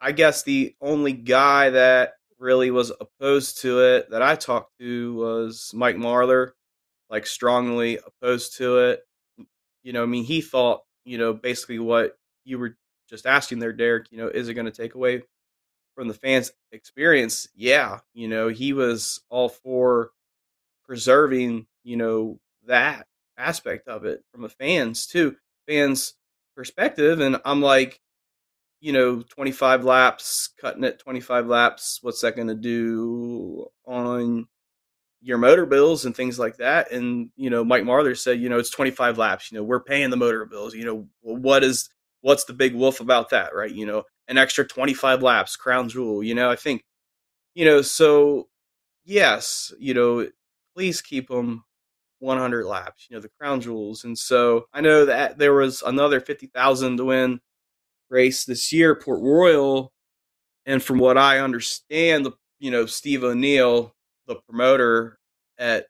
I 0.00 0.12
guess 0.12 0.42
the 0.42 0.74
only 0.80 1.12
guy 1.12 1.70
that 1.70 2.14
really 2.42 2.70
was 2.70 2.92
opposed 3.00 3.62
to 3.62 3.80
it 3.80 4.10
that 4.10 4.22
I 4.22 4.34
talked 4.34 4.72
to 4.80 5.14
was 5.14 5.70
Mike 5.74 5.96
Marlar, 5.96 6.50
like 7.08 7.26
strongly 7.26 7.98
opposed 8.06 8.58
to 8.58 8.78
it. 8.78 9.00
You 9.82 9.92
know, 9.92 10.02
I 10.02 10.06
mean, 10.06 10.24
he 10.24 10.40
thought, 10.42 10.82
you 11.04 11.18
know, 11.18 11.32
basically 11.32 11.78
what 11.78 12.16
you 12.44 12.58
were 12.58 12.76
just 13.08 13.26
asking 13.26 13.60
there, 13.60 13.72
Derek, 13.72 14.06
you 14.10 14.18
know, 14.18 14.28
is 14.28 14.48
it 14.48 14.54
going 14.54 14.66
to 14.66 14.70
take 14.72 14.94
away 14.94 15.22
from 15.94 16.08
the 16.08 16.14
fans' 16.14 16.52
experience? 16.72 17.48
Yeah, 17.54 18.00
you 18.12 18.28
know, 18.28 18.48
he 18.48 18.72
was 18.72 19.20
all 19.30 19.48
for 19.48 20.10
preserving 20.84 21.66
you 21.84 21.96
know 21.96 22.38
that 22.66 23.06
aspect 23.38 23.88
of 23.88 24.04
it 24.04 24.22
from 24.32 24.44
a 24.44 24.48
fans 24.48 25.06
too 25.06 25.34
fans 25.66 26.14
perspective 26.54 27.20
and 27.20 27.40
i'm 27.44 27.62
like 27.62 28.00
you 28.82 28.92
know 28.92 29.22
25 29.22 29.84
laps 29.84 30.50
cutting 30.60 30.82
it 30.82 30.98
25 30.98 31.46
laps 31.46 32.00
what's 32.02 32.20
that 32.20 32.34
going 32.34 32.48
to 32.48 32.54
do 32.54 33.64
on 33.86 34.46
your 35.20 35.38
motor 35.38 35.64
bills 35.64 36.04
and 36.04 36.16
things 36.16 36.36
like 36.36 36.56
that 36.56 36.90
and 36.90 37.30
you 37.36 37.48
know 37.48 37.64
mike 37.64 37.84
marlar 37.84 38.18
said 38.18 38.40
you 38.40 38.48
know 38.48 38.58
it's 38.58 38.70
25 38.70 39.18
laps 39.18 39.50
you 39.50 39.56
know 39.56 39.62
we're 39.62 39.80
paying 39.80 40.10
the 40.10 40.16
motor 40.16 40.44
bills 40.44 40.74
you 40.74 40.84
know 40.84 41.06
what 41.20 41.62
is 41.62 41.88
what's 42.22 42.44
the 42.44 42.52
big 42.52 42.74
wolf 42.74 43.00
about 43.00 43.30
that 43.30 43.54
right 43.54 43.70
you 43.70 43.86
know 43.86 44.02
an 44.26 44.36
extra 44.36 44.66
25 44.66 45.22
laps 45.22 45.54
crown 45.54 45.88
jewel 45.88 46.22
you 46.22 46.34
know 46.34 46.50
i 46.50 46.56
think 46.56 46.84
you 47.54 47.64
know 47.64 47.82
so 47.82 48.48
yes 49.04 49.72
you 49.78 49.94
know 49.94 50.28
please 50.74 51.00
keep 51.00 51.28
them 51.28 51.64
100 52.18 52.64
laps, 52.64 53.08
you 53.10 53.16
know, 53.16 53.20
the 53.20 53.28
crown 53.28 53.60
jewels. 53.60 54.04
And 54.04 54.16
so 54.16 54.66
I 54.72 54.80
know 54.80 55.04
that 55.06 55.38
there 55.38 55.54
was 55.54 55.82
another 55.82 56.20
50,000 56.20 56.96
to 56.96 57.04
win 57.04 57.40
race 58.12 58.44
this 58.44 58.72
year, 58.72 58.94
Port 58.94 59.20
Royal. 59.20 59.92
And 60.66 60.82
from 60.82 60.98
what 60.98 61.18
I 61.18 61.38
understand, 61.40 62.26
the, 62.26 62.32
you 62.60 62.70
know, 62.70 62.86
Steve 62.86 63.24
O'Neill, 63.24 63.94
the 64.28 64.36
promoter 64.36 65.18
at 65.58 65.86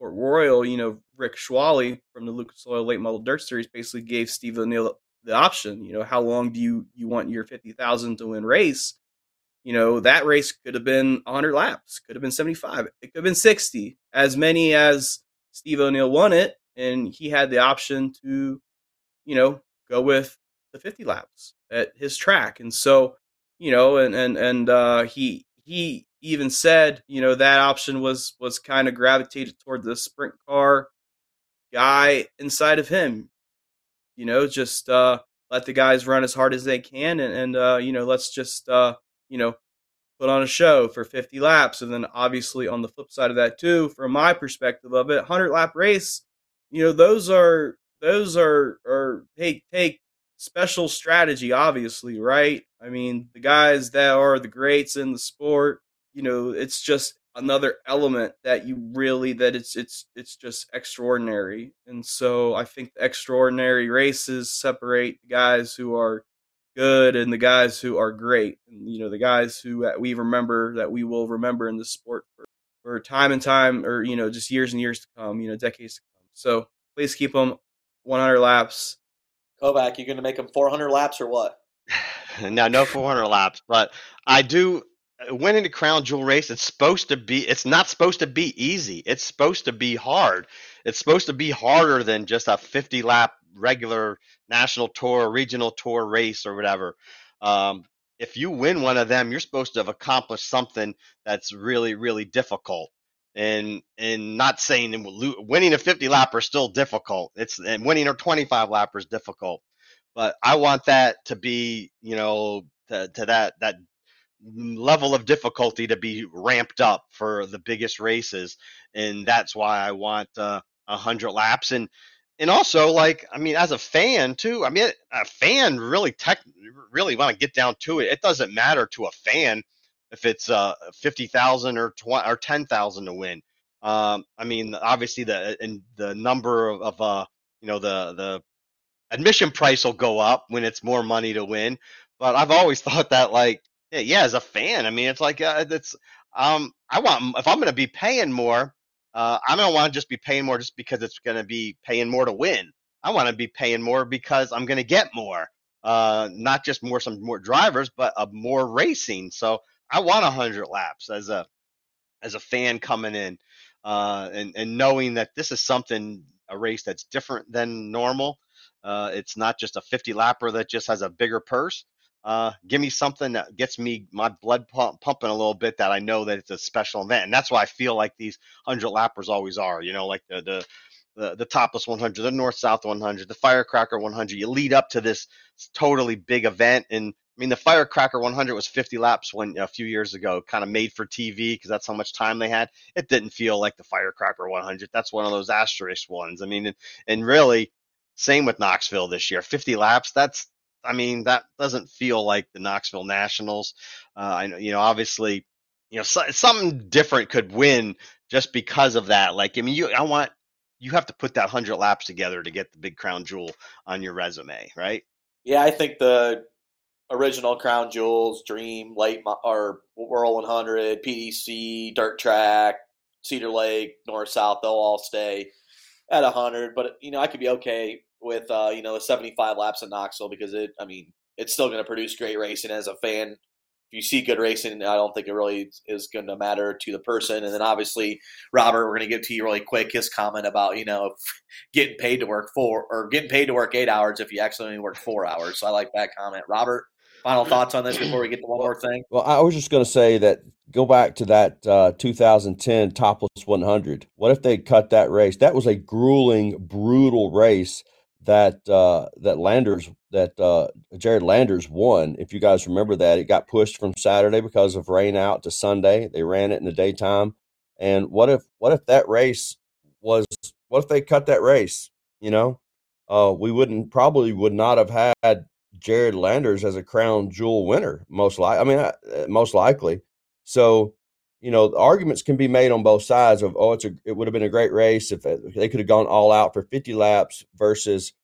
Port 0.00 0.14
Royal, 0.14 0.64
you 0.64 0.76
know, 0.76 0.98
Rick 1.16 1.36
Schwallie 1.36 2.00
from 2.12 2.26
the 2.26 2.32
Lucas 2.32 2.64
Oil 2.66 2.84
Late 2.84 3.00
Model 3.00 3.20
Dirt 3.20 3.42
Series 3.42 3.68
basically 3.68 4.02
gave 4.02 4.28
Steve 4.28 4.58
O'Neill 4.58 4.98
the 5.22 5.32
option. 5.32 5.84
You 5.84 5.92
know, 5.92 6.02
how 6.02 6.20
long 6.20 6.50
do 6.50 6.60
you 6.60 6.86
you 6.94 7.06
want 7.06 7.30
your 7.30 7.44
fifty 7.44 7.72
thousand 7.72 8.18
to 8.18 8.28
win 8.28 8.44
race? 8.44 8.94
You 9.62 9.72
know, 9.72 10.00
that 10.00 10.26
race 10.26 10.52
could 10.52 10.74
have 10.74 10.84
been 10.84 11.22
100 11.24 11.54
laps, 11.54 11.98
could 11.98 12.16
have 12.16 12.20
been 12.20 12.30
75, 12.30 12.86
it 13.00 13.06
could 13.06 13.16
have 13.16 13.24
been 13.24 13.34
60. 13.34 13.96
As 14.12 14.36
many 14.36 14.74
as 14.74 15.20
Steve 15.52 15.80
O'Neill 15.80 16.10
won 16.10 16.34
it, 16.34 16.56
and 16.76 17.08
he 17.08 17.30
had 17.30 17.48
the 17.48 17.58
option 17.58 18.12
to, 18.22 18.60
you 19.24 19.34
know, 19.34 19.62
go 19.88 20.02
with 20.02 20.36
the 20.74 20.80
50 20.80 21.04
laps 21.04 21.54
at 21.70 21.92
his 21.96 22.16
track. 22.18 22.60
And 22.60 22.74
so, 22.74 23.16
you 23.58 23.70
know, 23.70 23.96
and 23.96 24.14
and 24.14 24.36
and 24.36 24.68
uh, 24.68 25.04
he 25.04 25.46
he 25.62 26.06
even 26.20 26.50
said, 26.50 27.02
you 27.06 27.22
know, 27.22 27.34
that 27.34 27.60
option 27.60 28.00
was 28.02 28.34
was 28.40 28.58
kind 28.58 28.88
of 28.88 28.94
gravitated 28.94 29.58
toward 29.60 29.84
the 29.84 29.96
sprint 29.96 30.34
car 30.46 30.88
guy 31.72 32.26
inside 32.38 32.78
of 32.78 32.88
him. 32.88 33.30
You 34.16 34.26
know, 34.26 34.46
just 34.46 34.88
uh, 34.88 35.20
let 35.50 35.64
the 35.64 35.72
guys 35.72 36.06
run 36.06 36.24
as 36.24 36.34
hard 36.34 36.52
as 36.52 36.64
they 36.64 36.80
can, 36.80 37.20
and, 37.20 37.32
and 37.32 37.56
uh, 37.56 37.78
you 37.80 37.92
know, 37.92 38.04
let's 38.04 38.34
just 38.34 38.68
uh, 38.68 38.96
you 39.28 39.38
know 39.38 39.54
put 40.18 40.28
on 40.28 40.42
a 40.42 40.46
show 40.46 40.88
for 40.88 41.04
50 41.04 41.38
laps, 41.40 41.82
and 41.82 41.92
then 41.92 42.06
obviously 42.12 42.66
on 42.66 42.82
the 42.82 42.88
flip 42.88 43.10
side 43.10 43.30
of 43.30 43.36
that 43.36 43.58
too, 43.58 43.88
from 43.90 44.12
my 44.12 44.32
perspective 44.32 44.92
of 44.92 45.10
it, 45.10 45.16
100 45.16 45.50
lap 45.50 45.72
race, 45.76 46.22
you 46.70 46.82
know, 46.82 46.92
those 46.92 47.30
are 47.30 47.76
those 48.00 48.36
are 48.36 48.78
are 48.86 49.24
take 49.38 49.64
take 49.72 50.00
special 50.36 50.88
strategy, 50.88 51.52
obviously, 51.52 52.18
right? 52.18 52.62
I 52.82 52.88
mean, 52.88 53.28
the 53.32 53.40
guys 53.40 53.90
that 53.92 54.14
are 54.14 54.38
the 54.38 54.48
greats 54.48 54.96
in 54.96 55.12
the 55.12 55.18
sport, 55.18 55.80
you 56.12 56.22
know, 56.22 56.50
it's 56.50 56.82
just 56.82 57.14
another 57.36 57.76
element 57.86 58.32
that 58.44 58.66
you 58.66 58.76
really 58.94 59.32
that 59.32 59.56
it's 59.56 59.76
it's 59.76 60.06
it's 60.14 60.36
just 60.36 60.68
extraordinary. 60.72 61.74
And 61.86 62.04
so 62.04 62.54
I 62.54 62.64
think 62.64 62.92
extraordinary 62.98 63.90
races 63.90 64.52
separate 64.52 65.18
the 65.22 65.28
guys 65.28 65.74
who 65.74 65.96
are 65.96 66.24
good 66.76 67.16
and 67.16 67.32
the 67.32 67.38
guys 67.38 67.80
who 67.80 67.98
are 67.98 68.12
great. 68.12 68.58
And 68.68 68.88
you 68.88 69.00
know, 69.00 69.10
the 69.10 69.18
guys 69.18 69.58
who 69.58 69.86
uh, 69.86 69.94
we 69.98 70.14
remember 70.14 70.76
that 70.76 70.92
we 70.92 71.04
will 71.04 71.28
remember 71.28 71.68
in 71.68 71.76
the 71.76 71.84
sport 71.84 72.24
for, 72.36 72.44
for 72.82 73.00
time 73.00 73.32
and 73.32 73.42
time 73.42 73.84
or 73.84 74.02
you 74.02 74.16
know, 74.16 74.30
just 74.30 74.50
years 74.50 74.72
and 74.72 74.80
years 74.80 75.00
to 75.00 75.06
come, 75.16 75.40
you 75.40 75.48
know, 75.48 75.56
decades 75.56 75.94
to 75.94 76.00
come. 76.14 76.28
So 76.34 76.68
please 76.96 77.14
keep 77.14 77.32
them 77.32 77.56
100 78.04 78.38
laps. 78.38 78.98
Kovac, 79.64 79.96
you 79.96 80.04
going 80.04 80.16
to 80.16 80.22
make 80.22 80.36
them 80.36 80.48
400 80.52 80.90
laps 80.90 81.22
or 81.22 81.26
what? 81.26 81.58
no, 82.42 82.68
no 82.68 82.84
400 82.84 83.26
laps, 83.26 83.62
but 83.66 83.92
I 84.26 84.42
do 84.42 84.82
uh, 85.18 85.34
winning 85.34 85.62
the 85.62 85.70
crown 85.70 86.04
jewel 86.04 86.24
race 86.24 86.50
it's 86.50 86.62
supposed 86.62 87.08
to 87.08 87.16
be 87.16 87.48
it's 87.48 87.64
not 87.64 87.88
supposed 87.88 88.18
to 88.18 88.26
be 88.26 88.52
easy. 88.62 89.02
It's 89.06 89.24
supposed 89.24 89.64
to 89.64 89.72
be 89.72 89.96
hard. 89.96 90.48
It's 90.84 90.98
supposed 90.98 91.26
to 91.26 91.32
be 91.32 91.50
harder 91.50 92.02
than 92.02 92.26
just 92.26 92.48
a 92.48 92.58
50 92.58 93.02
lap 93.02 93.32
regular 93.56 94.18
national 94.50 94.88
tour 94.88 95.30
regional 95.30 95.70
tour 95.70 96.04
race 96.04 96.44
or 96.44 96.54
whatever. 96.54 96.96
Um, 97.40 97.84
if 98.18 98.36
you 98.36 98.50
win 98.50 98.82
one 98.82 98.98
of 98.98 99.08
them 99.08 99.30
you're 99.30 99.40
supposed 99.40 99.74
to 99.74 99.80
have 99.80 99.88
accomplished 99.88 100.48
something 100.48 100.94
that's 101.24 101.52
really 101.52 101.94
really 101.94 102.24
difficult 102.24 102.90
and 103.34 103.82
and 103.98 104.36
not 104.36 104.60
saying 104.60 105.04
winning 105.38 105.74
a 105.74 105.78
50 105.78 106.08
lapper 106.08 106.38
is 106.38 106.44
still 106.44 106.68
difficult 106.68 107.32
it's 107.36 107.58
and 107.58 107.84
winning 107.84 108.08
a 108.08 108.14
25 108.14 108.68
lapper 108.68 108.96
is 108.98 109.06
difficult 109.06 109.60
but 110.14 110.36
i 110.42 110.56
want 110.56 110.84
that 110.84 111.16
to 111.24 111.36
be 111.36 111.90
you 112.00 112.16
know 112.16 112.62
to, 112.88 113.08
to 113.14 113.26
that 113.26 113.54
that 113.60 113.76
level 114.44 115.14
of 115.14 115.24
difficulty 115.24 115.86
to 115.86 115.96
be 115.96 116.26
ramped 116.32 116.80
up 116.80 117.04
for 117.10 117.46
the 117.46 117.58
biggest 117.58 118.00
races, 118.00 118.56
and 118.94 119.26
that's 119.26 119.54
why 119.54 119.78
I 119.78 119.92
want 119.92 120.28
uh, 120.36 120.60
a 120.88 120.92
uh, 120.92 120.96
hundred 120.96 121.30
laps 121.30 121.72
and 121.72 121.88
and 122.38 122.50
also 122.50 122.90
like 122.90 123.24
I 123.32 123.38
mean 123.38 123.56
as 123.56 123.70
a 123.70 123.78
fan 123.78 124.34
too. 124.34 124.64
I 124.64 124.70
mean 124.70 124.90
a 125.12 125.24
fan 125.24 125.78
really 125.78 126.12
tech 126.12 126.40
really 126.90 127.16
want 127.16 127.32
to 127.32 127.38
get 127.38 127.54
down 127.54 127.74
to 127.80 128.00
it. 128.00 128.12
It 128.12 128.20
doesn't 128.20 128.54
matter 128.54 128.86
to 128.92 129.06
a 129.06 129.10
fan 129.10 129.62
if 130.14 130.26
it's 130.26 130.50
uh 130.50 130.74
fifty 130.94 131.28
thousand 131.28 131.78
or 131.78 131.92
twenty 131.98 132.28
or 132.30 132.36
ten 132.38 132.66
thousand 132.66 133.06
to 133.06 133.14
win. 133.14 133.42
Um, 133.82 134.24
I 134.38 134.44
mean 134.44 134.74
obviously 134.76 135.24
the 135.24 135.58
and 135.60 135.82
the 135.96 136.14
number 136.16 136.70
of, 136.70 136.82
of 136.82 137.02
uh 137.02 137.26
you 137.62 137.68
know 137.68 137.80
the 137.80 138.14
the 138.14 138.42
admission 139.12 139.52
price 139.52 139.84
will 139.86 139.94
go 139.94 140.20
up 140.20 140.46
when 140.50 140.64
it's 140.64 140.84
more 140.84 141.04
money 141.04 141.34
to 141.34 141.46
win. 141.46 141.78
But 142.20 142.36
I've 142.36 142.52
always 142.52 142.82
thought 142.82 143.10
that 143.10 143.32
like 143.32 143.62
yeah, 143.92 144.00
yeah, 144.00 144.22
as 144.24 144.34
a 144.34 144.40
fan, 144.42 144.86
I 144.86 144.90
mean, 144.90 145.08
it's 145.08 145.22
like 145.22 145.40
uh, 145.42 145.66
it's 145.70 145.96
um, 146.36 146.72
I 146.90 147.00
want 147.00 147.38
if 147.38 147.48
I'm 147.48 147.56
going 147.58 147.68
to 147.68 147.74
be 147.74 147.88
paying 147.88 148.32
more, 148.32 148.74
uh, 149.14 149.38
I 149.48 149.56
don't 149.56 149.74
want 149.74 149.92
to 149.92 149.98
just 149.98 150.10
be 150.10 150.18
paying 150.18 150.46
more 150.46 150.58
just 150.58 150.76
because 150.76 151.02
it's 151.02 151.20
going 151.20 151.38
to 151.38 151.44
be 151.44 151.78
paying 151.84 152.10
more 152.10 152.26
to 152.26 152.34
win. 152.34 152.72
I 153.04 153.12
want 153.12 153.30
to 153.30 153.36
be 153.36 153.48
paying 153.48 153.82
more 153.82 154.04
because 154.04 154.52
I'm 154.52 154.66
going 154.66 154.78
to 154.78 154.84
get 154.84 155.10
more, 155.14 155.48
uh, 155.84 156.28
not 156.32 156.66
just 156.66 156.84
more 156.84 157.00
some 157.00 157.22
more 157.22 157.40
drivers, 157.40 157.90
but 157.96 158.14
uh, 158.18 158.26
more 158.32 158.66
racing. 158.68 159.32
So 159.32 159.60
I 159.90 160.00
want 160.00 160.24
hundred 160.24 160.66
laps 160.66 161.10
as 161.10 161.28
a 161.28 161.46
as 162.22 162.34
a 162.34 162.40
fan 162.40 162.78
coming 162.78 163.14
in, 163.14 163.38
uh, 163.84 164.30
and 164.32 164.54
and 164.56 164.78
knowing 164.78 165.14
that 165.14 165.30
this 165.36 165.52
is 165.52 165.60
something 165.60 166.24
a 166.48 166.58
race 166.58 166.82
that's 166.82 167.04
different 167.04 167.50
than 167.50 167.90
normal. 167.90 168.38
Uh, 168.82 169.10
it's 169.14 169.36
not 169.36 169.58
just 169.58 169.76
a 169.76 169.80
50 169.80 170.12
lapper 170.12 170.52
that 170.52 170.68
just 170.68 170.88
has 170.88 171.00
a 171.00 171.08
bigger 171.08 171.40
purse 171.40 171.84
uh, 172.24 172.52
give 172.66 172.80
me 172.80 172.88
something 172.88 173.32
that 173.32 173.54
gets 173.54 173.78
me 173.78 174.06
my 174.10 174.30
blood 174.30 174.66
pump, 174.68 175.00
pumping 175.00 175.28
a 175.28 175.34
little 175.34 175.54
bit 175.54 175.76
that 175.76 175.92
I 175.92 175.98
know 175.98 176.24
that 176.24 176.38
it's 176.38 176.50
a 176.50 176.58
special 176.58 177.02
event. 177.02 177.24
And 177.24 177.32
that's 177.32 177.50
why 177.50 177.60
I 177.62 177.66
feel 177.66 177.94
like 177.94 178.14
these 178.16 178.38
100 178.64 178.88
lappers 178.88 179.28
always 179.28 179.58
are, 179.58 179.82
you 179.82 179.92
know, 179.92 180.06
like 180.06 180.22
the, 180.30 180.40
the, 180.40 180.64
the, 181.16 181.34
the 181.36 181.44
topless 181.44 181.86
100, 181.86 182.22
the 182.22 182.30
north 182.30 182.54
south 182.56 182.86
100, 182.86 183.28
the 183.28 183.34
firecracker 183.34 183.98
100. 183.98 184.38
You 184.38 184.48
lead 184.48 184.72
up 184.72 184.88
to 184.90 185.02
this 185.02 185.28
totally 185.74 186.16
big 186.16 186.46
event. 186.46 186.86
And 186.90 187.12
I 187.36 187.40
mean, 187.40 187.48
the 187.48 187.56
firecracker 187.56 188.20
100 188.20 188.54
was 188.54 188.66
50 188.66 188.98
laps 188.98 189.34
when 189.34 189.58
a 189.58 189.66
few 189.66 189.86
years 189.86 190.14
ago, 190.14 190.40
kind 190.40 190.62
of 190.62 190.70
made 190.70 190.92
for 190.92 191.04
TV 191.04 191.54
because 191.54 191.68
that's 191.68 191.86
how 191.86 191.94
much 191.94 192.12
time 192.12 192.38
they 192.38 192.48
had. 192.48 192.70
It 192.94 193.08
didn't 193.08 193.30
feel 193.30 193.58
like 193.58 193.76
the 193.76 193.82
firecracker 193.82 194.48
100. 194.48 194.88
That's 194.92 195.12
one 195.12 195.24
of 195.24 195.32
those 195.32 195.50
asterisk 195.50 196.08
ones. 196.08 196.42
I 196.42 196.46
mean, 196.46 196.66
and, 196.66 196.76
and 197.08 197.26
really, 197.26 197.72
same 198.14 198.44
with 198.44 198.60
Knoxville 198.60 199.08
this 199.08 199.32
year. 199.32 199.42
50 199.42 199.74
laps. 199.74 200.12
That's 200.12 200.46
I 200.84 200.92
mean, 200.92 201.24
that 201.24 201.44
doesn't 201.58 201.88
feel 201.88 202.24
like 202.24 202.46
the 202.52 202.60
Knoxville 202.60 203.04
Nationals. 203.04 203.74
Uh, 204.16 204.34
I 204.36 204.46
know, 204.46 204.58
you 204.58 204.72
know, 204.72 204.80
obviously, 204.80 205.46
you 205.90 205.98
know, 205.98 206.02
so, 206.02 206.22
something 206.30 206.88
different 206.88 207.30
could 207.30 207.52
win 207.52 207.96
just 208.30 208.52
because 208.52 208.94
of 208.94 209.06
that. 209.06 209.34
Like, 209.34 209.56
I 209.56 209.62
mean, 209.62 209.74
you, 209.74 209.90
I 209.90 210.02
want, 210.02 210.30
you 210.78 210.90
have 210.90 211.06
to 211.06 211.14
put 211.14 211.34
that 211.34 211.48
hundred 211.48 211.76
laps 211.76 212.04
together 212.04 212.42
to 212.42 212.50
get 212.50 212.70
the 212.72 212.78
big 212.78 212.96
crown 212.96 213.24
jewel 213.24 213.50
on 213.86 214.02
your 214.02 214.12
resume, 214.12 214.70
right? 214.76 215.02
Yeah, 215.44 215.62
I 215.62 215.70
think 215.70 215.98
the 215.98 216.44
original 217.10 217.56
crown 217.56 217.90
jewels, 217.90 218.42
Dream, 218.46 218.94
Late 218.96 219.22
or 219.44 219.80
World 219.96 220.44
100, 220.44 221.02
PDC, 221.02 221.94
Dirt 221.94 222.18
Track, 222.18 222.76
Cedar 223.22 223.50
Lake, 223.50 223.94
North 224.06 224.28
South, 224.28 224.58
they'll 224.62 224.72
all 224.72 224.98
stay 224.98 225.50
at 226.10 226.22
100. 226.22 226.74
But 226.74 226.96
you 227.00 227.10
know, 227.10 227.20
I 227.20 227.26
could 227.26 227.40
be 227.40 227.48
okay 227.50 228.00
with 228.20 228.50
uh, 228.50 228.70
you 228.74 228.82
know 228.82 228.94
the 228.94 229.00
75 229.00 229.56
laps 229.56 229.82
at 229.82 229.90
Knoxville 229.90 230.28
because 230.30 230.54
it, 230.54 230.70
I 230.80 230.86
mean, 230.86 231.12
it's 231.36 231.52
still 231.52 231.68
going 231.68 231.78
to 231.78 231.86
produce 231.86 232.16
great 232.16 232.38
racing. 232.38 232.70
As 232.70 232.86
a 232.86 232.96
fan, 232.96 233.28
if 233.32 233.38
you 233.92 234.02
see 234.02 234.22
good 234.22 234.38
racing, 234.38 234.82
I 234.82 234.96
don't 234.96 235.12
think 235.12 235.28
it 235.28 235.34
really 235.34 235.70
is 235.86 236.08
going 236.12 236.26
to 236.26 236.36
matter 236.36 236.76
to 236.80 236.92
the 236.92 236.98
person. 237.00 237.44
And 237.44 237.52
then 237.52 237.62
obviously, 237.62 238.20
Robert, 238.52 238.86
we're 238.86 238.98
going 238.98 239.08
to 239.08 239.14
get 239.14 239.22
to 239.24 239.34
you 239.34 239.44
really 239.44 239.60
quick 239.60 239.92
his 239.92 240.08
comment 240.08 240.46
about 240.46 240.78
you 240.78 240.84
know 240.84 241.14
getting 241.72 241.96
paid 241.96 242.20
to 242.20 242.26
work 242.26 242.50
four 242.54 242.86
or 242.90 243.08
getting 243.08 243.30
paid 243.30 243.46
to 243.46 243.54
work 243.54 243.74
eight 243.74 243.88
hours 243.88 244.20
if 244.20 244.32
you 244.32 244.40
actually 244.40 244.68
only 244.68 244.78
work 244.78 244.96
four 244.96 245.26
hours. 245.26 245.60
So 245.60 245.66
I 245.66 245.70
like 245.70 245.90
that 245.94 246.10
comment, 246.16 246.44
Robert. 246.48 246.84
Final 247.24 247.46
thoughts 247.46 247.74
on 247.74 247.84
this 247.84 247.96
before 247.96 248.20
we 248.20 248.28
get 248.28 248.42
to 248.42 248.46
one 248.46 248.58
more 248.58 248.78
thing. 248.78 249.02
Well, 249.08 249.22
I 249.22 249.40
was 249.40 249.54
just 249.54 249.70
going 249.70 249.82
to 249.82 249.90
say 249.90 250.18
that 250.18 250.40
go 250.70 250.84
back 250.84 251.14
to 251.16 251.24
that 251.24 251.66
uh, 251.66 251.92
2010 251.96 252.90
topless 252.90 253.46
100. 253.46 254.06
What 254.16 254.30
if 254.30 254.42
they 254.42 254.58
cut 254.58 254.90
that 254.90 255.10
race? 255.10 255.38
That 255.38 255.54
was 255.54 255.66
a 255.66 255.74
grueling, 255.74 256.58
brutal 256.58 257.30
race 257.30 257.82
that 258.24 258.68
uh, 258.68 259.08
that 259.22 259.38
Landers 259.38 259.90
that 260.10 260.38
uh, 260.38 260.68
Jared 260.98 261.22
Landers 261.22 261.66
won. 261.66 262.14
If 262.18 262.34
you 262.34 262.40
guys 262.40 262.66
remember 262.66 262.94
that, 262.96 263.18
it 263.18 263.24
got 263.24 263.48
pushed 263.48 263.78
from 263.78 263.94
Saturday 263.96 264.42
because 264.42 264.76
of 264.76 264.90
rain 264.90 265.16
out 265.16 265.44
to 265.44 265.50
Sunday. 265.50 266.08
They 266.12 266.24
ran 266.24 266.52
it 266.52 266.58
in 266.58 266.66
the 266.66 266.72
daytime. 266.72 267.36
And 267.78 268.10
what 268.10 268.28
if 268.28 268.42
what 268.58 268.74
if 268.74 268.84
that 268.84 269.08
race 269.08 269.56
was 270.02 270.26
what 270.68 270.80
if 270.82 270.88
they 270.88 271.00
cut 271.00 271.24
that 271.26 271.40
race? 271.40 271.88
You 272.20 272.30
know, 272.30 272.60
uh, 273.08 273.34
we 273.36 273.50
wouldn't 273.50 273.90
probably 273.90 274.34
would 274.34 274.52
not 274.52 274.76
have 274.76 274.90
had 274.90 275.46
Jared 275.84 276.14
Landers 276.14 276.64
as 276.64 276.76
a 276.76 276.82
crown 276.82 277.30
jewel 277.30 277.66
winner. 277.66 278.06
Most 278.08 278.38
like 278.38 278.58
I 278.58 278.64
mean, 278.64 278.78
uh, 278.78 278.92
most 279.28 279.54
likely. 279.54 280.00
So 280.44 280.94
you 281.44 281.50
know, 281.50 281.74
arguments 281.76 282.22
can 282.22 282.38
be 282.38 282.48
made 282.48 282.72
on 282.72 282.82
both 282.82 283.02
sides 283.02 283.42
of, 283.42 283.54
oh, 283.54 283.72
it's 283.72 283.84
a, 283.84 283.92
it 284.06 284.12
would 284.16 284.26
have 284.26 284.32
been 284.32 284.42
a 284.42 284.48
great 284.48 284.72
race 284.72 285.12
if 285.12 285.24
they 285.54 285.68
could 285.68 285.78
have 285.78 285.86
gone 285.86 286.06
all 286.06 286.32
out 286.32 286.54
for 286.54 286.62
50 286.62 286.94
laps 286.94 287.44
versus, 287.54 288.14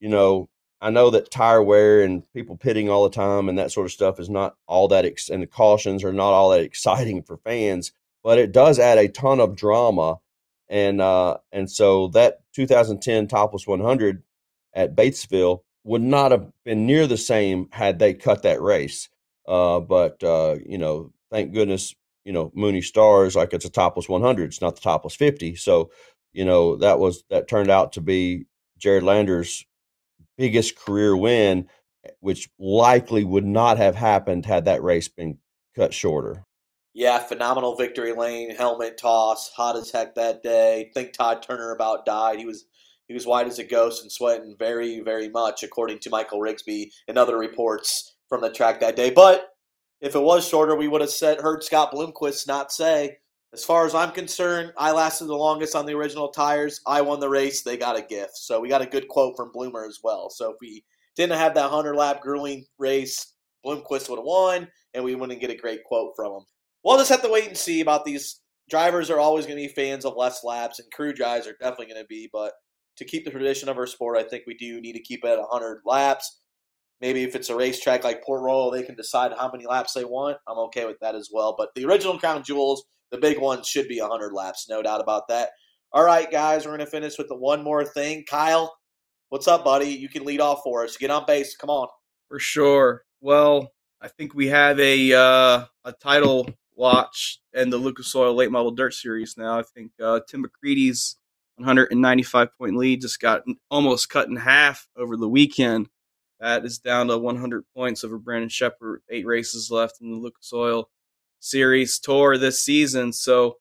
you 0.00 0.08
know, 0.08 0.48
I 0.80 0.88
know 0.88 1.10
that 1.10 1.30
tire 1.30 1.62
wear 1.62 2.00
and 2.00 2.22
people 2.32 2.56
pitting 2.56 2.88
all 2.88 3.04
the 3.04 3.14
time 3.14 3.50
and 3.50 3.58
that 3.58 3.70
sort 3.70 3.84
of 3.84 3.92
stuff 3.92 4.18
is 4.18 4.30
not 4.30 4.56
all 4.66 4.88
that, 4.88 5.04
ex- 5.04 5.28
and 5.28 5.42
the 5.42 5.46
cautions 5.46 6.02
are 6.04 6.12
not 6.14 6.32
all 6.32 6.48
that 6.52 6.60
exciting 6.64 7.22
for 7.22 7.36
fans, 7.36 7.92
but 8.24 8.38
it 8.38 8.50
does 8.50 8.78
add 8.78 8.96
a 8.96 9.08
ton 9.08 9.40
of 9.40 9.56
drama. 9.56 10.16
And, 10.70 11.02
uh, 11.02 11.36
and 11.52 11.70
so 11.70 12.08
that 12.08 12.38
2010 12.54 13.28
Topless 13.28 13.66
100 13.66 14.22
at 14.72 14.96
Batesville 14.96 15.60
would 15.84 16.02
not 16.02 16.30
have 16.30 16.50
been 16.64 16.86
near 16.86 17.06
the 17.06 17.16
same 17.16 17.68
had 17.72 17.98
they 17.98 18.14
cut 18.14 18.42
that 18.42 18.60
race. 18.60 19.08
Uh, 19.46 19.80
but 19.80 20.22
uh, 20.22 20.56
you 20.64 20.78
know, 20.78 21.12
thank 21.30 21.52
goodness, 21.52 21.94
you 22.24 22.32
know, 22.32 22.52
Mooney 22.54 22.82
Stars 22.82 23.34
like 23.36 23.52
it's 23.52 23.64
a 23.64 23.70
topless 23.70 24.08
100, 24.08 24.44
it's 24.44 24.60
not 24.60 24.76
the 24.76 24.82
topless 24.82 25.16
50. 25.16 25.56
So, 25.56 25.90
you 26.32 26.44
know, 26.44 26.76
that 26.76 26.98
was 26.98 27.24
that 27.30 27.48
turned 27.48 27.70
out 27.70 27.92
to 27.92 28.00
be 28.00 28.46
Jared 28.78 29.02
Lander's 29.02 29.64
biggest 30.36 30.76
career 30.76 31.16
win, 31.16 31.68
which 32.20 32.48
likely 32.58 33.24
would 33.24 33.44
not 33.44 33.78
have 33.78 33.94
happened 33.94 34.46
had 34.46 34.66
that 34.66 34.82
race 34.82 35.08
been 35.08 35.38
cut 35.76 35.92
shorter. 35.92 36.44
Yeah, 36.92 37.18
phenomenal 37.18 37.76
victory 37.76 38.12
lane, 38.12 38.54
helmet 38.54 38.98
toss, 38.98 39.48
hot 39.50 39.76
as 39.76 39.90
heck 39.90 40.16
that 40.16 40.42
day. 40.42 40.90
Think 40.92 41.12
Todd 41.12 41.42
Turner 41.42 41.70
about 41.72 42.04
died. 42.04 42.38
He 42.38 42.46
was 42.46 42.66
he 43.10 43.14
was 43.14 43.26
white 43.26 43.48
as 43.48 43.58
a 43.58 43.64
ghost 43.64 44.02
and 44.02 44.12
sweating 44.12 44.54
very, 44.56 45.00
very 45.00 45.28
much, 45.28 45.64
according 45.64 45.98
to 45.98 46.10
Michael 46.10 46.38
Rigsby 46.38 46.92
and 47.08 47.18
other 47.18 47.36
reports 47.36 48.14
from 48.28 48.40
the 48.40 48.52
track 48.52 48.78
that 48.78 48.94
day. 48.94 49.10
But 49.10 49.48
if 50.00 50.14
it 50.14 50.20
was 50.20 50.46
shorter, 50.46 50.76
we 50.76 50.86
would 50.86 51.00
have 51.00 51.10
said 51.10 51.40
heard 51.40 51.64
Scott 51.64 51.90
Bloomquist 51.90 52.46
not 52.46 52.70
say, 52.70 53.16
as 53.52 53.64
far 53.64 53.84
as 53.84 53.96
I'm 53.96 54.12
concerned, 54.12 54.72
I 54.78 54.92
lasted 54.92 55.24
the 55.24 55.34
longest 55.34 55.74
on 55.74 55.86
the 55.86 55.94
original 55.96 56.28
tires. 56.28 56.82
I 56.86 57.00
won 57.00 57.18
the 57.18 57.28
race. 57.28 57.62
They 57.62 57.76
got 57.76 57.98
a 57.98 58.02
gift. 58.02 58.36
So 58.36 58.60
we 58.60 58.68
got 58.68 58.80
a 58.80 58.86
good 58.86 59.08
quote 59.08 59.36
from 59.36 59.50
Bloomer 59.50 59.84
as 59.86 59.98
well. 60.04 60.30
So 60.30 60.52
if 60.52 60.58
we 60.60 60.84
didn't 61.16 61.36
have 61.36 61.54
that 61.54 61.72
100 61.72 61.96
lap 61.96 62.20
grueling 62.20 62.64
race, 62.78 63.34
Bloomquist 63.66 64.08
would 64.08 64.20
have 64.20 64.24
won, 64.24 64.68
and 64.94 65.02
we 65.02 65.16
wouldn't 65.16 65.40
get 65.40 65.50
a 65.50 65.56
great 65.56 65.82
quote 65.82 66.12
from 66.14 66.30
him. 66.32 66.42
We'll 66.84 66.98
just 66.98 67.10
have 67.10 67.22
to 67.22 67.28
wait 67.28 67.48
and 67.48 67.58
see 67.58 67.80
about 67.80 68.04
these. 68.04 68.40
Drivers 68.68 69.10
are 69.10 69.18
always 69.18 69.46
going 69.46 69.60
to 69.60 69.66
be 69.66 69.74
fans 69.74 70.04
of 70.04 70.16
less 70.16 70.44
laps, 70.44 70.78
and 70.78 70.88
crew 70.92 71.12
drives 71.12 71.48
are 71.48 71.56
definitely 71.60 71.86
going 71.86 72.00
to 72.00 72.06
be. 72.06 72.30
But 72.32 72.52
to 72.96 73.04
keep 73.04 73.24
the 73.24 73.30
tradition 73.30 73.68
of 73.68 73.78
our 73.78 73.86
sport, 73.86 74.18
I 74.18 74.22
think 74.22 74.44
we 74.46 74.54
do 74.54 74.80
need 74.80 74.92
to 74.94 75.02
keep 75.02 75.24
it 75.24 75.30
at 75.30 75.38
100 75.38 75.82
laps. 75.84 76.40
Maybe 77.00 77.22
if 77.22 77.34
it's 77.34 77.48
a 77.48 77.56
racetrack 77.56 78.04
like 78.04 78.22
Port 78.22 78.42
Royal, 78.42 78.70
they 78.70 78.82
can 78.82 78.94
decide 78.94 79.32
how 79.38 79.50
many 79.50 79.66
laps 79.66 79.94
they 79.94 80.04
want. 80.04 80.36
I'm 80.46 80.58
okay 80.58 80.84
with 80.84 80.98
that 81.00 81.14
as 81.14 81.30
well. 81.32 81.54
But 81.56 81.70
the 81.74 81.86
original 81.86 82.18
Crown 82.18 82.42
Jewels, 82.42 82.84
the 83.10 83.18
big 83.18 83.38
ones, 83.38 83.66
should 83.66 83.88
be 83.88 84.00
100 84.00 84.34
laps, 84.34 84.66
no 84.68 84.82
doubt 84.82 85.00
about 85.00 85.28
that. 85.28 85.50
All 85.92 86.04
right, 86.04 86.30
guys, 86.30 86.64
we're 86.64 86.76
going 86.76 86.80
to 86.80 86.86
finish 86.86 87.16
with 87.16 87.28
the 87.28 87.36
one 87.36 87.64
more 87.64 87.84
thing. 87.84 88.24
Kyle, 88.28 88.76
what's 89.30 89.48
up, 89.48 89.64
buddy? 89.64 89.88
You 89.88 90.08
can 90.08 90.24
lead 90.24 90.40
off 90.40 90.60
for 90.62 90.84
us. 90.84 90.96
Get 90.96 91.10
on 91.10 91.24
base. 91.26 91.56
Come 91.56 91.70
on. 91.70 91.88
For 92.28 92.38
sure. 92.38 93.02
Well, 93.20 93.72
I 94.00 94.08
think 94.08 94.34
we 94.34 94.48
have 94.48 94.78
a 94.78 95.12
uh, 95.12 95.64
a 95.84 95.92
title 96.00 96.48
watch 96.76 97.40
in 97.52 97.70
the 97.70 97.76
Lucas 97.76 98.14
Oil 98.14 98.34
Late 98.34 98.50
Model 98.50 98.70
Dirt 98.70 98.94
Series 98.94 99.36
now. 99.36 99.58
I 99.58 99.62
think 99.62 99.92
uh, 100.02 100.20
Tim 100.28 100.44
McCreadie's 100.44 101.16
195 101.60 102.56
point 102.56 102.76
lead 102.76 103.02
just 103.02 103.20
got 103.20 103.42
almost 103.70 104.08
cut 104.08 104.28
in 104.28 104.36
half 104.36 104.88
over 104.96 105.16
the 105.16 105.28
weekend. 105.28 105.88
That 106.40 106.64
is 106.64 106.78
down 106.78 107.08
to 107.08 107.18
100 107.18 107.64
points 107.74 108.02
over 108.02 108.18
Brandon 108.18 108.48
Sheppard. 108.48 109.02
Eight 109.10 109.26
races 109.26 109.70
left 109.70 110.00
in 110.00 110.10
the 110.10 110.16
Lucas 110.16 110.50
Oil 110.52 110.88
Series 111.38 111.98
Tour 111.98 112.38
this 112.38 112.62
season. 112.62 113.12
So, 113.12 113.58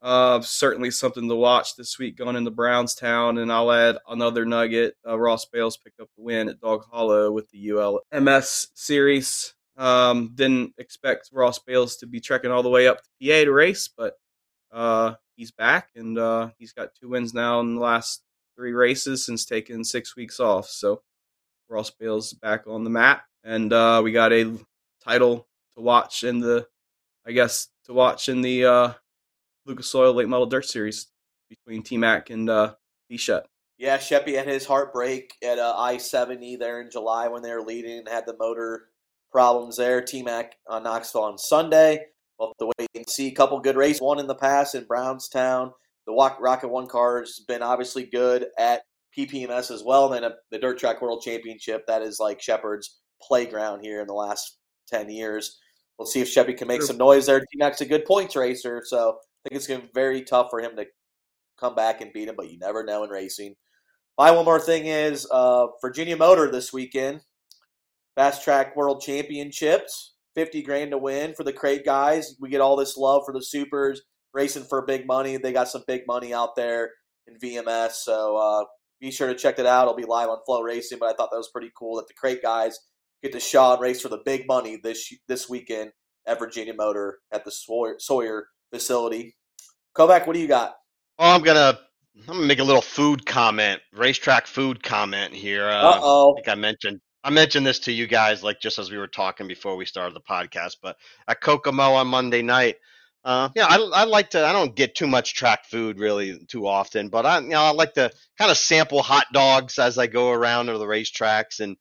uh, 0.00 0.40
certainly 0.40 0.90
something 0.90 1.28
to 1.28 1.34
watch 1.34 1.74
this 1.74 1.98
week 1.98 2.16
going 2.16 2.36
into 2.36 2.50
Brownstown. 2.52 3.38
And 3.38 3.52
I'll 3.52 3.72
add 3.72 3.98
another 4.08 4.44
nugget. 4.44 4.94
Uh, 5.06 5.18
Ross 5.18 5.44
Bailes 5.46 5.76
picked 5.76 6.00
up 6.00 6.08
the 6.16 6.22
win 6.22 6.48
at 6.48 6.60
Dog 6.60 6.84
Hollow 6.90 7.32
with 7.32 7.50
the 7.50 7.70
ULMS 7.70 8.68
Series. 8.74 9.54
Um, 9.76 10.32
didn't 10.34 10.74
expect 10.78 11.30
Ross 11.32 11.58
Bailes 11.58 11.96
to 11.96 12.06
be 12.06 12.20
trekking 12.20 12.52
all 12.52 12.62
the 12.62 12.68
way 12.68 12.86
up 12.86 12.98
to 12.98 13.08
PA 13.20 13.44
to 13.44 13.52
race, 13.52 13.88
but 13.88 14.14
uh, 14.70 15.14
he's 15.42 15.50
back 15.50 15.88
and 15.96 16.18
uh, 16.18 16.50
he's 16.56 16.72
got 16.72 16.94
two 16.94 17.08
wins 17.08 17.34
now 17.34 17.58
in 17.58 17.74
the 17.74 17.80
last 17.80 18.22
three 18.54 18.70
races 18.70 19.26
since 19.26 19.44
taking 19.44 19.82
six 19.82 20.14
weeks 20.14 20.38
off. 20.38 20.68
So 20.68 21.02
Ross 21.68 21.90
Bailes' 21.90 22.32
back 22.32 22.68
on 22.68 22.84
the 22.84 22.90
map, 22.90 23.24
and 23.42 23.72
uh, 23.72 24.00
we 24.04 24.12
got 24.12 24.32
a 24.32 24.56
title 25.04 25.48
to 25.74 25.82
watch 25.82 26.22
in 26.22 26.38
the, 26.38 26.68
I 27.26 27.32
guess, 27.32 27.66
to 27.86 27.92
watch 27.92 28.28
in 28.28 28.40
the 28.40 28.64
uh, 28.64 28.92
Lucas 29.66 29.92
Oil 29.96 30.14
Late 30.14 30.28
Model 30.28 30.46
Dirt 30.46 30.64
Series 30.64 31.08
between 31.48 31.82
T 31.82 31.96
Mac 31.96 32.30
and 32.30 32.48
uh, 32.48 32.74
D 33.10 33.16
Shep. 33.16 33.48
Yeah, 33.78 33.98
Sheppy 33.98 34.36
had 34.36 34.46
his 34.46 34.64
heartbreak 34.64 35.32
at 35.42 35.58
uh, 35.58 35.74
I 35.76 35.96
seventy 35.96 36.54
there 36.54 36.80
in 36.80 36.88
July 36.88 37.26
when 37.26 37.42
they 37.42 37.52
were 37.52 37.62
leading 37.62 37.98
and 37.98 38.08
had 38.08 38.26
the 38.26 38.36
motor 38.38 38.90
problems 39.32 39.76
there. 39.76 40.02
T 40.02 40.22
Mac 40.22 40.54
on 40.68 40.84
Knoxville 40.84 41.24
on 41.24 41.36
Sunday. 41.36 42.06
We'll 42.42 42.50
have 42.50 42.56
to 42.58 42.72
wait 42.76 42.88
and 42.96 43.08
see. 43.08 43.28
A 43.28 43.34
couple 43.34 43.60
good 43.60 43.76
races, 43.76 44.00
one 44.00 44.18
in 44.18 44.26
the 44.26 44.34
past 44.34 44.74
in 44.74 44.82
Brownstown. 44.82 45.70
The 46.08 46.12
Rocket 46.12 46.68
One 46.68 46.88
car 46.88 47.20
has 47.20 47.38
been 47.46 47.62
obviously 47.62 48.04
good 48.04 48.46
at 48.58 48.82
PPMS 49.16 49.70
as 49.70 49.84
well. 49.84 50.12
And 50.12 50.24
then 50.24 50.32
a, 50.32 50.34
the 50.50 50.58
Dirt 50.58 50.76
Track 50.76 51.00
World 51.00 51.22
Championship, 51.22 51.86
that 51.86 52.02
is 52.02 52.18
like 52.18 52.40
Sheppard's 52.40 52.98
playground 53.22 53.84
here 53.84 54.00
in 54.00 54.08
the 54.08 54.12
last 54.12 54.58
10 54.88 55.08
years. 55.08 55.60
We'll 55.96 56.06
see 56.06 56.20
if 56.20 56.34
Sheppy 56.34 56.56
can 56.56 56.66
make 56.66 56.80
sure. 56.80 56.88
some 56.88 56.98
noise 56.98 57.26
there. 57.26 57.38
T 57.38 57.46
Mac's 57.54 57.80
a 57.80 57.86
good 57.86 58.04
points 58.06 58.34
racer, 58.34 58.82
so 58.84 59.10
I 59.10 59.48
think 59.48 59.56
it's 59.56 59.68
going 59.68 59.80
to 59.80 59.86
be 59.86 59.92
very 59.94 60.22
tough 60.22 60.48
for 60.50 60.60
him 60.60 60.74
to 60.74 60.86
come 61.60 61.76
back 61.76 62.00
and 62.00 62.12
beat 62.12 62.26
him, 62.26 62.34
but 62.36 62.50
you 62.50 62.58
never 62.58 62.82
know 62.82 63.04
in 63.04 63.10
racing. 63.10 63.54
My 64.18 64.32
one 64.32 64.44
more 64.44 64.58
thing 64.58 64.86
is 64.86 65.28
uh, 65.30 65.66
Virginia 65.80 66.16
Motor 66.16 66.50
this 66.50 66.72
weekend, 66.72 67.20
FASTRAK 68.18 68.74
World 68.74 69.00
Championships. 69.00 70.11
50 70.34 70.62
grand 70.62 70.90
to 70.92 70.98
win 70.98 71.34
for 71.34 71.44
the 71.44 71.52
crate 71.52 71.84
guys. 71.84 72.34
We 72.40 72.48
get 72.48 72.60
all 72.60 72.76
this 72.76 72.96
love 72.96 73.22
for 73.26 73.32
the 73.32 73.42
supers 73.42 74.02
racing 74.34 74.64
for 74.64 74.84
big 74.86 75.06
money. 75.06 75.36
They 75.36 75.52
got 75.52 75.68
some 75.68 75.84
big 75.86 76.02
money 76.06 76.32
out 76.32 76.56
there 76.56 76.90
in 77.26 77.38
VMS. 77.38 77.92
So 77.92 78.36
uh, 78.36 78.64
be 79.00 79.10
sure 79.10 79.28
to 79.28 79.34
check 79.34 79.58
it 79.58 79.66
out. 79.66 79.82
It'll 79.82 79.94
be 79.94 80.04
live 80.04 80.28
on 80.28 80.38
FloRacing. 80.48 80.98
But 80.98 81.10
I 81.10 81.12
thought 81.14 81.30
that 81.30 81.36
was 81.36 81.50
pretty 81.52 81.70
cool 81.78 81.96
that 81.96 82.08
the 82.08 82.14
crate 82.14 82.42
guys 82.42 82.78
get 83.22 83.32
to 83.32 83.40
shot 83.40 83.74
and 83.74 83.82
race 83.82 84.00
for 84.00 84.08
the 84.08 84.22
big 84.24 84.46
money 84.46 84.78
this 84.82 85.12
this 85.28 85.48
weekend 85.48 85.92
at 86.26 86.38
Virginia 86.38 86.74
Motor 86.74 87.18
at 87.32 87.44
the 87.44 87.50
Sawyer, 87.50 87.96
Sawyer 87.98 88.46
facility. 88.72 89.36
Kovac, 89.96 90.26
what 90.26 90.34
do 90.34 90.40
you 90.40 90.48
got? 90.48 90.74
Oh, 91.18 91.34
I'm 91.34 91.42
gonna 91.42 91.78
I'm 92.28 92.34
gonna 92.34 92.46
make 92.46 92.58
a 92.58 92.64
little 92.64 92.82
food 92.82 93.26
comment, 93.26 93.80
racetrack 93.92 94.46
food 94.46 94.82
comment 94.82 95.34
here. 95.34 95.68
Uh 95.68 96.00
oh. 96.02 96.32
I 96.32 96.34
think 96.36 96.48
I 96.48 96.54
mentioned 96.54 97.00
I 97.24 97.30
mentioned 97.30 97.66
this 97.66 97.80
to 97.80 97.92
you 97.92 98.06
guys 98.06 98.42
like 98.42 98.60
just 98.60 98.78
as 98.78 98.90
we 98.90 98.98
were 98.98 99.06
talking 99.06 99.46
before 99.46 99.76
we 99.76 99.84
started 99.84 100.14
the 100.14 100.20
podcast, 100.20 100.78
but 100.82 100.96
at 101.28 101.40
Kokomo 101.40 101.92
on 101.94 102.08
Monday 102.08 102.42
night, 102.42 102.76
uh, 103.24 103.48
yeah, 103.54 103.66
I, 103.68 103.76
I 103.76 104.04
like 104.04 104.30
to. 104.30 104.44
I 104.44 104.52
don't 104.52 104.74
get 104.74 104.96
too 104.96 105.06
much 105.06 105.34
track 105.34 105.66
food 105.66 106.00
really 106.00 106.44
too 106.48 106.66
often, 106.66 107.08
but 107.08 107.24
I, 107.24 107.38
you 107.38 107.50
know, 107.50 107.62
I 107.62 107.70
like 107.70 107.94
to 107.94 108.10
kind 108.36 108.50
of 108.50 108.56
sample 108.56 109.02
hot 109.02 109.26
dogs 109.32 109.78
as 109.78 109.96
I 109.96 110.08
go 110.08 110.30
around 110.30 110.66
to 110.66 110.78
the 110.78 110.84
racetracks 110.84 111.60
and, 111.60 111.76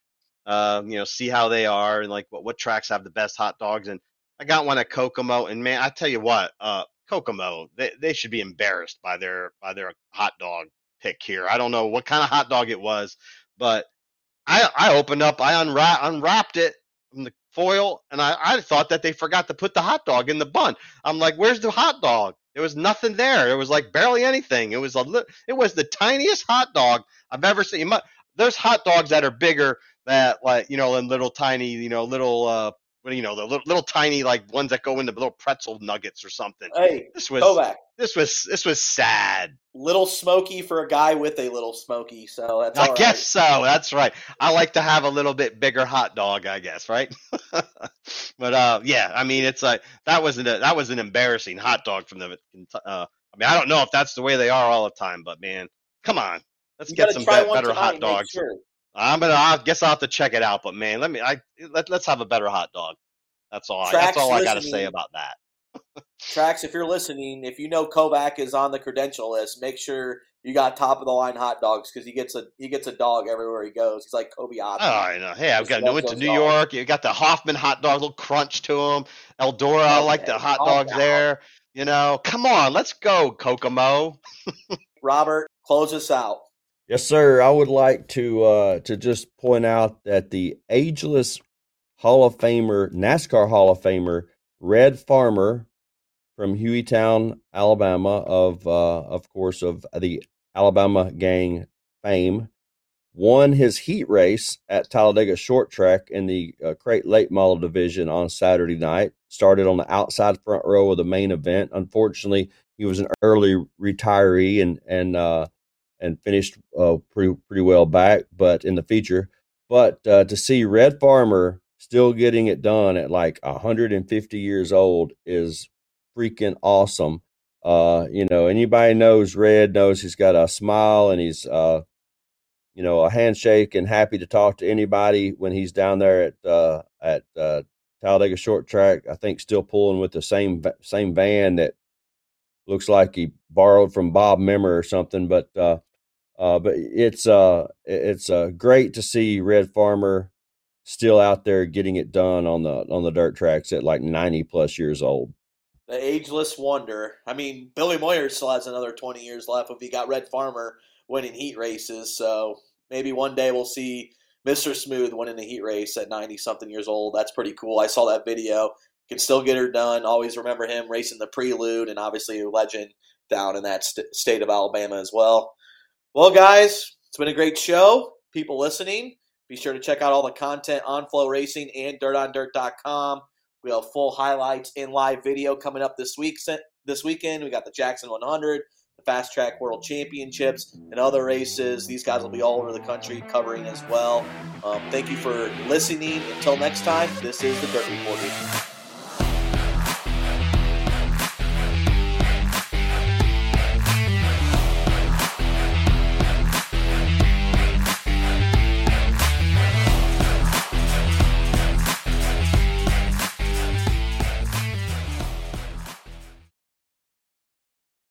uh, 0.46 0.84
you 0.86 0.98
know, 0.98 1.04
see 1.04 1.30
how 1.30 1.48
they 1.50 1.66
are 1.66 2.02
and 2.02 2.12
like 2.12 2.28
what 2.30 2.44
what 2.44 2.60
tracks 2.60 2.90
have 2.90 3.04
the 3.04 3.10
best 3.10 3.38
hot 3.38 3.58
dogs. 3.58 3.88
And 3.88 4.00
I 4.40 4.44
got 4.46 4.68
one 4.68 4.78
at 4.78 4.92
Kokomo, 4.92 5.48
and 5.48 5.64
man, 5.64 5.82
I 5.82 5.90
tell 5.90 6.08
you 6.08 6.20
what, 6.20 6.52
uh, 6.60 6.84
Kokomo, 7.10 7.70
they 7.76 7.92
they 8.00 8.14
should 8.14 8.32
be 8.32 8.42
embarrassed 8.42 9.00
by 9.02 9.18
their 9.18 9.54
by 9.64 9.74
their 9.74 9.94
hot 10.12 10.34
dog 10.40 10.68
pick 11.02 11.24
here. 11.24 11.48
I 11.50 11.58
don't 11.58 11.72
know 11.72 11.88
what 11.88 12.06
kind 12.06 12.22
of 12.24 12.30
hot 12.30 12.52
dog 12.52 12.70
it 12.70 12.80
was, 12.80 13.18
but 13.58 13.86
I 14.48 14.70
I 14.78 14.94
opened 14.96 15.22
up, 15.24 15.42
I 15.42 15.62
unwrap, 15.62 16.00
unwrapped 16.04 16.58
it 16.58 16.76
from 17.12 17.24
the 17.26 17.34
foil, 17.52 18.02
and 18.12 18.22
I, 18.22 18.36
I 18.44 18.62
thought 18.62 18.90
that 18.90 19.02
they 19.02 19.12
forgot 19.14 19.48
to 19.48 19.54
put 19.54 19.74
the 19.74 19.82
hot 19.82 20.06
dog 20.06 20.30
in 20.30 20.40
the 20.40 20.46
bun. 20.46 20.76
I'm 21.04 21.20
like, 21.20 21.36
where's 21.36 21.60
the 21.60 21.72
hot 21.72 22.02
dog? 22.02 22.36
There 22.54 22.64
was 22.64 22.76
nothing 22.76 23.16
there. 23.16 23.50
It 23.50 23.56
was 23.56 23.70
like 23.70 23.92
barely 23.94 24.24
anything. 24.24 24.74
It 24.74 24.82
was 24.82 24.96
a 24.96 25.02
li- 25.04 25.24
it 25.48 25.54
was 25.54 25.74
the 25.74 25.84
tiniest 25.84 26.46
hot 26.48 26.74
dog 26.74 27.04
I've 27.30 27.44
ever 27.44 27.64
seen. 27.64 27.92
There's 28.36 28.56
hot 28.56 28.84
dogs 28.86 29.10
that 29.12 29.24
are 29.24 29.32
bigger 29.32 29.78
that 30.06 30.40
like 30.44 30.70
you 30.70 30.78
know, 30.78 30.96
and 30.96 31.08
little 31.08 31.30
tiny, 31.30 31.70
you 31.70 31.90
know, 31.90 32.04
little 32.04 32.48
uh, 32.48 32.72
you 33.06 33.22
know, 33.22 33.36
the 33.36 33.44
little, 33.44 33.64
little 33.66 33.84
tiny 33.84 34.24
like 34.24 34.52
ones 34.54 34.70
that 34.70 34.84
go 34.84 35.00
into 35.00 35.12
little 35.12 35.32
pretzel 35.32 35.80
nuggets 35.82 36.24
or 36.24 36.30
something. 36.30 36.70
Hey, 36.76 37.08
this 37.16 37.32
was 37.32 37.58
back. 37.58 37.78
this 37.98 38.16
was 38.16 38.48
this 38.50 38.66
was 38.66 38.82
sad. 38.82 39.58
Little 39.74 40.06
smoky 40.06 40.62
for 40.62 40.84
a 40.84 40.88
guy 40.88 41.14
with 41.14 41.40
a 41.40 41.50
little 41.50 41.74
smoky, 41.74 42.28
so 42.28 42.62
that's. 42.64 42.78
I 42.78 42.94
guess 42.94 43.24
so. 43.24 43.62
That's 43.64 43.94
right. 43.94 44.14
I 44.40 44.52
like 44.52 44.74
to 44.74 44.82
have 44.82 45.04
a 45.04 45.10
little 45.10 45.34
bit 45.34 45.60
bigger 45.60 45.86
hot 45.86 46.16
dog. 46.16 46.46
I 46.46 46.60
guess 46.60 46.90
right. 46.90 47.14
but 48.38 48.54
uh, 48.54 48.82
yeah, 48.84 49.12
I 49.16 49.24
mean, 49.24 49.46
it's 49.46 49.64
like 49.64 49.82
that 50.06 50.22
was 50.22 50.38
an 50.38 50.46
that 50.46 50.76
was 50.76 50.90
an 50.90 51.00
embarrassing 51.00 51.58
hot 51.58 51.84
dog 51.86 52.08
from 52.08 52.20
the. 52.20 52.38
Uh, 52.86 53.06
I 53.34 53.38
mean, 53.38 53.50
I 53.50 53.58
don't 53.58 53.70
know 53.70 53.82
if 53.82 53.90
that's 53.92 54.14
the 54.14 54.22
way 54.22 54.36
they 54.36 54.50
are 54.50 54.66
all 54.66 54.84
the 54.84 54.92
time, 54.92 55.24
but 55.24 55.42
man, 55.42 55.68
come 56.04 56.20
on, 56.20 56.42
let's 56.78 56.92
you 56.92 56.98
get 56.98 57.12
some 57.12 57.24
be- 57.24 57.54
better 57.54 57.74
hot 57.74 58.00
dogs. 58.00 58.30
Sure. 58.30 58.58
I'm 58.94 59.20
gonna. 59.20 59.34
I 59.34 59.58
guess 59.64 59.84
I'll 59.84 59.90
have 59.90 60.00
to 60.00 60.08
check 60.08 60.34
it 60.34 60.44
out. 60.44 60.62
But 60.64 60.76
man, 60.76 61.00
let 61.00 61.12
me. 61.12 61.22
I 61.22 61.42
let, 61.70 61.90
let's 61.90 62.06
have 62.06 62.22
a 62.22 62.26
better 62.26 62.50
hot 62.50 62.72
dog. 62.74 62.96
That's 63.52 63.70
all. 63.70 63.82
I, 63.82 63.92
that's 63.92 64.18
all 64.18 64.32
I 64.32 64.44
got 64.44 64.56
to 64.56 64.62
say 64.62 64.86
about 64.86 65.10
that. 65.14 65.36
Tracks, 66.20 66.64
if 66.64 66.74
you're 66.74 66.86
listening, 66.86 67.44
if 67.44 67.60
you 67.60 67.70
know 67.70 67.86
Kovac 67.86 68.40
is 68.40 68.54
on 68.54 68.72
the 68.72 68.80
credential 68.80 69.32
list, 69.32 69.62
make 69.62 69.78
sure 69.78 70.22
you 70.44 70.54
got 70.54 70.76
top 70.76 71.00
of 71.00 71.06
the 71.06 71.12
line 71.12 71.36
hot 71.36 71.62
dogs 71.62 71.92
because 71.92 72.06
he 72.06 72.14
gets 72.14 72.36
a 72.36 72.46
he 72.58 72.68
gets 72.68 72.88
a 72.88 72.92
dog 72.92 73.28
everywhere 73.30 73.64
he 73.64 73.72
goes. 73.72 74.06
He's 74.06 74.14
like 74.14 74.32
Kobe 74.36 74.58
Oh, 74.60 74.68
I 74.80 75.18
know. 75.20 75.34
Hey, 75.34 75.52
I've 75.52 75.68
got 75.68 75.80
to 75.80 75.92
went 75.92 76.08
to 76.08 76.16
New 76.16 76.32
York. 76.32 76.74
You 76.74 76.84
got 76.86 77.02
the 77.02 77.14
Hofmann 77.14 77.56
hot 77.56 77.82
dog, 77.82 78.02
little 78.02 78.14
crunch 78.14 78.62
to 78.64 78.74
them. 78.74 79.06
Eldora, 79.40 79.86
I 79.86 80.00
like 80.00 80.26
the 80.26 80.38
hot 80.38 80.60
dogs 80.66 80.92
there. 80.96 81.42
You 81.74 81.86
know, 81.86 82.20
come 82.24 82.46
on, 82.46 82.74
let's 82.74 82.94
go, 82.94 83.32
Kokomo. 83.32 84.20
Robert, 85.04 85.50
close 85.66 85.94
us 85.94 86.12
out. 86.12 86.40
Yes, 86.92 87.08
sir. 87.08 87.42
I 87.42 87.50
would 87.50 87.70
like 87.70 88.10
to 88.10 88.44
uh, 88.44 88.80
to 88.80 88.98
just 88.98 89.38
point 89.38 89.66
out 89.66 90.04
that 90.04 90.30
the 90.30 90.58
ageless 90.70 91.40
Hall 92.00 92.26
of 92.26 92.38
Famer, 92.38 92.94
NASCAR 92.94 93.48
Hall 93.48 93.72
of 93.72 93.80
Famer, 93.80 94.24
Red 94.60 95.00
Farmer 95.00 95.68
from 96.36 96.58
Hueytown, 96.58 97.40
Alabama, 97.54 98.18
of 98.18 98.68
uh, 98.68 99.04
of 99.04 99.30
course 99.30 99.62
of 99.62 99.86
the 99.98 100.22
Alabama 100.54 101.14
Gang 101.14 101.68
fame, 102.04 102.50
won 103.14 103.54
his 103.54 103.78
heat 103.78 104.10
race 104.10 104.58
at 104.68 104.90
Talladega 104.90 105.38
Short 105.38 105.72
Track 105.72 106.10
in 106.10 106.26
the 106.26 106.54
uh, 106.62 106.74
Crate 106.74 107.06
Late 107.06 107.32
Model 107.32 107.56
Division 107.56 108.10
on 108.10 108.28
Saturday 108.28 108.76
night. 108.76 109.14
Started 109.30 109.66
on 109.66 109.78
the 109.78 109.90
outside 109.90 110.42
front 110.44 110.66
row 110.66 110.92
of 110.92 110.98
the 110.98 111.06
main 111.06 111.32
event. 111.32 111.72
Unfortunately, 111.74 112.50
he 112.78 112.84
was 112.84 113.00
an 113.00 113.08
early 113.22 113.56
retiree 113.80 114.62
and 114.62 114.82
and 114.86 115.16
uh, 115.16 115.48
and 116.02 116.22
finished 116.24 116.58
uh, 116.78 116.98
pretty 117.12 117.36
pretty 117.48 117.62
well 117.62 117.86
back, 117.86 118.24
but 118.36 118.66
in 118.66 118.76
the 118.76 118.84
feature. 118.84 119.30
But 119.70 120.06
uh, 120.08 120.26
to 120.26 120.38
see 120.38 120.66
Red 120.66 121.00
Farmer 121.00 121.62
still 121.78 122.14
getting 122.14 122.48
it 122.48 122.62
done 122.62 122.98
at 122.98 123.12
like 123.12 123.40
150 123.44 124.40
years 124.40 124.74
old 124.74 125.14
is 125.26 125.70
freaking 126.18 126.58
awesome. 126.62 127.22
Uh, 127.64 128.08
you 128.12 128.28
know, 128.30 128.48
anybody 128.48 128.94
knows 128.96 129.36
Red 129.36 129.74
knows 129.74 130.02
he's 130.02 130.16
got 130.16 130.36
a 130.36 130.48
smile 130.48 131.12
and 131.12 131.22
he's 131.22 131.46
uh, 131.46 131.82
you 132.76 132.84
know, 132.84 133.02
a 133.02 133.10
handshake 133.10 133.76
and 133.76 133.88
happy 133.88 134.18
to 134.18 134.26
talk 134.26 134.58
to 134.58 134.70
anybody 134.70 135.32
when 135.32 135.52
he's 135.52 135.72
down 135.72 136.00
there 136.00 136.24
at 136.24 136.46
uh, 136.46 136.82
at 137.02 137.24
uh, 137.38 137.64
Talladega 138.02 138.38
Short 138.38 138.68
Track. 138.68 139.04
I 139.10 139.16
think 139.16 139.40
still 139.40 139.64
pulling 139.64 140.00
with 140.00 140.12
the 140.12 140.22
same 140.22 140.64
same 140.82 141.14
van 141.14 141.58
that 141.58 141.74
looks 142.68 142.88
like 142.88 143.16
he 143.16 143.34
borrowed 143.50 143.94
from 143.94 144.12
Bob 144.12 144.40
Memmer 144.40 144.78
or 144.78 144.84
something. 144.84 145.28
But 145.28 145.50
uh, 145.58 145.80
uh, 146.42 146.58
but 146.58 146.74
it's 146.76 147.28
uh 147.28 147.68
it's 147.86 148.30
uh, 148.30 148.50
great 148.58 148.96
to 148.96 149.04
see 149.04 149.40
Red 149.40 149.72
Farmer 149.72 150.32
still 150.84 151.20
out 151.20 151.46
there 151.46 151.68
getting 151.68 151.98
it 151.98 152.12
done 152.12 152.48
on 152.48 152.64
the 152.64 152.86
on 152.90 153.04
the 153.04 153.12
dirt 153.12 153.36
tracks 153.36 153.72
at 153.72 153.84
like 153.84 154.02
90 154.02 154.44
plus 154.46 154.80
years 154.80 155.04
old. 155.04 155.34
The 155.88 156.04
ageless 156.04 156.58
wonder. 156.58 157.14
I 157.28 157.36
mean, 157.36 157.70
Billy 157.76 158.00
Moyer 158.00 158.28
still 158.30 158.50
has 158.50 158.66
another 158.66 158.92
20 158.92 159.24
years 159.24 159.48
left 159.48 159.70
if 159.70 159.78
he 159.80 159.92
got 159.92 160.08
Red 160.08 160.28
Farmer 160.30 160.78
winning 161.08 161.34
heat 161.34 161.60
races. 161.60 162.18
So 162.18 162.56
maybe 162.90 163.12
one 163.12 163.36
day 163.36 163.52
we'll 163.52 163.66
see 163.66 164.12
Mr. 164.48 164.74
Smooth 164.74 165.14
winning 165.14 165.38
a 165.38 165.44
heat 165.44 165.62
race 165.62 165.96
at 165.96 166.10
90 166.10 166.38
something 166.38 166.72
years 166.72 166.88
old. 166.88 167.14
That's 167.14 167.34
pretty 167.34 167.54
cool. 167.54 167.80
I 167.80 167.88
saw 167.88 168.08
that 168.08 168.26
video. 168.26 168.72
Can 169.10 169.20
still 169.20 169.44
get 169.44 169.58
her 169.58 169.70
done. 169.70 170.06
Always 170.06 170.38
remember 170.38 170.66
him 170.66 170.90
racing 170.90 171.20
the 171.20 171.28
Prelude 171.28 171.90
and 171.90 172.00
obviously 172.00 172.40
a 172.40 172.50
legend 172.50 172.94
down 173.30 173.58
in 173.58 173.64
that 173.64 173.84
st- 173.84 174.16
state 174.16 174.42
of 174.42 174.50
Alabama 174.50 174.96
as 174.96 175.12
well. 175.14 175.54
Well, 176.14 176.32
guys, 176.32 176.98
it's 177.08 177.18
been 177.18 177.30
a 177.30 177.34
great 177.34 177.58
show. 177.58 178.12
People 178.34 178.60
listening, 178.60 179.16
be 179.48 179.56
sure 179.56 179.72
to 179.72 179.80
check 179.80 180.02
out 180.02 180.12
all 180.12 180.24
the 180.24 180.34
content 180.34 180.84
on 180.86 181.06
FloRacing 181.06 181.70
and 181.74 181.98
DirtOnDirt.com. 182.02 183.22
We 183.64 183.72
have 183.72 183.90
full 183.94 184.12
highlights 184.12 184.74
in 184.76 184.92
live 184.92 185.24
video 185.24 185.56
coming 185.56 185.82
up 185.82 185.96
this 185.96 186.16
week. 186.18 186.38
This 186.84 187.06
weekend, 187.06 187.46
we 187.46 187.50
got 187.50 187.64
the 187.64 187.72
Jackson 187.72 188.10
100, 188.10 188.62
the 188.98 189.10
FASTRAK 189.10 189.62
World 189.62 189.84
Championships, 189.84 190.78
and 190.92 191.00
other 191.00 191.24
races. 191.24 191.88
These 191.88 192.04
guys 192.04 192.24
will 192.24 192.30
be 192.30 192.42
all 192.42 192.60
over 192.60 192.74
the 192.74 192.82
country 192.82 193.24
covering 193.30 193.66
as 193.68 193.82
well. 193.86 194.26
Um, 194.66 194.82
thank 194.92 195.10
you 195.10 195.16
for 195.16 195.50
listening. 195.70 196.22
Until 196.36 196.58
next 196.58 196.84
time, 196.84 197.10
this 197.22 197.42
is 197.42 197.58
the 197.62 197.68
Dirt 197.68 197.90
Reporter. 197.90 198.71